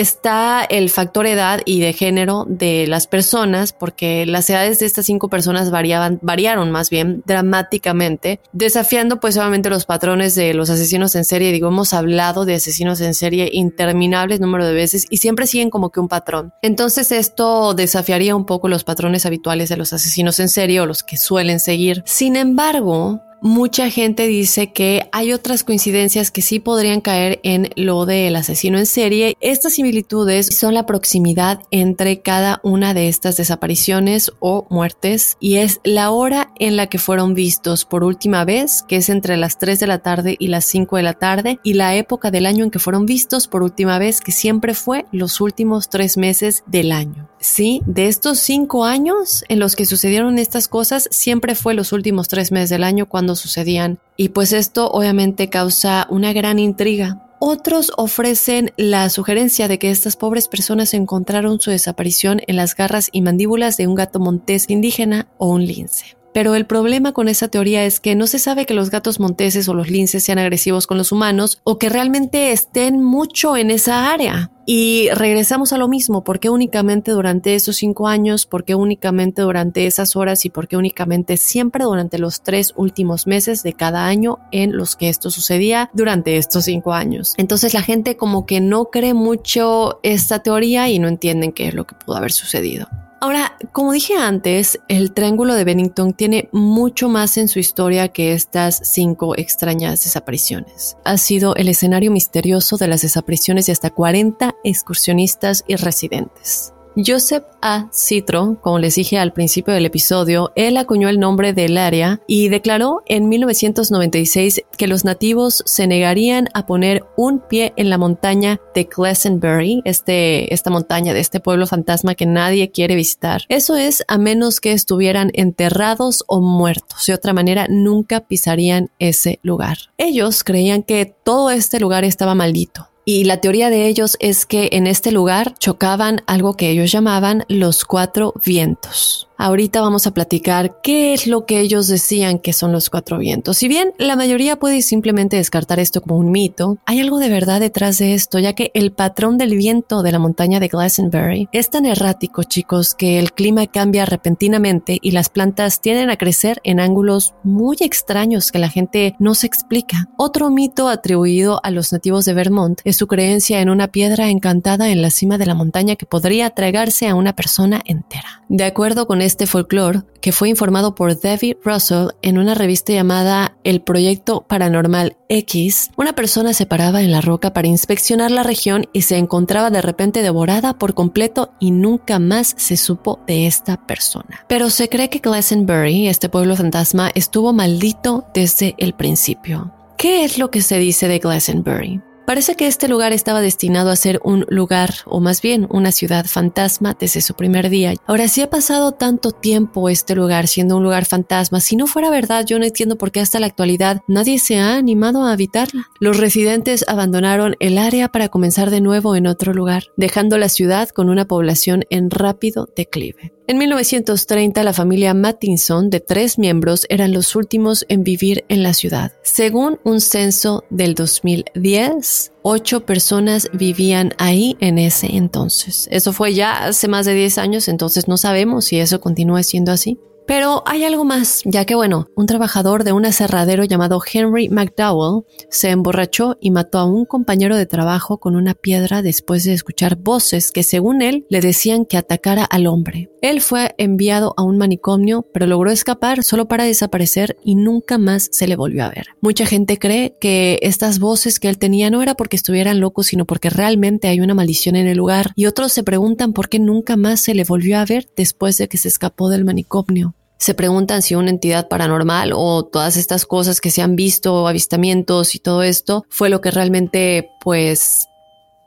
está 0.00 0.64
el 0.64 0.90
factor 0.90 1.26
edad 1.26 1.60
y 1.64 1.80
de 1.80 1.92
género 1.92 2.46
de 2.48 2.86
las 2.86 3.06
personas, 3.06 3.72
porque 3.72 4.26
las 4.26 4.48
edades 4.50 4.78
de 4.78 4.86
estas 4.86 5.06
cinco 5.06 5.28
personas 5.28 5.70
variaban, 5.70 6.18
variaron 6.22 6.70
más 6.70 6.90
bien 6.90 7.22
dramáticamente, 7.26 8.40
desafiando 8.52 9.20
pues 9.20 9.36
obviamente 9.36 9.70
los 9.70 9.86
patrones 9.86 10.34
de 10.34 10.54
los 10.54 10.70
asesinos 10.70 11.14
en 11.14 11.24
serie. 11.24 11.52
Digo, 11.52 11.68
hemos 11.68 11.92
hablado 11.94 12.44
de 12.44 12.54
asesinos 12.54 13.00
en 13.00 13.14
serie 13.14 13.50
interminables 13.52 14.40
número 14.40 14.66
de 14.66 14.74
veces 14.74 15.06
y 15.10 15.18
siempre 15.18 15.46
siguen 15.46 15.70
como 15.70 15.90
que 15.90 16.00
un 16.00 16.08
patrón. 16.08 16.52
Entonces 16.62 17.12
esto 17.12 17.74
desafiaría 17.74 18.36
un 18.36 18.46
poco 18.46 18.68
los 18.68 18.84
patrones 18.84 19.26
habituales 19.26 19.68
de 19.68 19.76
los 19.76 19.92
asesinos 19.92 20.40
en 20.40 20.48
serie 20.48 20.80
o 20.80 20.86
los 20.86 21.02
que 21.02 21.16
suelen 21.16 21.60
seguir. 21.60 22.02
Sin 22.06 22.36
embargo, 22.36 23.22
mucha 23.44 23.90
gente 23.90 24.26
dice 24.26 24.72
que 24.72 25.06
hay 25.12 25.34
otras 25.34 25.64
coincidencias 25.64 26.30
que 26.30 26.40
sí 26.40 26.60
podrían 26.60 27.02
caer 27.02 27.40
en 27.42 27.68
lo 27.76 28.06
del 28.06 28.34
asesino 28.36 28.78
en 28.78 28.86
serie. 28.86 29.36
Estas 29.40 29.74
similitudes 29.74 30.48
son 30.58 30.72
la 30.72 30.86
proximidad 30.86 31.60
entre 31.70 32.22
cada 32.22 32.60
una 32.62 32.94
de 32.94 33.08
estas 33.08 33.36
desapariciones 33.36 34.32
o 34.40 34.66
muertes 34.70 35.36
y 35.40 35.56
es 35.56 35.80
la 35.84 36.10
hora 36.10 36.54
en 36.58 36.76
la 36.76 36.86
que 36.86 36.98
fueron 36.98 37.34
vistos 37.34 37.84
por 37.84 38.02
última 38.02 38.46
vez, 38.46 38.82
que 38.82 38.96
es 38.96 39.10
entre 39.10 39.36
las 39.36 39.58
3 39.58 39.78
de 39.78 39.86
la 39.88 39.98
tarde 39.98 40.36
y 40.38 40.48
las 40.48 40.64
5 40.64 40.96
de 40.96 41.02
la 41.02 41.12
tarde, 41.12 41.60
y 41.62 41.74
la 41.74 41.94
época 41.96 42.30
del 42.30 42.46
año 42.46 42.64
en 42.64 42.70
que 42.70 42.78
fueron 42.78 43.04
vistos 43.04 43.46
por 43.46 43.62
última 43.62 43.98
vez, 43.98 44.22
que 44.22 44.32
siempre 44.32 44.72
fue 44.72 45.04
los 45.12 45.42
últimos 45.42 45.90
tres 45.90 46.16
meses 46.16 46.64
del 46.66 46.92
año. 46.92 47.28
Sí, 47.44 47.82
de 47.84 48.08
estos 48.08 48.38
cinco 48.38 48.86
años 48.86 49.44
en 49.50 49.58
los 49.58 49.76
que 49.76 49.84
sucedieron 49.84 50.38
estas 50.38 50.66
cosas, 50.66 51.08
siempre 51.10 51.54
fue 51.54 51.74
los 51.74 51.92
últimos 51.92 52.26
tres 52.26 52.50
meses 52.50 52.70
del 52.70 52.82
año 52.82 53.06
cuando 53.06 53.36
sucedían. 53.36 53.98
Y 54.16 54.30
pues 54.30 54.54
esto 54.54 54.90
obviamente 54.90 55.50
causa 55.50 56.06
una 56.08 56.32
gran 56.32 56.58
intriga. 56.58 57.28
Otros 57.40 57.92
ofrecen 57.98 58.72
la 58.78 59.10
sugerencia 59.10 59.68
de 59.68 59.78
que 59.78 59.90
estas 59.90 60.16
pobres 60.16 60.48
personas 60.48 60.94
encontraron 60.94 61.60
su 61.60 61.70
desaparición 61.70 62.40
en 62.46 62.56
las 62.56 62.74
garras 62.74 63.10
y 63.12 63.20
mandíbulas 63.20 63.76
de 63.76 63.88
un 63.88 63.94
gato 63.94 64.20
montés 64.20 64.70
indígena 64.70 65.28
o 65.36 65.48
un 65.48 65.66
lince. 65.66 66.16
Pero 66.34 66.56
el 66.56 66.66
problema 66.66 67.12
con 67.12 67.28
esa 67.28 67.46
teoría 67.46 67.84
es 67.84 68.00
que 68.00 68.16
no 68.16 68.26
se 68.26 68.40
sabe 68.40 68.66
que 68.66 68.74
los 68.74 68.90
gatos 68.90 69.20
monteses 69.20 69.68
o 69.68 69.74
los 69.74 69.88
linces 69.88 70.24
sean 70.24 70.40
agresivos 70.40 70.88
con 70.88 70.98
los 70.98 71.12
humanos 71.12 71.60
o 71.62 71.78
que 71.78 71.88
realmente 71.88 72.50
estén 72.50 73.00
mucho 73.00 73.56
en 73.56 73.70
esa 73.70 74.10
área. 74.12 74.50
Y 74.66 75.10
regresamos 75.10 75.72
a 75.72 75.78
lo 75.78 75.86
mismo, 75.86 76.24
¿por 76.24 76.40
qué 76.40 76.50
únicamente 76.50 77.12
durante 77.12 77.54
esos 77.54 77.76
cinco 77.76 78.08
años? 78.08 78.46
¿Por 78.46 78.64
qué 78.64 78.74
únicamente 78.74 79.42
durante 79.42 79.86
esas 79.86 80.16
horas? 80.16 80.44
¿Y 80.44 80.50
por 80.50 80.66
qué 80.66 80.76
únicamente 80.76 81.36
siempre 81.36 81.84
durante 81.84 82.18
los 82.18 82.42
tres 82.42 82.72
últimos 82.74 83.28
meses 83.28 83.62
de 83.62 83.74
cada 83.74 84.04
año 84.04 84.40
en 84.50 84.76
los 84.76 84.96
que 84.96 85.10
esto 85.10 85.30
sucedía 85.30 85.88
durante 85.94 86.36
estos 86.36 86.64
cinco 86.64 86.94
años? 86.94 87.34
Entonces 87.36 87.74
la 87.74 87.82
gente 87.82 88.16
como 88.16 88.44
que 88.44 88.60
no 88.60 88.86
cree 88.86 89.14
mucho 89.14 90.00
esta 90.02 90.40
teoría 90.40 90.88
y 90.88 90.98
no 90.98 91.06
entienden 91.06 91.52
qué 91.52 91.68
es 91.68 91.74
lo 91.74 91.86
que 91.86 91.94
pudo 91.94 92.16
haber 92.16 92.32
sucedido. 92.32 92.88
Ahora, 93.20 93.56
como 93.72 93.92
dije 93.92 94.14
antes, 94.16 94.80
el 94.88 95.12
Triángulo 95.12 95.54
de 95.54 95.64
Bennington 95.64 96.12
tiene 96.12 96.48
mucho 96.52 97.08
más 97.08 97.38
en 97.38 97.48
su 97.48 97.58
historia 97.58 98.08
que 98.08 98.34
estas 98.34 98.80
cinco 98.84 99.34
extrañas 99.36 100.04
desapariciones. 100.04 100.98
Ha 101.04 101.16
sido 101.16 101.56
el 101.56 101.68
escenario 101.68 102.10
misterioso 102.10 102.76
de 102.76 102.88
las 102.88 103.02
desapariciones 103.02 103.66
de 103.66 103.72
hasta 103.72 103.90
40 103.90 104.54
excursionistas 104.62 105.64
y 105.66 105.76
residentes. 105.76 106.73
Joseph 106.96 107.44
A. 107.60 107.88
Citro, 107.92 108.56
como 108.60 108.78
les 108.78 108.94
dije 108.94 109.18
al 109.18 109.32
principio 109.32 109.74
del 109.74 109.86
episodio, 109.86 110.52
él 110.54 110.76
acuñó 110.76 111.08
el 111.08 111.18
nombre 111.18 111.52
del 111.52 111.76
área 111.76 112.20
y 112.28 112.48
declaró 112.48 113.02
en 113.06 113.28
1996 113.28 114.62
que 114.78 114.86
los 114.86 115.04
nativos 115.04 115.62
se 115.66 115.88
negarían 115.88 116.48
a 116.54 116.66
poner 116.66 117.04
un 117.16 117.40
pie 117.40 117.72
en 117.76 117.90
la 117.90 117.98
montaña 117.98 118.60
de 118.74 118.84
Glastonbury, 118.84 119.82
este, 119.84 120.54
esta 120.54 120.70
montaña 120.70 121.12
de 121.12 121.20
este 121.20 121.40
pueblo 121.40 121.66
fantasma 121.66 122.14
que 122.14 122.26
nadie 122.26 122.70
quiere 122.70 122.94
visitar. 122.94 123.42
Eso 123.48 123.76
es 123.76 124.04
a 124.06 124.16
menos 124.16 124.60
que 124.60 124.72
estuvieran 124.72 125.30
enterrados 125.34 126.22
o 126.28 126.40
muertos. 126.40 127.06
De 127.06 127.14
otra 127.14 127.32
manera, 127.32 127.66
nunca 127.68 128.20
pisarían 128.20 128.90
ese 129.00 129.40
lugar. 129.42 129.78
Ellos 129.98 130.44
creían 130.44 130.84
que 130.84 131.06
todo 131.06 131.50
este 131.50 131.80
lugar 131.80 132.04
estaba 132.04 132.34
maldito 132.36 132.88
y 133.04 133.24
la 133.24 133.40
teoría 133.40 133.70
de 133.70 133.86
ellos 133.86 134.16
es 134.20 134.46
que 134.46 134.70
en 134.72 134.86
este 134.86 135.12
lugar 135.12 135.54
chocaban 135.58 136.22
algo 136.26 136.54
que 136.54 136.70
ellos 136.70 136.90
llamaban 136.90 137.44
los 137.48 137.84
cuatro 137.84 138.34
vientos. 138.44 139.28
Ahorita 139.36 139.80
vamos 139.80 140.06
a 140.06 140.12
platicar 140.12 140.80
qué 140.82 141.12
es 141.12 141.26
lo 141.26 141.44
que 141.44 141.60
ellos 141.60 141.88
decían 141.88 142.38
que 142.38 142.52
son 142.52 142.72
los 142.72 142.88
cuatro 142.88 143.18
vientos. 143.18 143.58
Si 143.58 143.68
bien 143.68 143.92
la 143.98 144.16
mayoría 144.16 144.56
puede 144.56 144.80
simplemente 144.80 145.36
descartar 145.36 145.80
esto 145.80 146.00
como 146.00 146.16
un 146.16 146.30
mito, 146.30 146.78
hay 146.86 147.00
algo 147.00 147.18
de 147.18 147.28
verdad 147.28 147.60
detrás 147.60 147.98
de 147.98 148.14
esto, 148.14 148.38
ya 148.38 148.52
que 148.52 148.70
el 148.74 148.92
patrón 148.92 149.36
del 149.36 149.56
viento 149.56 150.02
de 150.02 150.12
la 150.12 150.18
montaña 150.18 150.60
de 150.60 150.68
Glastonbury 150.68 151.48
es 151.52 151.70
tan 151.70 151.84
errático, 151.84 152.44
chicos, 152.44 152.94
que 152.94 153.18
el 153.18 153.32
clima 153.32 153.66
cambia 153.66 154.06
repentinamente 154.06 154.98
y 155.02 155.10
las 155.10 155.28
plantas 155.28 155.80
tienden 155.80 156.10
a 156.10 156.16
crecer 156.16 156.60
en 156.62 156.78
ángulos 156.78 157.34
muy 157.42 157.76
extraños 157.80 158.52
que 158.52 158.58
la 158.58 158.68
gente 158.68 159.16
no 159.18 159.34
se 159.34 159.46
explica. 159.46 160.08
Otro 160.16 160.50
mito 160.50 160.88
atribuido 160.88 161.60
a 161.64 161.70
los 161.70 161.92
nativos 161.92 162.24
de 162.24 162.34
Vermont 162.34 162.80
es 162.84 162.96
su 162.96 163.06
creencia 163.06 163.60
en 163.60 163.68
una 163.68 163.88
piedra 163.88 164.28
encantada 164.28 164.90
en 164.90 165.02
la 165.02 165.10
cima 165.10 165.38
de 165.38 165.46
la 165.46 165.54
montaña 165.54 165.96
que 165.96 166.06
podría 166.06 166.50
tragarse 166.50 167.08
a 167.08 167.14
una 167.14 167.34
persona 167.34 167.80
entera. 167.84 168.42
De 168.48 168.64
acuerdo 168.64 169.06
con 169.06 169.20
este 169.24 169.46
folclore, 169.46 170.02
que 170.20 170.32
fue 170.32 170.48
informado 170.48 170.94
por 170.94 171.20
David 171.20 171.56
Russell 171.64 172.08
en 172.22 172.38
una 172.38 172.54
revista 172.54 172.92
llamada 172.92 173.56
El 173.64 173.80
Proyecto 173.80 174.44
Paranormal 174.48 175.16
X, 175.28 175.90
una 175.96 176.14
persona 176.14 176.52
se 176.52 176.66
paraba 176.66 177.02
en 177.02 177.10
la 177.10 177.20
roca 177.20 177.52
para 177.52 177.68
inspeccionar 177.68 178.30
la 178.30 178.42
región 178.42 178.86
y 178.92 179.02
se 179.02 179.16
encontraba 179.16 179.70
de 179.70 179.82
repente 179.82 180.22
devorada 180.22 180.78
por 180.78 180.94
completo 180.94 181.52
y 181.60 181.70
nunca 181.70 182.18
más 182.18 182.54
se 182.56 182.76
supo 182.76 183.20
de 183.26 183.46
esta 183.46 183.86
persona. 183.86 184.44
Pero 184.48 184.70
se 184.70 184.88
cree 184.88 185.10
que 185.10 185.18
Glastonbury, 185.18 186.08
este 186.08 186.28
pueblo 186.28 186.56
fantasma, 186.56 187.10
estuvo 187.14 187.52
maldito 187.52 188.26
desde 188.34 188.74
el 188.78 188.94
principio. 188.94 189.72
¿Qué 189.98 190.24
es 190.24 190.38
lo 190.38 190.50
que 190.50 190.62
se 190.62 190.78
dice 190.78 191.08
de 191.08 191.18
Glastonbury? 191.18 192.00
Parece 192.26 192.54
que 192.54 192.66
este 192.66 192.88
lugar 192.88 193.12
estaba 193.12 193.42
destinado 193.42 193.90
a 193.90 193.96
ser 193.96 194.18
un 194.24 194.46
lugar, 194.48 194.94
o 195.04 195.20
más 195.20 195.42
bien 195.42 195.66
una 195.70 195.92
ciudad 195.92 196.24
fantasma 196.24 196.96
desde 196.98 197.20
su 197.20 197.34
primer 197.34 197.68
día. 197.68 197.94
Ahora, 198.06 198.28
si 198.28 198.40
ha 198.40 198.48
pasado 198.48 198.92
tanto 198.92 199.32
tiempo 199.32 199.90
este 199.90 200.14
lugar 200.14 200.48
siendo 200.48 200.78
un 200.78 200.82
lugar 200.82 201.04
fantasma, 201.04 201.60
si 201.60 201.76
no 201.76 201.86
fuera 201.86 202.08
verdad, 202.08 202.46
yo 202.46 202.58
no 202.58 202.64
entiendo 202.64 202.96
por 202.96 203.12
qué 203.12 203.20
hasta 203.20 203.40
la 203.40 203.46
actualidad 203.46 204.00
nadie 204.08 204.38
se 204.38 204.58
ha 204.58 204.76
animado 204.76 205.24
a 205.24 205.32
habitarla. 205.32 205.90
Los 206.00 206.16
residentes 206.16 206.84
abandonaron 206.88 207.56
el 207.60 207.76
área 207.76 208.08
para 208.08 208.28
comenzar 208.28 208.70
de 208.70 208.80
nuevo 208.80 209.16
en 209.16 209.26
otro 209.26 209.52
lugar, 209.52 209.84
dejando 209.96 210.38
la 210.38 210.48
ciudad 210.48 210.88
con 210.88 211.10
una 211.10 211.26
población 211.26 211.84
en 211.90 212.10
rápido 212.10 212.68
declive. 212.74 213.34
En 213.46 213.58
1930, 213.58 214.62
la 214.62 214.72
familia 214.72 215.12
Mattinson, 215.12 215.90
de 215.90 216.00
tres 216.00 216.38
miembros, 216.38 216.86
eran 216.88 217.12
los 217.12 217.36
últimos 217.36 217.84
en 217.90 218.02
vivir 218.02 218.46
en 218.48 218.62
la 218.62 218.72
ciudad. 218.72 219.12
Según 219.22 219.78
un 219.84 220.00
censo 220.00 220.64
del 220.70 220.94
2010, 220.94 222.32
ocho 222.40 222.86
personas 222.86 223.50
vivían 223.52 224.14
ahí 224.16 224.56
en 224.60 224.78
ese 224.78 225.14
entonces. 225.16 225.88
Eso 225.90 226.14
fue 226.14 226.32
ya 226.32 226.64
hace 226.64 226.88
más 226.88 227.04
de 227.04 227.12
10 227.12 227.36
años, 227.36 227.68
entonces 227.68 228.08
no 228.08 228.16
sabemos 228.16 228.64
si 228.64 228.78
eso 228.78 229.02
continúa 229.02 229.42
siendo 229.42 229.72
así. 229.72 229.98
Pero 230.26 230.62
hay 230.66 230.84
algo 230.84 231.04
más, 231.04 231.42
ya 231.44 231.66
que 231.66 231.74
bueno, 231.74 232.08
un 232.16 232.26
trabajador 232.26 232.84
de 232.84 232.92
un 232.92 233.04
aserradero 233.04 233.64
llamado 233.64 234.00
Henry 234.10 234.48
McDowell 234.48 235.24
se 235.50 235.70
emborrachó 235.70 236.38
y 236.40 236.50
mató 236.50 236.78
a 236.78 236.84
un 236.84 237.04
compañero 237.04 237.56
de 237.56 237.66
trabajo 237.66 238.18
con 238.18 238.34
una 238.34 238.54
piedra 238.54 239.02
después 239.02 239.44
de 239.44 239.52
escuchar 239.52 239.96
voces 239.96 240.50
que 240.50 240.62
según 240.62 241.02
él 241.02 241.26
le 241.28 241.40
decían 241.40 241.84
que 241.84 241.98
atacara 241.98 242.44
al 242.44 242.66
hombre. 242.66 243.10
Él 243.20 243.40
fue 243.40 243.74
enviado 243.78 244.34
a 244.36 244.42
un 244.42 244.58
manicomio, 244.58 245.26
pero 245.32 245.46
logró 245.46 245.70
escapar 245.70 246.22
solo 246.24 246.46
para 246.46 246.64
desaparecer 246.64 247.38
y 247.42 247.54
nunca 247.54 247.98
más 247.98 248.28
se 248.32 248.46
le 248.46 248.56
volvió 248.56 248.84
a 248.84 248.90
ver. 248.90 249.08
Mucha 249.20 249.46
gente 249.46 249.78
cree 249.78 250.16
que 250.20 250.58
estas 250.62 250.98
voces 250.98 251.38
que 251.40 251.48
él 251.48 251.58
tenía 251.58 251.90
no 251.90 252.02
era 252.02 252.14
porque 252.14 252.36
estuvieran 252.36 252.80
locos, 252.80 253.06
sino 253.06 253.24
porque 253.24 253.50
realmente 253.50 254.08
hay 254.08 254.20
una 254.20 254.34
maldición 254.34 254.76
en 254.76 254.86
el 254.86 254.98
lugar, 254.98 255.32
y 255.36 255.46
otros 255.46 255.72
se 255.72 255.82
preguntan 255.82 256.32
por 256.32 256.48
qué 256.48 256.58
nunca 256.58 256.96
más 256.96 257.20
se 257.20 257.34
le 257.34 257.44
volvió 257.44 257.78
a 257.78 257.84
ver 257.84 258.08
después 258.16 258.58
de 258.58 258.68
que 258.68 258.78
se 258.78 258.88
escapó 258.88 259.28
del 259.30 259.44
manicomio 259.44 260.14
se 260.38 260.54
preguntan 260.54 261.02
si 261.02 261.14
una 261.14 261.30
entidad 261.30 261.68
paranormal 261.68 262.32
o 262.34 262.64
todas 262.64 262.96
estas 262.96 263.26
cosas 263.26 263.60
que 263.60 263.70
se 263.70 263.82
han 263.82 263.96
visto, 263.96 264.46
avistamientos 264.48 265.34
y 265.34 265.38
todo 265.38 265.62
esto, 265.62 266.04
fue 266.08 266.28
lo 266.28 266.40
que 266.40 266.50
realmente 266.50 267.30
pues 267.40 268.08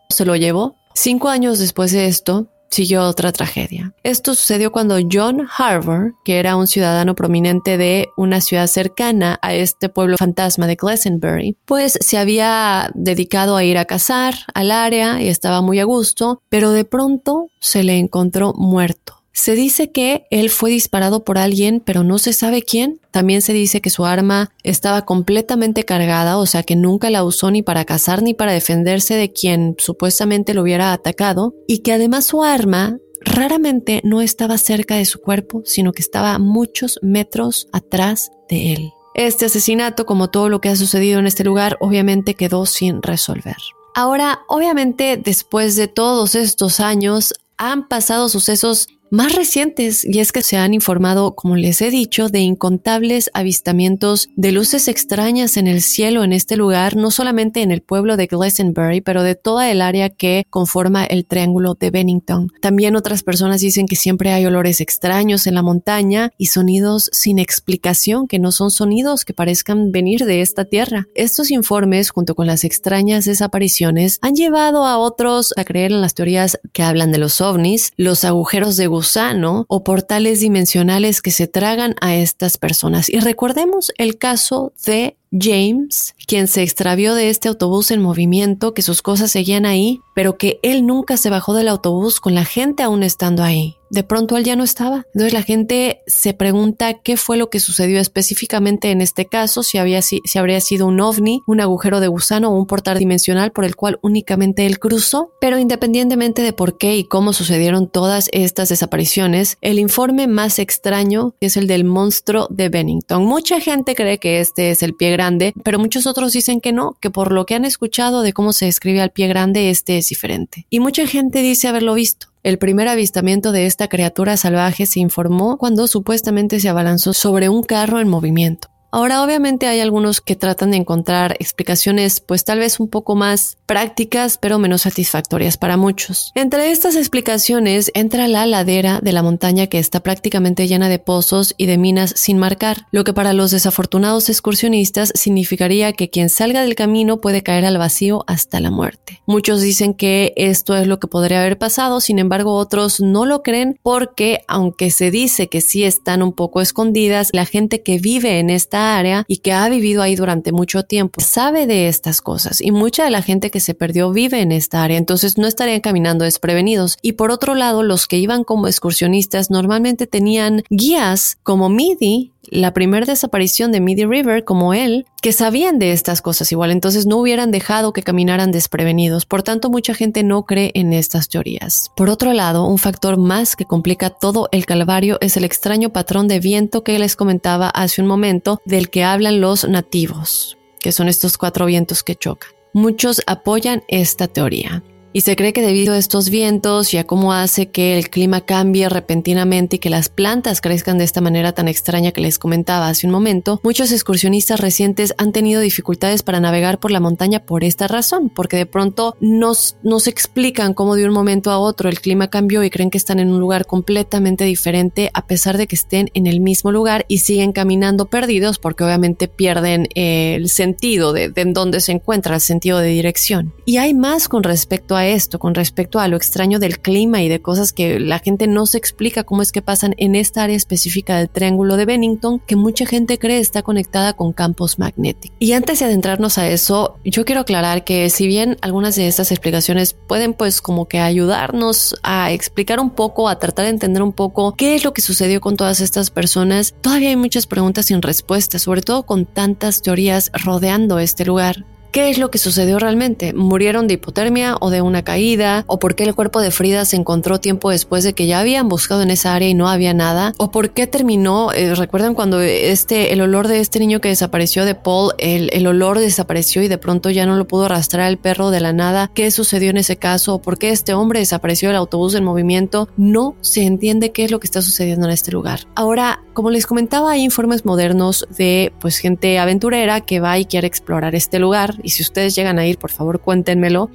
se 0.10 0.26
lo 0.26 0.36
llevó. 0.36 0.76
Cinco 0.94 1.30
años 1.30 1.60
después 1.60 1.92
de 1.92 2.08
esto, 2.08 2.48
siguió 2.70 3.04
otra 3.04 3.32
tragedia. 3.32 3.94
Esto 4.04 4.36
sucedió 4.36 4.72
cuando 4.72 4.98
John 5.12 5.48
Harbour, 5.58 6.16
que 6.24 6.40
era 6.40 6.56
un 6.56 6.68
ciudadano 6.68 7.16
prominente 7.16 7.78
de 7.78 8.10
una 8.18 8.42
ciudad 8.42 8.68
cercana 8.68 9.40
a 9.42 9.54
este 9.54 9.90
pueblo 9.90 10.18
fantasma 10.18 10.68
de 10.68 10.76
Glastonbury, 10.76 11.58
pues 11.66 11.98
se 12.02 12.18
había 12.18 12.92
dedicado 12.94 13.56
a 13.56 13.64
ir 13.64 13.78
a 13.78 13.86
cazar 13.86 14.36
al 14.54 14.72
área 14.72 15.22
y 15.22 15.28
estaba 15.28 15.62
muy 15.62 15.80
a 15.80 15.86
gusto, 15.86 16.42
pero 16.50 16.72
de 16.72 16.86
pronto 16.86 17.50
se 17.60 17.84
le 17.84 17.98
encontró 17.98 18.54
muerto. 18.54 19.17
Se 19.38 19.54
dice 19.54 19.92
que 19.92 20.26
él 20.32 20.50
fue 20.50 20.72
disparado 20.72 21.24
por 21.24 21.38
alguien, 21.38 21.80
pero 21.80 22.04
no 22.04 22.18
se 22.18 22.34
sabe 22.34 22.64
quién. 22.64 23.00
También 23.12 23.44
se 23.44 23.54
dice 23.54 23.82
que 23.82 23.92
su 23.92 24.04
arma 24.04 24.50
estaba 24.64 25.06
completamente 25.06 25.84
cargada, 25.84 26.40
o 26.40 26.48
sea 26.48 26.64
que 26.64 26.76
nunca 26.76 27.12
la 27.12 27.24
usó 27.24 27.52
ni 27.52 27.62
para 27.62 27.86
cazar 27.86 28.24
ni 28.24 28.34
para 28.34 28.52
defenderse 28.52 29.14
de 29.14 29.32
quien 29.32 29.76
supuestamente 29.78 30.56
lo 30.56 30.64
hubiera 30.64 30.92
atacado, 30.92 31.54
y 31.68 31.80
que 31.80 31.94
además 31.94 32.26
su 32.26 32.44
arma 32.44 32.98
raramente 33.22 34.02
no 34.04 34.22
estaba 34.22 34.58
cerca 34.58 34.96
de 34.96 35.06
su 35.06 35.20
cuerpo, 35.20 35.62
sino 35.66 35.92
que 35.92 36.02
estaba 36.02 36.40
muchos 36.40 36.98
metros 37.04 37.68
atrás 37.72 38.32
de 38.50 38.74
él. 38.74 38.90
Este 39.14 39.46
asesinato, 39.46 40.08
como 40.08 40.32
todo 40.32 40.50
lo 40.50 40.62
que 40.62 40.70
ha 40.70 40.76
sucedido 40.76 41.20
en 41.20 41.28
este 41.28 41.44
lugar, 41.44 41.78
obviamente 41.80 42.34
quedó 42.34 42.66
sin 42.66 43.04
resolver. 43.04 43.58
Ahora, 43.94 44.40
obviamente, 44.48 45.16
después 45.16 45.76
de 45.76 45.88
todos 45.88 46.34
estos 46.34 46.80
años, 46.80 47.36
han 47.58 47.88
pasado 47.88 48.30
sucesos 48.30 48.88
más 49.10 49.36
recientes 49.36 50.06
y 50.06 50.20
es 50.20 50.32
que 50.32 50.42
se 50.42 50.58
han 50.58 50.74
informado, 50.74 51.36
como 51.36 51.56
les 51.56 51.82
he 51.82 51.90
dicho, 51.90 52.30
de 52.30 52.40
incontables 52.40 53.30
avistamientos 53.34 54.30
de 54.36 54.52
luces 54.52 54.88
extrañas 54.88 55.58
en 55.58 55.68
el 55.68 55.82
cielo 55.82 56.24
en 56.24 56.34
este 56.34 56.58
lugar, 56.58 56.96
no 56.96 57.12
solamente 57.12 57.62
en 57.62 57.72
el 57.72 57.82
pueblo 57.82 58.18
de 58.18 58.28
Glastonbury, 58.28 59.02
pero 59.02 59.24
de 59.24 59.36
toda 59.36 59.72
el 59.72 59.82
área 59.82 60.10
que 60.10 60.46
conforma 60.50 61.06
el 61.06 61.26
triángulo 61.26 61.76
de 61.76 61.92
Bennington. 61.92 62.52
También 62.62 62.96
otras 62.96 63.24
personas 63.24 63.62
dicen 63.62 63.88
que 63.88 63.96
siempre 63.96 64.32
hay 64.32 64.46
olores 64.46 64.82
extraños 64.82 65.48
en 65.48 65.56
la 65.56 65.62
montaña 65.62 66.32
y 66.38 66.48
sonidos 66.48 67.10
sin 67.14 67.40
explicación, 67.40 68.28
que 68.28 68.40
no 68.40 68.52
son 68.52 68.72
sonidos 68.72 69.26
que 69.26 69.34
parezcan 69.34 69.92
venir 69.92 70.26
de 70.26 70.42
esta 70.42 70.66
tierra. 70.66 71.08
Estos 71.16 71.52
informes, 71.52 72.10
junto 72.10 72.36
con 72.36 72.48
las 72.48 72.64
extrañas 72.64 73.26
desapariciones, 73.26 74.20
han 74.22 74.36
llevado 74.36 74.86
a 74.86 74.98
otros 74.98 75.54
a 75.58 75.64
creer 75.64 75.92
en 75.92 76.02
las 76.02 76.14
teorías 76.14 76.60
que 76.74 76.84
hablan 76.84 77.12
de 77.12 77.18
los 77.18 77.42
ovnis, 77.42 77.92
los 77.98 78.24
agujeros 78.24 78.78
de 78.78 78.88
gusano 78.98 79.66
o 79.68 79.84
portales 79.84 80.40
dimensionales 80.40 81.22
que 81.22 81.32
se 81.32 81.48
tragan 81.48 81.94
a 82.02 82.16
estas 82.16 82.58
personas. 82.58 83.10
Y 83.10 83.20
recordemos 83.20 83.92
el 83.98 84.18
caso 84.18 84.74
de 84.86 85.16
James, 85.32 86.16
quien 86.26 86.48
se 86.48 86.64
extravió 86.64 87.16
de 87.16 87.30
este 87.30 87.48
autobús 87.48 87.92
en 87.92 88.02
movimiento, 88.02 88.74
que 88.74 88.82
sus 88.82 89.02
cosas 89.02 89.32
seguían 89.32 89.66
ahí, 89.66 90.02
pero 90.16 90.38
que 90.38 90.60
él 90.64 90.86
nunca 90.86 91.18
se 91.18 91.30
bajó 91.30 91.54
del 91.54 91.68
autobús 91.68 92.20
con 92.20 92.34
la 92.34 92.46
gente 92.46 92.84
aún 92.84 93.04
estando 93.04 93.44
ahí. 93.44 93.78
De 93.90 94.04
pronto 94.04 94.36
él 94.36 94.44
ya 94.44 94.56
no 94.56 94.64
estaba. 94.64 95.06
Entonces 95.14 95.34
la 95.34 95.44
gente 95.44 96.02
se 96.08 96.34
pregunta 96.34 96.96
qué 96.96 97.18
fue 97.18 97.38
lo 97.38 97.50
que 97.50 97.60
sucedió 97.60 98.00
específicamente 98.00 98.92
en 98.92 99.02
este 99.02 99.28
caso, 99.28 99.64
si, 99.64 99.78
había, 99.78 100.02
si, 100.02 100.22
habría 100.36 100.60
sido 100.60 100.88
un 100.88 101.00
ovni, 101.00 101.42
un 101.48 101.62
agujero 101.62 102.00
de 102.00 102.08
gusano 102.08 102.50
o 102.50 102.58
un 102.58 102.68
portal 102.68 103.00
dimensional 103.00 103.52
por 103.52 103.64
el 103.64 103.76
cual 103.76 104.00
únicamente 104.02 104.66
él 104.66 104.80
cruzó. 104.80 105.32
Pero 105.40 105.58
independientemente 105.58 106.42
de 106.42 106.54
por 106.54 106.78
qué 106.78 106.98
y 106.98 107.06
cómo 107.06 107.32
sucedieron 107.32 107.88
todas 107.88 108.28
estas 108.34 108.70
desapariciones, 108.70 109.58
el 109.62 109.80
informe 109.80 110.28
más 110.28 110.60
extraño 110.60 111.34
es 111.40 111.56
el 111.56 111.68
del 111.68 111.86
monstruo 111.86 112.48
de 112.50 112.70
Bennington. 112.70 113.24
Mucha 113.24 113.62
gente 113.62 113.96
cree 113.96 114.18
que 114.18 114.42
este 114.42 114.72
es 114.72 114.84
el 114.84 114.96
pie 114.96 115.12
grande, 115.18 115.54
pero 115.64 115.80
muchos 115.80 116.06
otros 116.06 116.32
dicen 116.32 116.62
que 116.62 116.74
no, 116.74 116.96
que 117.02 117.10
por 117.10 117.32
lo 117.32 117.48
que 117.48 117.56
han 117.56 117.66
escuchado 117.66 118.22
de 118.22 118.34
cómo 118.34 118.54
se 118.54 118.68
escribe 118.68 119.02
al 119.02 119.10
pie 119.10 119.28
grande, 119.28 119.72
este 119.72 119.98
es 119.98 120.10
diferente. 120.10 120.68
Y 120.70 120.80
mucha 120.80 121.08
gente 121.08 121.42
dice 121.42 121.68
haberlo 121.68 121.96
visto. 121.96 122.28
El 122.44 122.60
primer 122.60 122.88
avistamiento 122.88 123.52
de 123.52 123.66
esta 123.66 123.88
criatura 123.88 124.38
salvaje 124.38 124.86
se 124.86 125.00
informó 125.00 125.58
cuando 125.58 125.88
supuestamente 125.88 126.60
se 126.60 126.70
abalanzó 126.70 127.14
sobre 127.14 127.50
un 127.50 127.64
carro 127.64 128.00
en 128.00 128.08
movimiento. 128.08 128.70
Ahora 128.90 129.22
obviamente 129.22 129.68
hay 129.68 129.82
algunos 129.82 130.22
que 130.22 130.38
tratan 130.38 130.72
de 130.72 130.78
encontrar 130.78 131.36
explicaciones 131.40 132.22
pues 132.22 132.46
tal 132.46 132.60
vez 132.60 132.80
un 132.80 132.88
poco 132.88 133.16
más 133.16 133.58
prácticas 133.66 134.38
pero 134.38 134.60
menos 134.60 134.84
satisfactorias 134.84 135.58
para 135.58 135.76
muchos. 135.76 136.32
Entre 136.36 136.72
estas 136.72 136.96
explicaciones 136.96 137.92
entra 137.94 138.30
la 138.30 138.46
ladera 138.46 139.00
de 139.02 139.12
la 139.12 139.24
montaña 139.24 139.68
que 139.68 139.80
está 139.80 140.00
prácticamente 140.00 140.68
llena 140.68 140.88
de 140.88 141.00
pozos 141.00 141.54
y 141.58 141.66
de 141.66 141.78
minas 141.78 142.14
sin 142.16 142.38
marcar, 142.38 142.88
lo 142.92 143.04
que 143.04 143.14
para 143.14 143.34
los 143.34 143.52
desafortunados 143.52 144.30
excursionistas 144.30 145.12
significaría 145.16 145.92
que 145.92 146.10
quien 146.10 146.30
salga 146.30 146.62
del 146.62 146.76
camino 146.76 147.18
puede 147.20 147.44
caer 147.44 147.66
al 147.66 147.78
vacío 147.78 148.24
hasta 148.26 148.62
la 148.62 148.72
muerte. 148.72 149.22
Muchos 149.26 149.62
dicen 149.62 149.94
que 149.96 150.34
esto 150.38 150.78
es 150.78 150.88
lo 150.88 151.00
que 151.00 151.08
podría 151.08 151.42
haber 151.42 151.58
pasado, 151.58 152.00
sin 152.00 152.20
embargo 152.20 152.56
otros 152.56 153.02
no 153.02 153.26
lo 153.26 153.44
creen 153.44 153.78
porque 153.84 154.42
aunque 154.48 154.92
se 154.92 155.12
dice 155.12 155.50
que 155.50 155.60
sí 155.60 155.84
están 155.84 156.24
un 156.24 156.32
poco 156.32 156.62
escondidas, 156.62 157.32
la 157.34 157.46
gente 157.46 157.84
que 157.84 158.00
vive 158.00 158.40
en 158.40 158.50
esta 158.50 158.77
área 158.78 159.26
y 159.28 159.38
que 159.38 159.54
ha 159.54 159.68
vivido 159.70 160.02
ahí 160.02 160.16
durante 160.16 160.52
mucho 160.52 160.84
tiempo 160.84 161.22
sabe 161.22 161.68
de 161.68 161.88
estas 161.88 162.22
cosas 162.22 162.62
y 162.62 162.72
mucha 162.72 163.04
de 163.04 163.12
la 163.12 163.22
gente 163.22 163.52
que 163.52 163.60
se 163.60 163.74
perdió 163.74 164.12
vive 164.12 164.42
en 164.42 164.52
esta 164.52 164.84
área, 164.84 164.98
entonces 164.98 165.38
no 165.38 165.48
estarían 165.48 165.82
caminando 165.82 166.26
desprevenidos. 166.26 166.98
Y 167.02 167.14
por 167.14 167.32
otro 167.32 167.56
lado, 167.56 167.84
los 167.84 168.08
que 168.08 168.18
iban 168.18 168.44
como 168.44 168.68
excursionistas 168.68 169.50
normalmente 169.50 170.08
tenían 170.08 170.64
guías 170.70 171.38
como 171.44 171.70
Midi 171.70 172.34
la 172.50 172.74
primera 172.74 173.06
desaparición 173.06 173.72
de 173.72 173.82
Midi 173.82 174.06
River 174.06 174.44
como 174.44 174.74
él, 174.74 175.06
que 175.22 175.34
sabían 175.34 175.80
de 175.80 175.92
estas 175.92 176.22
cosas 176.22 176.52
igual, 176.52 176.72
entonces 176.72 177.06
no 177.06 177.18
hubieran 177.18 177.52
dejado 177.52 177.94
que 177.94 178.04
caminaran 178.04 178.52
desprevenidos. 178.52 179.26
Por 179.26 179.44
tanto, 179.44 179.70
mucha 179.70 179.94
gente 179.94 180.24
no 180.24 180.44
cree 180.44 180.72
en 180.74 180.94
estas 180.94 181.28
teorías. 181.28 181.92
Por 181.96 182.10
otro 182.10 182.34
lado, 182.34 182.66
un 182.66 182.78
factor 182.78 183.18
más 183.18 183.56
que 183.56 183.66
complica 183.66 184.10
todo 184.10 184.48
el 184.52 184.66
calvario 184.66 185.18
es 185.22 185.38
el 185.38 185.44
extraño 185.44 185.90
patrón 185.90 186.28
de 186.28 186.40
viento 186.40 186.84
que 186.84 186.98
les 187.00 187.16
comentaba 187.16 187.70
hace 187.70 188.02
un 188.02 188.08
momento, 188.08 188.62
del 188.68 188.90
que 188.90 189.04
hablan 189.04 189.42
los 189.42 189.68
nativos, 189.68 190.58
que 190.80 190.92
son 190.92 191.08
estos 191.08 191.38
cuatro 191.38 191.66
vientos 191.66 192.04
que 192.04 192.16
chocan. 192.16 192.52
Muchos 192.74 193.22
apoyan 193.26 193.84
esta 193.88 194.28
teoría. 194.28 194.84
Y 195.18 195.22
se 195.22 195.36
cree 195.36 195.52
que 195.52 195.64
debido 195.64 195.96
a 195.96 195.98
estos 195.98 196.30
vientos 196.30 196.94
y 196.94 197.00
a 197.00 197.08
cómo 197.08 197.34
hace 197.34 197.72
que 197.72 197.98
el 197.98 198.12
clima 198.12 198.42
cambie 198.42 198.88
repentinamente 198.88 199.78
y 199.78 199.80
que 199.80 199.90
las 199.90 200.10
plantas 200.10 200.62
crezcan 200.62 201.00
de 201.00 201.06
esta 201.06 201.22
manera 201.22 201.54
tan 201.54 201.68
extraña 201.68 202.12
que 202.12 202.22
les 202.22 202.38
comentaba 202.38 202.88
hace 202.88 203.08
un 203.08 203.14
momento, 203.14 203.60
muchos 203.64 203.92
excursionistas 203.92 204.60
recientes 204.60 205.16
han 205.18 205.32
tenido 205.32 205.60
dificultades 205.60 206.22
para 206.22 206.40
navegar 206.40 206.80
por 206.80 206.92
la 206.92 207.00
montaña 207.00 207.40
por 207.40 207.64
esta 207.64 207.88
razón, 207.88 208.30
porque 208.30 208.58
de 208.58 208.68
pronto 208.68 209.16
nos, 209.20 209.78
nos 209.82 210.06
explican 210.06 210.76
cómo 210.76 210.94
de 210.94 211.08
un 211.08 211.14
momento 211.14 211.50
a 211.50 211.58
otro 211.58 211.90
el 211.90 212.00
clima 212.00 212.28
cambió 212.28 212.64
y 212.64 212.70
creen 212.70 212.92
que 212.92 213.00
están 213.00 213.18
en 213.18 213.32
un 213.32 213.40
lugar 213.40 213.66
completamente 213.66 214.44
diferente 214.44 215.10
a 215.16 215.26
pesar 215.26 215.58
de 215.58 215.66
que 215.66 215.78
estén 215.78 216.12
en 216.14 216.28
el 216.28 216.42
mismo 216.42 216.72
lugar 216.72 217.06
y 217.08 217.18
siguen 217.18 217.54
caminando 217.54 218.06
perdidos 218.06 218.60
porque 218.60 218.84
obviamente 218.84 219.28
pierden 219.28 219.88
el 219.96 220.48
sentido 220.50 221.12
de, 221.12 221.30
de 221.30 221.42
en 221.42 221.54
dónde 221.54 221.82
se 221.82 221.94
encuentra, 221.94 222.36
el 222.36 222.42
sentido 222.42 222.78
de 222.78 222.90
dirección. 222.90 223.56
Y 223.66 223.78
hay 223.78 223.96
más 223.96 224.30
con 224.30 224.44
respecto 224.44 224.96
a 224.96 225.07
esto, 225.14 225.40
con 225.40 225.56
respecto 225.56 226.00
a 226.00 226.08
lo 226.08 226.18
extraño 226.18 226.60
del 226.60 226.80
clima 226.80 227.22
y 227.22 227.30
de 227.30 227.42
cosas 227.42 227.74
que 227.74 228.00
la 228.00 228.20
gente 228.20 228.48
no 228.48 228.66
se 228.66 228.78
explica 228.78 229.24
cómo 229.24 229.42
es 229.42 229.52
que 229.52 229.62
pasan 229.62 229.94
en 229.98 230.16
esta 230.16 230.44
área 230.44 230.56
específica 230.56 231.18
del 231.18 231.30
Triángulo 231.30 231.78
de 231.78 231.86
Bennington, 231.86 232.40
que 232.40 232.56
mucha 232.56 232.86
gente 232.86 233.18
cree 233.18 233.40
está 233.40 233.62
conectada 233.62 234.14
con 234.14 234.34
campos 234.34 234.80
magnéticos. 234.80 235.36
Y 235.40 235.54
antes 235.54 235.80
de 235.80 235.86
adentrarnos 235.86 236.38
a 236.38 236.48
eso, 236.48 236.98
yo 237.04 237.26
quiero 237.26 237.42
aclarar 237.42 237.84
que 237.84 238.10
si 238.10 238.28
bien 238.28 238.58
algunas 238.62 238.96
de 238.96 239.08
estas 239.08 239.32
explicaciones 239.32 239.94
pueden 239.94 240.34
pues 240.34 240.62
como 240.62 240.88
que 240.88 241.00
ayudarnos 241.00 241.96
a 242.04 242.32
explicar 242.32 242.80
un 242.80 242.92
poco, 242.92 243.30
a 243.30 243.40
tratar 243.40 243.66
de 243.66 243.72
entender 243.72 244.02
un 244.02 244.14
poco 244.14 244.56
qué 244.56 244.76
es 244.76 244.84
lo 244.84 244.94
que 244.94 245.02
sucedió 245.02 245.42
con 245.42 245.58
todas 245.58 245.82
estas 245.82 246.12
personas, 246.12 246.76
todavía 246.82 247.10
hay 247.10 247.16
muchas 247.16 247.48
preguntas 247.48 247.88
sin 247.88 248.02
respuesta, 248.02 248.60
sobre 248.60 248.82
todo 248.82 249.04
con 249.04 249.26
tantas 249.26 249.82
teorías 249.82 250.32
rodeando 250.34 251.00
este 251.00 251.26
lugar. 251.26 251.66
¿Qué 251.92 252.10
es 252.10 252.18
lo 252.18 252.30
que 252.30 252.38
sucedió 252.38 252.80
realmente? 252.80 253.34
¿Murieron 253.34 253.88
de 253.88 253.96
hipotermia 253.96 254.58
o 254.60 254.70
de 254.70 254.82
una 254.82 255.04
caída? 255.04 255.64
¿O 255.68 255.80
por 255.80 255.96
qué 255.96 256.04
el 256.04 256.16
cuerpo 256.16 256.42
de 256.42 256.52
Frida 256.52 256.86
se 256.86 256.96
encontró 256.96 257.40
tiempo 257.40 257.72
después 257.72 258.04
de 258.04 258.14
que 258.14 258.28
ya 258.28 258.40
habían 258.40 258.70
buscado 258.70 259.02
en 259.02 259.12
esa 259.12 259.34
área 259.34 259.50
y 259.50 259.54
no 259.54 259.70
había 259.70 259.94
nada? 259.94 260.34
¿O 260.38 260.52
por 260.52 260.72
qué 260.72 260.88
terminó? 260.88 261.52
Eh, 261.54 261.76
¿Recuerdan 261.76 262.14
cuando 262.14 262.42
este, 262.42 263.14
el 263.14 263.22
olor 263.22 263.48
de 263.48 263.60
este 263.60 263.80
niño 263.80 264.02
que 264.02 264.10
desapareció 264.10 264.66
de 264.66 264.76
Paul, 264.76 265.14
el, 265.18 265.50
el, 265.54 265.66
olor 265.68 266.00
desapareció 266.00 266.62
y 266.62 266.68
de 266.68 266.78
pronto 266.78 267.10
ya 267.10 267.26
no 267.26 267.36
lo 267.36 267.48
pudo 267.48 267.66
arrastrar 267.66 268.10
el 268.10 268.18
perro 268.18 268.52
de 268.52 268.60
la 268.60 268.74
nada? 268.74 269.10
¿Qué 269.14 269.32
sucedió 269.32 269.70
en 269.70 269.78
ese 269.78 269.98
caso? 269.98 270.36
¿O 270.36 270.42
por 270.42 270.58
qué 270.58 270.70
este 270.70 270.94
hombre 270.94 271.20
desapareció 271.20 271.70
del 271.70 271.78
autobús 271.78 272.16
en 272.16 272.24
movimiento? 272.24 272.90
No 272.98 273.36
se 273.42 273.64
entiende 273.64 274.12
qué 274.12 274.26
es 274.26 274.32
lo 274.32 274.40
que 274.40 274.48
está 274.48 274.62
sucediendo 274.62 275.08
en 275.08 275.14
este 275.14 275.32
lugar. 275.32 275.62
Ahora, 275.76 276.22
como 276.38 276.52
les 276.52 276.68
comentaba, 276.68 277.14
hay 277.14 277.24
informes 277.24 277.66
modernos 277.66 278.28
de 278.38 278.72
pues 278.80 279.00
gente 279.00 279.40
aventurera 279.40 280.02
que 280.02 280.20
va 280.20 280.38
y 280.38 280.46
quiere 280.46 280.68
explorar 280.68 281.16
este 281.16 281.40
lugar 281.40 281.80
y 281.82 281.90
si 281.90 282.04
ustedes 282.04 282.36
llegan 282.36 282.60
a 282.60 282.68
ir, 282.68 282.78
por 282.78 282.92
favor 282.92 283.22
cuéntenmelo, 283.22 283.90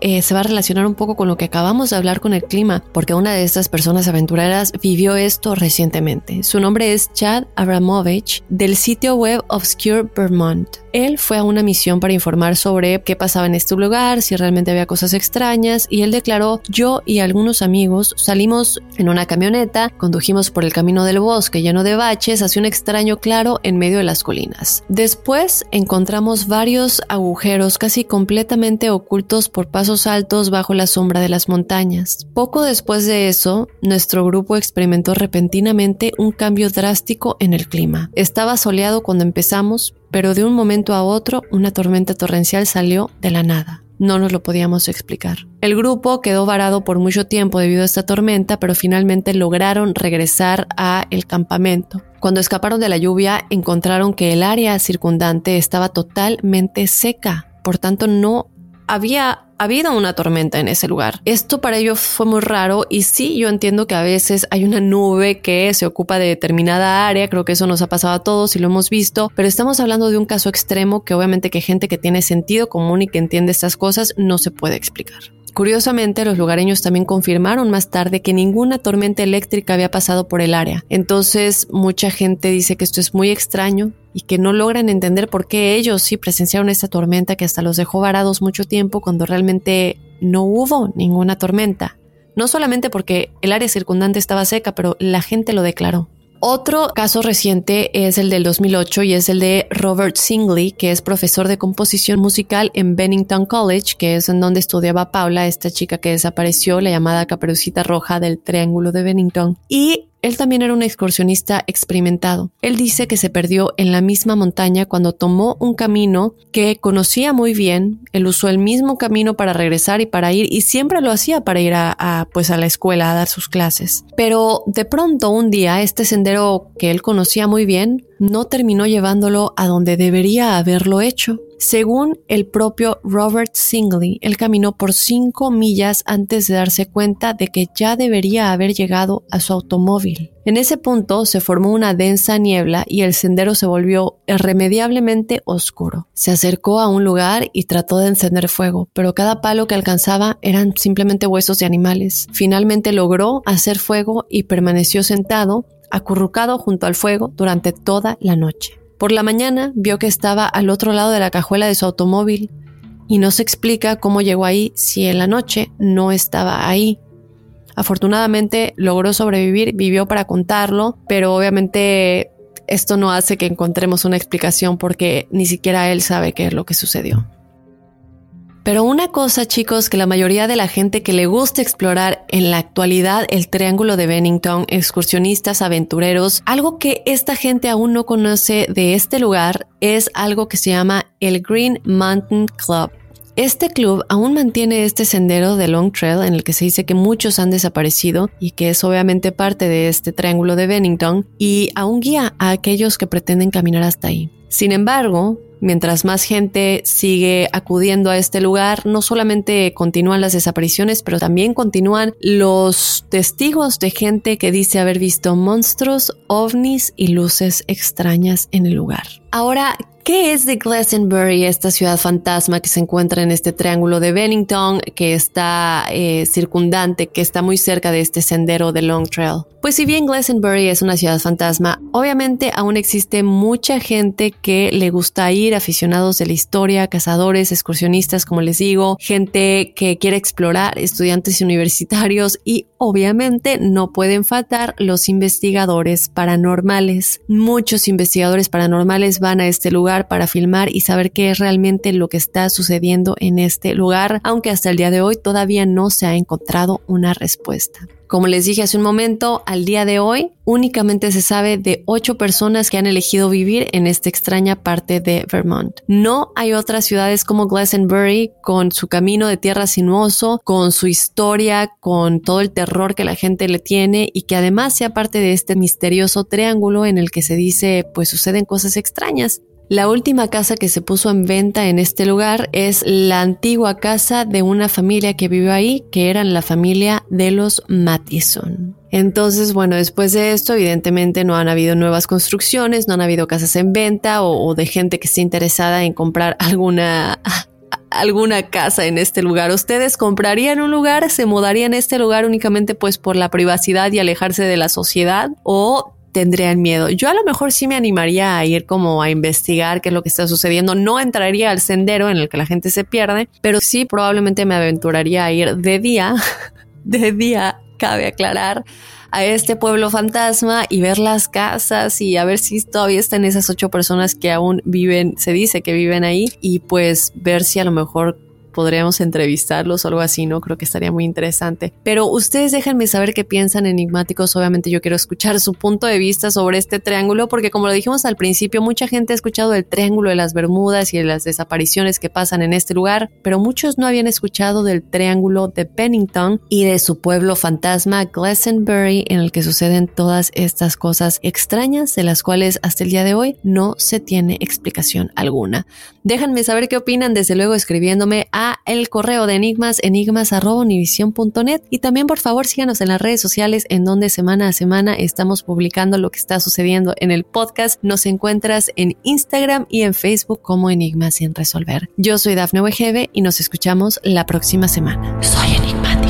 eh, 0.00 0.22
se 0.22 0.32
va 0.32 0.38
a 0.38 0.44
relacionar 0.44 0.86
un 0.86 0.94
poco 0.94 1.16
con 1.16 1.26
lo 1.26 1.36
que 1.36 1.46
acabamos 1.46 1.90
de 1.90 1.96
hablar 1.96 2.20
con 2.20 2.32
el 2.32 2.44
clima, 2.44 2.84
porque 2.92 3.12
una 3.12 3.32
de 3.32 3.42
estas 3.42 3.68
personas 3.68 4.06
aventureras 4.06 4.72
vivió 4.80 5.16
esto 5.16 5.56
recientemente. 5.56 6.44
Su 6.44 6.60
nombre 6.60 6.92
es 6.92 7.12
Chad 7.12 7.48
Abramovich 7.56 8.44
del 8.48 8.76
sitio 8.76 9.16
web 9.16 9.42
Obscure 9.48 10.04
Vermont. 10.14 10.68
Él 10.92 11.18
fue 11.18 11.38
a 11.38 11.44
una 11.44 11.62
misión 11.62 12.00
para 12.00 12.12
informar 12.12 12.56
sobre 12.56 13.02
qué 13.02 13.16
pasaba 13.16 13.46
en 13.46 13.54
este 13.54 13.76
lugar, 13.76 14.22
si 14.22 14.36
realmente 14.36 14.70
había 14.70 14.86
cosas 14.86 15.14
extrañas, 15.14 15.86
y 15.88 16.02
él 16.02 16.10
declaró, 16.10 16.60
yo 16.68 17.02
y 17.06 17.20
algunos 17.20 17.62
amigos 17.62 18.14
salimos 18.16 18.80
en 18.96 19.08
una 19.08 19.26
camioneta, 19.26 19.90
condujimos 19.90 20.50
por 20.50 20.64
el 20.64 20.72
camino 20.72 21.04
del 21.04 21.20
bosque 21.20 21.62
lleno 21.62 21.84
de 21.84 21.94
baches 21.94 22.42
hacia 22.42 22.60
un 22.60 22.66
extraño 22.66 23.18
claro 23.18 23.60
en 23.62 23.78
medio 23.78 23.98
de 23.98 24.04
las 24.04 24.22
colinas. 24.22 24.82
Después 24.88 25.64
encontramos 25.70 26.48
varios 26.48 27.02
agujeros 27.08 27.78
casi 27.78 28.04
completamente 28.04 28.90
ocultos 28.90 29.48
por 29.48 29.68
pasos 29.68 30.06
altos 30.06 30.50
bajo 30.50 30.74
la 30.74 30.86
sombra 30.86 31.20
de 31.20 31.28
las 31.28 31.48
montañas. 31.48 32.26
Poco 32.34 32.62
después 32.62 33.06
de 33.06 33.28
eso, 33.28 33.68
nuestro 33.82 34.24
grupo 34.24 34.56
experimentó 34.56 35.14
repentinamente 35.14 36.12
un 36.18 36.32
cambio 36.32 36.70
drástico 36.70 37.36
en 37.40 37.54
el 37.54 37.68
clima. 37.68 38.10
Estaba 38.14 38.56
soleado 38.56 39.02
cuando 39.02 39.24
empezamos, 39.24 39.94
pero 40.10 40.34
de 40.34 40.44
un 40.44 40.54
momento 40.54 40.94
a 40.94 41.02
otro 41.02 41.42
una 41.50 41.70
tormenta 41.70 42.14
torrencial 42.14 42.66
salió 42.66 43.10
de 43.20 43.30
la 43.30 43.42
nada. 43.42 43.84
No 43.98 44.18
nos 44.18 44.32
lo 44.32 44.42
podíamos 44.42 44.88
explicar. 44.88 45.46
El 45.60 45.76
grupo 45.76 46.22
quedó 46.22 46.46
varado 46.46 46.84
por 46.84 46.98
mucho 46.98 47.26
tiempo 47.26 47.58
debido 47.58 47.82
a 47.82 47.84
esta 47.84 48.06
tormenta, 48.06 48.58
pero 48.58 48.74
finalmente 48.74 49.34
lograron 49.34 49.94
regresar 49.94 50.66
a 50.78 51.06
el 51.10 51.26
campamento. 51.26 52.02
Cuando 52.18 52.40
escaparon 52.40 52.80
de 52.80 52.88
la 52.88 52.96
lluvia, 52.96 53.44
encontraron 53.50 54.14
que 54.14 54.32
el 54.32 54.42
área 54.42 54.78
circundante 54.78 55.58
estaba 55.58 55.90
totalmente 55.90 56.86
seca, 56.86 57.52
por 57.62 57.76
tanto 57.76 58.06
no 58.06 58.46
había 58.90 59.44
habido 59.56 59.96
una 59.96 60.14
tormenta 60.14 60.58
en 60.58 60.66
ese 60.66 60.88
lugar. 60.88 61.20
Esto 61.24 61.60
para 61.60 61.76
ellos 61.76 62.00
fue 62.00 62.26
muy 62.26 62.40
raro 62.40 62.86
y 62.88 63.02
sí, 63.02 63.36
yo 63.38 63.48
entiendo 63.48 63.86
que 63.86 63.94
a 63.94 64.02
veces 64.02 64.48
hay 64.50 64.64
una 64.64 64.80
nube 64.80 65.40
que 65.40 65.72
se 65.74 65.86
ocupa 65.86 66.18
de 66.18 66.26
determinada 66.26 67.06
área, 67.06 67.28
creo 67.28 67.44
que 67.44 67.52
eso 67.52 67.66
nos 67.66 67.82
ha 67.82 67.88
pasado 67.88 68.14
a 68.14 68.24
todos 68.24 68.56
y 68.56 68.58
lo 68.58 68.66
hemos 68.66 68.90
visto, 68.90 69.30
pero 69.36 69.46
estamos 69.46 69.78
hablando 69.78 70.10
de 70.10 70.18
un 70.18 70.24
caso 70.24 70.48
extremo 70.48 71.04
que 71.04 71.14
obviamente 71.14 71.50
que 71.50 71.60
gente 71.60 71.88
que 71.88 71.98
tiene 71.98 72.22
sentido 72.22 72.68
común 72.68 73.02
y 73.02 73.06
que 73.06 73.18
entiende 73.18 73.52
estas 73.52 73.76
cosas 73.76 74.14
no 74.16 74.38
se 74.38 74.50
puede 74.50 74.76
explicar. 74.76 75.20
Curiosamente, 75.52 76.24
los 76.24 76.38
lugareños 76.38 76.82
también 76.82 77.04
confirmaron 77.04 77.70
más 77.70 77.90
tarde 77.90 78.22
que 78.22 78.32
ninguna 78.32 78.78
tormenta 78.78 79.22
eléctrica 79.22 79.74
había 79.74 79.90
pasado 79.90 80.28
por 80.28 80.40
el 80.40 80.54
área. 80.54 80.84
Entonces, 80.88 81.66
mucha 81.70 82.10
gente 82.10 82.50
dice 82.50 82.76
que 82.76 82.84
esto 82.84 83.00
es 83.00 83.14
muy 83.14 83.30
extraño 83.30 83.92
y 84.12 84.22
que 84.22 84.38
no 84.38 84.52
logran 84.52 84.88
entender 84.88 85.28
por 85.28 85.48
qué 85.48 85.74
ellos 85.74 86.02
sí 86.02 86.16
presenciaron 86.16 86.68
esta 86.68 86.88
tormenta 86.88 87.36
que 87.36 87.44
hasta 87.44 87.62
los 87.62 87.76
dejó 87.76 88.00
varados 88.00 88.42
mucho 88.42 88.64
tiempo 88.64 89.00
cuando 89.00 89.26
realmente 89.26 89.98
no 90.20 90.42
hubo 90.42 90.92
ninguna 90.94 91.36
tormenta. 91.36 91.96
No 92.36 92.48
solamente 92.48 92.90
porque 92.90 93.32
el 93.42 93.52
área 93.52 93.68
circundante 93.68 94.18
estaba 94.18 94.44
seca, 94.44 94.74
pero 94.74 94.96
la 95.00 95.22
gente 95.22 95.52
lo 95.52 95.62
declaró. 95.62 96.08
Otro 96.42 96.88
caso 96.94 97.20
reciente 97.20 98.06
es 98.06 98.16
el 98.16 98.30
del 98.30 98.44
2008 98.44 99.02
y 99.02 99.12
es 99.12 99.28
el 99.28 99.40
de 99.40 99.66
Robert 99.70 100.16
Singley, 100.16 100.72
que 100.72 100.90
es 100.90 101.02
profesor 101.02 101.48
de 101.48 101.58
composición 101.58 102.18
musical 102.18 102.70
en 102.72 102.96
Bennington 102.96 103.44
College, 103.44 103.96
que 103.98 104.16
es 104.16 104.30
en 104.30 104.40
donde 104.40 104.58
estudiaba 104.58 105.12
Paula, 105.12 105.46
esta 105.46 105.70
chica 105.70 105.98
que 105.98 106.12
desapareció, 106.12 106.80
la 106.80 106.88
llamada 106.88 107.26
caperucita 107.26 107.82
roja 107.82 108.20
del 108.20 108.38
Triángulo 108.38 108.90
de 108.90 109.02
Bennington. 109.02 109.58
Y 109.68 110.09
él 110.22 110.36
también 110.36 110.62
era 110.62 110.72
un 110.72 110.82
excursionista 110.82 111.64
experimentado. 111.66 112.50
Él 112.62 112.76
dice 112.76 113.06
que 113.06 113.16
se 113.16 113.30
perdió 113.30 113.72
en 113.76 113.92
la 113.92 114.00
misma 114.00 114.36
montaña 114.36 114.86
cuando 114.86 115.12
tomó 115.12 115.56
un 115.60 115.74
camino 115.74 116.34
que 116.52 116.76
conocía 116.76 117.32
muy 117.32 117.54
bien. 117.54 118.00
Él 118.12 118.26
usó 118.26 118.48
el 118.48 118.58
mismo 118.58 118.98
camino 118.98 119.34
para 119.34 119.52
regresar 119.52 120.00
y 120.00 120.06
para 120.06 120.32
ir 120.32 120.46
y 120.50 120.62
siempre 120.62 121.00
lo 121.00 121.10
hacía 121.10 121.42
para 121.42 121.60
ir 121.60 121.72
a, 121.74 122.28
pues 122.32 122.50
a 122.50 122.56
la 122.56 122.66
escuela 122.66 123.10
a 123.10 123.14
dar 123.14 123.28
sus 123.28 123.48
clases. 123.48 124.04
Pero 124.16 124.62
de 124.66 124.84
pronto 124.84 125.30
un 125.30 125.50
día 125.50 125.82
este 125.82 126.04
sendero 126.04 126.70
que 126.78 126.90
él 126.90 127.02
conocía 127.02 127.46
muy 127.46 127.64
bien 127.64 128.06
no 128.18 128.44
terminó 128.44 128.86
llevándolo 128.86 129.54
a 129.56 129.66
donde 129.66 129.96
debería 129.96 130.58
haberlo 130.58 131.00
hecho. 131.00 131.40
Según 131.60 132.18
el 132.26 132.46
propio 132.46 133.00
Robert 133.04 133.50
Singley, 133.52 134.18
él 134.22 134.38
caminó 134.38 134.78
por 134.78 134.94
cinco 134.94 135.50
millas 135.50 136.02
antes 136.06 136.48
de 136.48 136.54
darse 136.54 136.86
cuenta 136.86 137.34
de 137.34 137.48
que 137.48 137.66
ya 137.76 137.96
debería 137.96 138.50
haber 138.50 138.72
llegado 138.72 139.24
a 139.30 139.40
su 139.40 139.52
automóvil. 139.52 140.32
En 140.46 140.56
ese 140.56 140.78
punto 140.78 141.26
se 141.26 141.42
formó 141.42 141.74
una 141.74 141.92
densa 141.92 142.38
niebla 142.38 142.86
y 142.88 143.02
el 143.02 143.12
sendero 143.12 143.54
se 143.54 143.66
volvió 143.66 144.20
irremediablemente 144.26 145.42
oscuro. 145.44 146.08
Se 146.14 146.30
acercó 146.30 146.80
a 146.80 146.88
un 146.88 147.04
lugar 147.04 147.50
y 147.52 147.64
trató 147.64 147.98
de 147.98 148.08
encender 148.08 148.48
fuego, 148.48 148.88
pero 148.94 149.14
cada 149.14 149.42
palo 149.42 149.66
que 149.66 149.74
alcanzaba 149.74 150.38
eran 150.40 150.72
simplemente 150.78 151.26
huesos 151.26 151.58
de 151.58 151.66
animales. 151.66 152.26
Finalmente 152.32 152.94
logró 152.94 153.42
hacer 153.44 153.78
fuego 153.78 154.24
y 154.30 154.44
permaneció 154.44 155.02
sentado, 155.02 155.66
acurrucado 155.90 156.56
junto 156.56 156.86
al 156.86 156.94
fuego 156.94 157.30
durante 157.36 157.72
toda 157.72 158.16
la 158.18 158.34
noche. 158.34 158.79
Por 159.00 159.12
la 159.12 159.22
mañana 159.22 159.72
vio 159.74 159.98
que 159.98 160.06
estaba 160.06 160.44
al 160.44 160.68
otro 160.68 160.92
lado 160.92 161.10
de 161.10 161.20
la 161.20 161.30
cajuela 161.30 161.66
de 161.66 161.74
su 161.74 161.86
automóvil 161.86 162.50
y 163.08 163.16
no 163.16 163.30
se 163.30 163.40
explica 163.40 163.96
cómo 163.96 164.20
llegó 164.20 164.44
ahí 164.44 164.74
si 164.76 165.06
en 165.06 165.16
la 165.16 165.26
noche 165.26 165.70
no 165.78 166.12
estaba 166.12 166.68
ahí. 166.68 166.98
Afortunadamente 167.74 168.74
logró 168.76 169.14
sobrevivir, 169.14 169.74
vivió 169.74 170.04
para 170.04 170.26
contarlo, 170.26 170.98
pero 171.08 171.34
obviamente 171.34 172.30
esto 172.66 172.98
no 172.98 173.10
hace 173.10 173.38
que 173.38 173.46
encontremos 173.46 174.04
una 174.04 174.18
explicación 174.18 174.76
porque 174.76 175.26
ni 175.30 175.46
siquiera 175.46 175.90
él 175.90 176.02
sabe 176.02 176.34
qué 176.34 176.48
es 176.48 176.52
lo 176.52 176.66
que 176.66 176.74
sucedió. 176.74 177.26
Pero 178.62 178.84
una 178.84 179.08
cosa, 179.08 179.46
chicos, 179.46 179.88
que 179.88 179.96
la 179.96 180.06
mayoría 180.06 180.46
de 180.46 180.56
la 180.56 180.68
gente 180.68 181.02
que 181.02 181.14
le 181.14 181.26
gusta 181.26 181.62
explorar 181.62 182.26
en 182.28 182.50
la 182.50 182.58
actualidad 182.58 183.26
el 183.30 183.48
Triángulo 183.48 183.96
de 183.96 184.06
Bennington, 184.06 184.66
excursionistas, 184.68 185.62
aventureros, 185.62 186.42
algo 186.44 186.78
que 186.78 187.02
esta 187.06 187.36
gente 187.36 187.70
aún 187.70 187.94
no 187.94 188.04
conoce 188.04 188.66
de 188.68 188.94
este 188.94 189.18
lugar 189.18 189.66
es 189.80 190.10
algo 190.12 190.48
que 190.48 190.58
se 190.58 190.70
llama 190.70 191.06
el 191.20 191.40
Green 191.40 191.80
Mountain 191.84 192.48
Club. 192.48 192.90
Este 193.36 193.70
club 193.70 194.04
aún 194.10 194.34
mantiene 194.34 194.84
este 194.84 195.06
sendero 195.06 195.56
de 195.56 195.68
Long 195.68 195.92
Trail 195.92 196.22
en 196.26 196.34
el 196.34 196.44
que 196.44 196.52
se 196.52 196.66
dice 196.66 196.84
que 196.84 196.94
muchos 196.94 197.38
han 197.38 197.50
desaparecido 197.50 198.28
y 198.38 198.50
que 198.50 198.68
es 198.68 198.84
obviamente 198.84 199.32
parte 199.32 199.68
de 199.68 199.88
este 199.88 200.12
triángulo 200.12 200.56
de 200.56 200.66
Bennington 200.66 201.26
y 201.38 201.70
aún 201.74 202.00
guía 202.00 202.34
a 202.38 202.50
aquellos 202.50 202.98
que 202.98 203.06
pretenden 203.06 203.50
caminar 203.50 203.84
hasta 203.84 204.08
ahí. 204.08 204.30
Sin 204.50 204.72
embargo, 204.72 205.38
Mientras 205.60 206.06
más 206.06 206.24
gente 206.24 206.80
sigue 206.86 207.48
acudiendo 207.52 208.08
a 208.08 208.16
este 208.16 208.40
lugar, 208.40 208.86
no 208.86 209.02
solamente 209.02 209.74
continúan 209.74 210.22
las 210.22 210.32
desapariciones, 210.32 211.02
pero 211.02 211.18
también 211.18 211.52
continúan 211.52 212.14
los 212.18 213.04
testigos 213.10 213.78
de 213.78 213.90
gente 213.90 214.38
que 214.38 214.52
dice 214.52 214.78
haber 214.78 214.98
visto 214.98 215.36
monstruos, 215.36 216.16
ovnis 216.28 216.94
y 216.96 217.08
luces 217.08 217.64
extrañas 217.66 218.48
en 218.52 218.64
el 218.64 218.72
lugar. 218.72 219.04
Ahora, 219.30 219.76
¿Qué 220.02 220.32
es 220.32 220.46
de 220.46 220.56
Glastonbury, 220.56 221.44
esta 221.44 221.70
ciudad 221.70 221.98
fantasma 221.98 222.60
que 222.60 222.70
se 222.70 222.80
encuentra 222.80 223.22
en 223.22 223.30
este 223.30 223.52
triángulo 223.52 224.00
de 224.00 224.12
Bennington, 224.12 224.80
que 224.94 225.12
está 225.12 225.86
eh, 225.92 226.24
circundante, 226.24 227.06
que 227.06 227.20
está 227.20 227.42
muy 227.42 227.58
cerca 227.58 227.92
de 227.92 228.00
este 228.00 228.22
sendero 228.22 228.72
de 228.72 228.80
Long 228.80 229.08
Trail? 229.08 229.42
Pues 229.60 229.74
si 229.74 229.84
bien 229.84 230.06
Glastonbury 230.06 230.68
es 230.68 230.80
una 230.80 230.96
ciudad 230.96 231.18
fantasma, 231.18 231.82
obviamente 231.92 232.50
aún 232.54 232.78
existe 232.78 233.22
mucha 233.22 233.78
gente 233.78 234.32
que 234.42 234.70
le 234.72 234.90
gusta 234.90 235.30
ir, 235.32 235.54
aficionados 235.54 236.18
de 236.18 236.26
la 236.26 236.32
historia, 236.32 236.86
cazadores, 236.88 237.52
excursionistas, 237.52 238.24
como 238.24 238.40
les 238.40 238.58
digo, 238.58 238.96
gente 239.00 239.72
que 239.74 239.98
quiere 239.98 240.16
explorar, 240.16 240.78
estudiantes 240.78 241.40
universitarios 241.40 242.38
y 242.44 242.66
obviamente 242.78 243.58
no 243.60 243.92
pueden 243.92 244.24
faltar 244.24 244.74
los 244.78 245.08
investigadores 245.08 246.08
paranormales. 246.08 247.20
Muchos 247.28 247.88
investigadores 247.88 248.48
paranormales 248.48 249.20
van 249.20 249.40
a 249.40 249.48
este 249.48 249.70
lugar 249.70 250.08
para 250.08 250.26
filmar 250.26 250.74
y 250.74 250.80
saber 250.80 251.12
qué 251.12 251.30
es 251.30 251.38
realmente 251.38 251.92
lo 251.92 252.08
que 252.08 252.16
está 252.16 252.48
sucediendo 252.50 253.16
en 253.20 253.38
este 253.38 253.74
lugar, 253.74 254.20
aunque 254.24 254.50
hasta 254.50 254.70
el 254.70 254.76
día 254.76 254.90
de 254.90 255.02
hoy 255.02 255.16
todavía 255.16 255.66
no 255.66 255.90
se 255.90 256.06
ha 256.06 256.14
encontrado 256.14 256.80
una 256.86 257.14
respuesta. 257.14 257.80
Como 258.10 258.26
les 258.26 258.44
dije 258.44 258.64
hace 258.64 258.76
un 258.76 258.82
momento, 258.82 259.44
al 259.46 259.64
día 259.64 259.84
de 259.84 260.00
hoy 260.00 260.32
únicamente 260.44 261.12
se 261.12 261.22
sabe 261.22 261.58
de 261.58 261.84
ocho 261.86 262.18
personas 262.18 262.68
que 262.68 262.76
han 262.76 262.88
elegido 262.88 263.30
vivir 263.30 263.68
en 263.70 263.86
esta 263.86 264.08
extraña 264.08 264.64
parte 264.64 264.98
de 264.98 265.24
Vermont. 265.30 265.78
No 265.86 266.32
hay 266.34 266.52
otras 266.52 266.84
ciudades 266.84 267.22
como 267.22 267.46
Glastonbury 267.46 268.32
con 268.42 268.72
su 268.72 268.88
camino 268.88 269.28
de 269.28 269.36
tierra 269.36 269.68
sinuoso, 269.68 270.40
con 270.42 270.72
su 270.72 270.88
historia, 270.88 271.70
con 271.78 272.20
todo 272.20 272.40
el 272.40 272.50
terror 272.50 272.96
que 272.96 273.04
la 273.04 273.14
gente 273.14 273.48
le 273.48 273.60
tiene 273.60 274.10
y 274.12 274.22
que 274.22 274.34
además 274.34 274.74
sea 274.76 274.92
parte 274.92 275.20
de 275.20 275.32
este 275.32 275.54
misterioso 275.54 276.24
triángulo 276.24 276.86
en 276.86 276.98
el 276.98 277.12
que 277.12 277.22
se 277.22 277.36
dice 277.36 277.86
pues 277.94 278.08
suceden 278.08 278.44
cosas 278.44 278.76
extrañas. 278.76 279.40
La 279.70 279.88
última 279.88 280.26
casa 280.26 280.56
que 280.56 280.68
se 280.68 280.80
puso 280.80 281.10
en 281.10 281.26
venta 281.26 281.68
en 281.68 281.78
este 281.78 282.04
lugar 282.04 282.48
es 282.50 282.82
la 282.84 283.20
antigua 283.20 283.76
casa 283.76 284.24
de 284.24 284.42
una 284.42 284.68
familia 284.68 285.14
que 285.14 285.28
vivió 285.28 285.52
ahí, 285.52 285.84
que 285.92 286.10
eran 286.10 286.34
la 286.34 286.42
familia 286.42 287.04
de 287.08 287.30
los 287.30 287.62
Mattison. 287.68 288.76
Entonces, 288.90 289.52
bueno, 289.52 289.76
después 289.76 290.12
de 290.12 290.32
esto, 290.32 290.54
evidentemente 290.54 291.22
no 291.22 291.36
han 291.36 291.48
habido 291.48 291.76
nuevas 291.76 292.08
construcciones, 292.08 292.88
no 292.88 292.94
han 292.94 293.00
habido 293.00 293.28
casas 293.28 293.54
en 293.54 293.72
venta 293.72 294.24
o, 294.24 294.56
de 294.56 294.66
gente 294.66 294.98
que 294.98 295.06
esté 295.06 295.20
interesada 295.20 295.84
en 295.84 295.92
comprar 295.92 296.34
alguna 296.40 297.20
alguna 297.90 298.50
casa 298.50 298.86
en 298.86 298.98
este 298.98 299.22
lugar. 299.22 299.52
¿Ustedes 299.52 299.96
comprarían 299.96 300.60
un 300.60 300.72
lugar? 300.72 301.08
¿Se 301.10 301.26
mudarían 301.26 301.74
a 301.74 301.78
este 301.78 301.96
lugar 302.00 302.26
únicamente 302.26 302.74
pues 302.74 302.98
por 302.98 303.14
la 303.14 303.30
privacidad 303.30 303.92
y 303.92 304.00
alejarse 304.00 304.42
de 304.42 304.56
la 304.56 304.68
sociedad? 304.68 305.30
¿O 305.44 305.94
tendrían 306.12 306.62
miedo. 306.62 306.88
Yo 306.88 307.08
a 307.08 307.14
lo 307.14 307.24
mejor 307.24 307.52
sí 307.52 307.66
me 307.66 307.76
animaría 307.76 308.38
a 308.38 308.44
ir 308.44 308.66
como 308.66 309.02
a 309.02 309.10
investigar 309.10 309.80
qué 309.80 309.90
es 309.90 309.92
lo 309.92 310.02
que 310.02 310.08
está 310.08 310.26
sucediendo. 310.26 310.74
No 310.74 311.00
entraría 311.00 311.50
al 311.50 311.60
sendero 311.60 312.08
en 312.10 312.16
el 312.16 312.28
que 312.28 312.36
la 312.36 312.46
gente 312.46 312.70
se 312.70 312.84
pierde, 312.84 313.28
pero 313.40 313.60
sí 313.60 313.84
probablemente 313.84 314.44
me 314.44 314.54
aventuraría 314.54 315.24
a 315.24 315.32
ir 315.32 315.56
de 315.56 315.78
día, 315.78 316.14
de 316.84 317.12
día, 317.12 317.60
cabe 317.78 318.06
aclarar, 318.06 318.64
a 319.12 319.24
este 319.24 319.56
pueblo 319.56 319.90
fantasma 319.90 320.64
y 320.68 320.80
ver 320.80 320.98
las 320.98 321.28
casas 321.28 322.00
y 322.00 322.16
a 322.16 322.24
ver 322.24 322.38
si 322.38 322.62
todavía 322.62 323.00
están 323.00 323.24
esas 323.24 323.50
ocho 323.50 323.68
personas 323.68 324.14
que 324.14 324.30
aún 324.30 324.62
viven, 324.64 325.14
se 325.18 325.32
dice 325.32 325.62
que 325.62 325.72
viven 325.72 326.04
ahí 326.04 326.26
y 326.40 326.60
pues 326.60 327.12
ver 327.16 327.42
si 327.42 327.58
a 327.58 327.64
lo 327.64 327.72
mejor 327.72 328.18
podríamos 328.50 329.00
entrevistarlos 329.00 329.84
o 329.84 329.88
algo 329.88 330.00
así, 330.00 330.26
¿no? 330.26 330.40
Creo 330.40 330.58
que 330.58 330.64
estaría 330.64 330.92
muy 330.92 331.04
interesante. 331.04 331.72
Pero 331.82 332.06
ustedes 332.06 332.52
déjenme 332.52 332.86
saber 332.86 333.14
qué 333.14 333.24
piensan 333.24 333.66
enigmáticos. 333.66 334.36
Obviamente 334.36 334.70
yo 334.70 334.80
quiero 334.80 334.96
escuchar 334.96 335.40
su 335.40 335.54
punto 335.54 335.86
de 335.86 335.98
vista 335.98 336.30
sobre 336.30 336.58
este 336.58 336.78
triángulo 336.78 337.28
porque 337.28 337.50
como 337.50 337.66
lo 337.66 337.72
dijimos 337.72 338.04
al 338.04 338.16
principio, 338.16 338.62
mucha 338.62 338.88
gente 338.88 339.12
ha 339.12 339.14
escuchado 339.14 339.50
del 339.50 339.64
triángulo 339.64 340.10
de 340.10 340.16
las 340.16 340.34
Bermudas 340.34 340.92
y 340.94 341.02
las 341.02 341.24
desapariciones 341.24 341.98
que 341.98 342.10
pasan 342.10 342.42
en 342.42 342.52
este 342.52 342.74
lugar, 342.74 343.10
pero 343.22 343.38
muchos 343.38 343.78
no 343.78 343.86
habían 343.86 344.06
escuchado 344.06 344.62
del 344.62 344.82
triángulo 344.82 345.48
de 345.48 345.64
Pennington 345.64 346.40
y 346.48 346.64
de 346.64 346.78
su 346.78 347.00
pueblo 347.00 347.36
fantasma 347.36 348.04
Glastonbury 348.04 349.04
en 349.08 349.20
el 349.20 349.32
que 349.32 349.42
suceden 349.42 349.88
todas 349.88 350.30
estas 350.34 350.76
cosas 350.76 351.20
extrañas 351.22 351.94
de 351.94 352.02
las 352.02 352.22
cuales 352.22 352.58
hasta 352.62 352.84
el 352.84 352.90
día 352.90 353.04
de 353.04 353.14
hoy 353.14 353.36
no 353.42 353.74
se 353.78 354.00
tiene 354.00 354.36
explicación 354.40 355.10
alguna. 355.16 355.66
Déjenme 356.02 356.44
saber 356.44 356.68
qué 356.68 356.76
opinan 356.76 357.14
desde 357.14 357.36
luego 357.36 357.54
escribiéndome 357.54 358.28
a 358.32 358.39
el 358.64 358.88
correo 358.88 359.26
de 359.26 359.34
enigmas 359.34 359.78
enigmas.univision.net 359.82 361.62
y 361.70 361.78
también 361.78 362.06
por 362.06 362.18
favor 362.18 362.46
síganos 362.46 362.80
en 362.80 362.88
las 362.88 363.00
redes 363.00 363.20
sociales 363.20 363.66
en 363.68 363.84
donde 363.84 364.10
semana 364.10 364.48
a 364.48 364.52
semana 364.52 364.94
estamos 364.94 365.42
publicando 365.42 365.98
lo 365.98 366.10
que 366.10 366.18
está 366.18 366.40
sucediendo 366.40 366.94
en 366.98 367.10
el 367.10 367.24
podcast. 367.24 367.78
Nos 367.82 368.06
encuentras 368.06 368.70
en 368.76 368.96
Instagram 369.02 369.66
y 369.68 369.82
en 369.82 369.94
Facebook 369.94 370.42
como 370.42 370.70
Enigmas 370.70 371.16
sin 371.16 371.34
resolver. 371.34 371.90
Yo 371.96 372.18
soy 372.18 372.34
Dafne 372.34 372.60
Wegebe 372.60 373.10
y 373.12 373.22
nos 373.22 373.40
escuchamos 373.40 374.00
la 374.02 374.26
próxima 374.26 374.68
semana. 374.68 375.20
Soy 375.22 375.54
enigmático. 375.56 376.09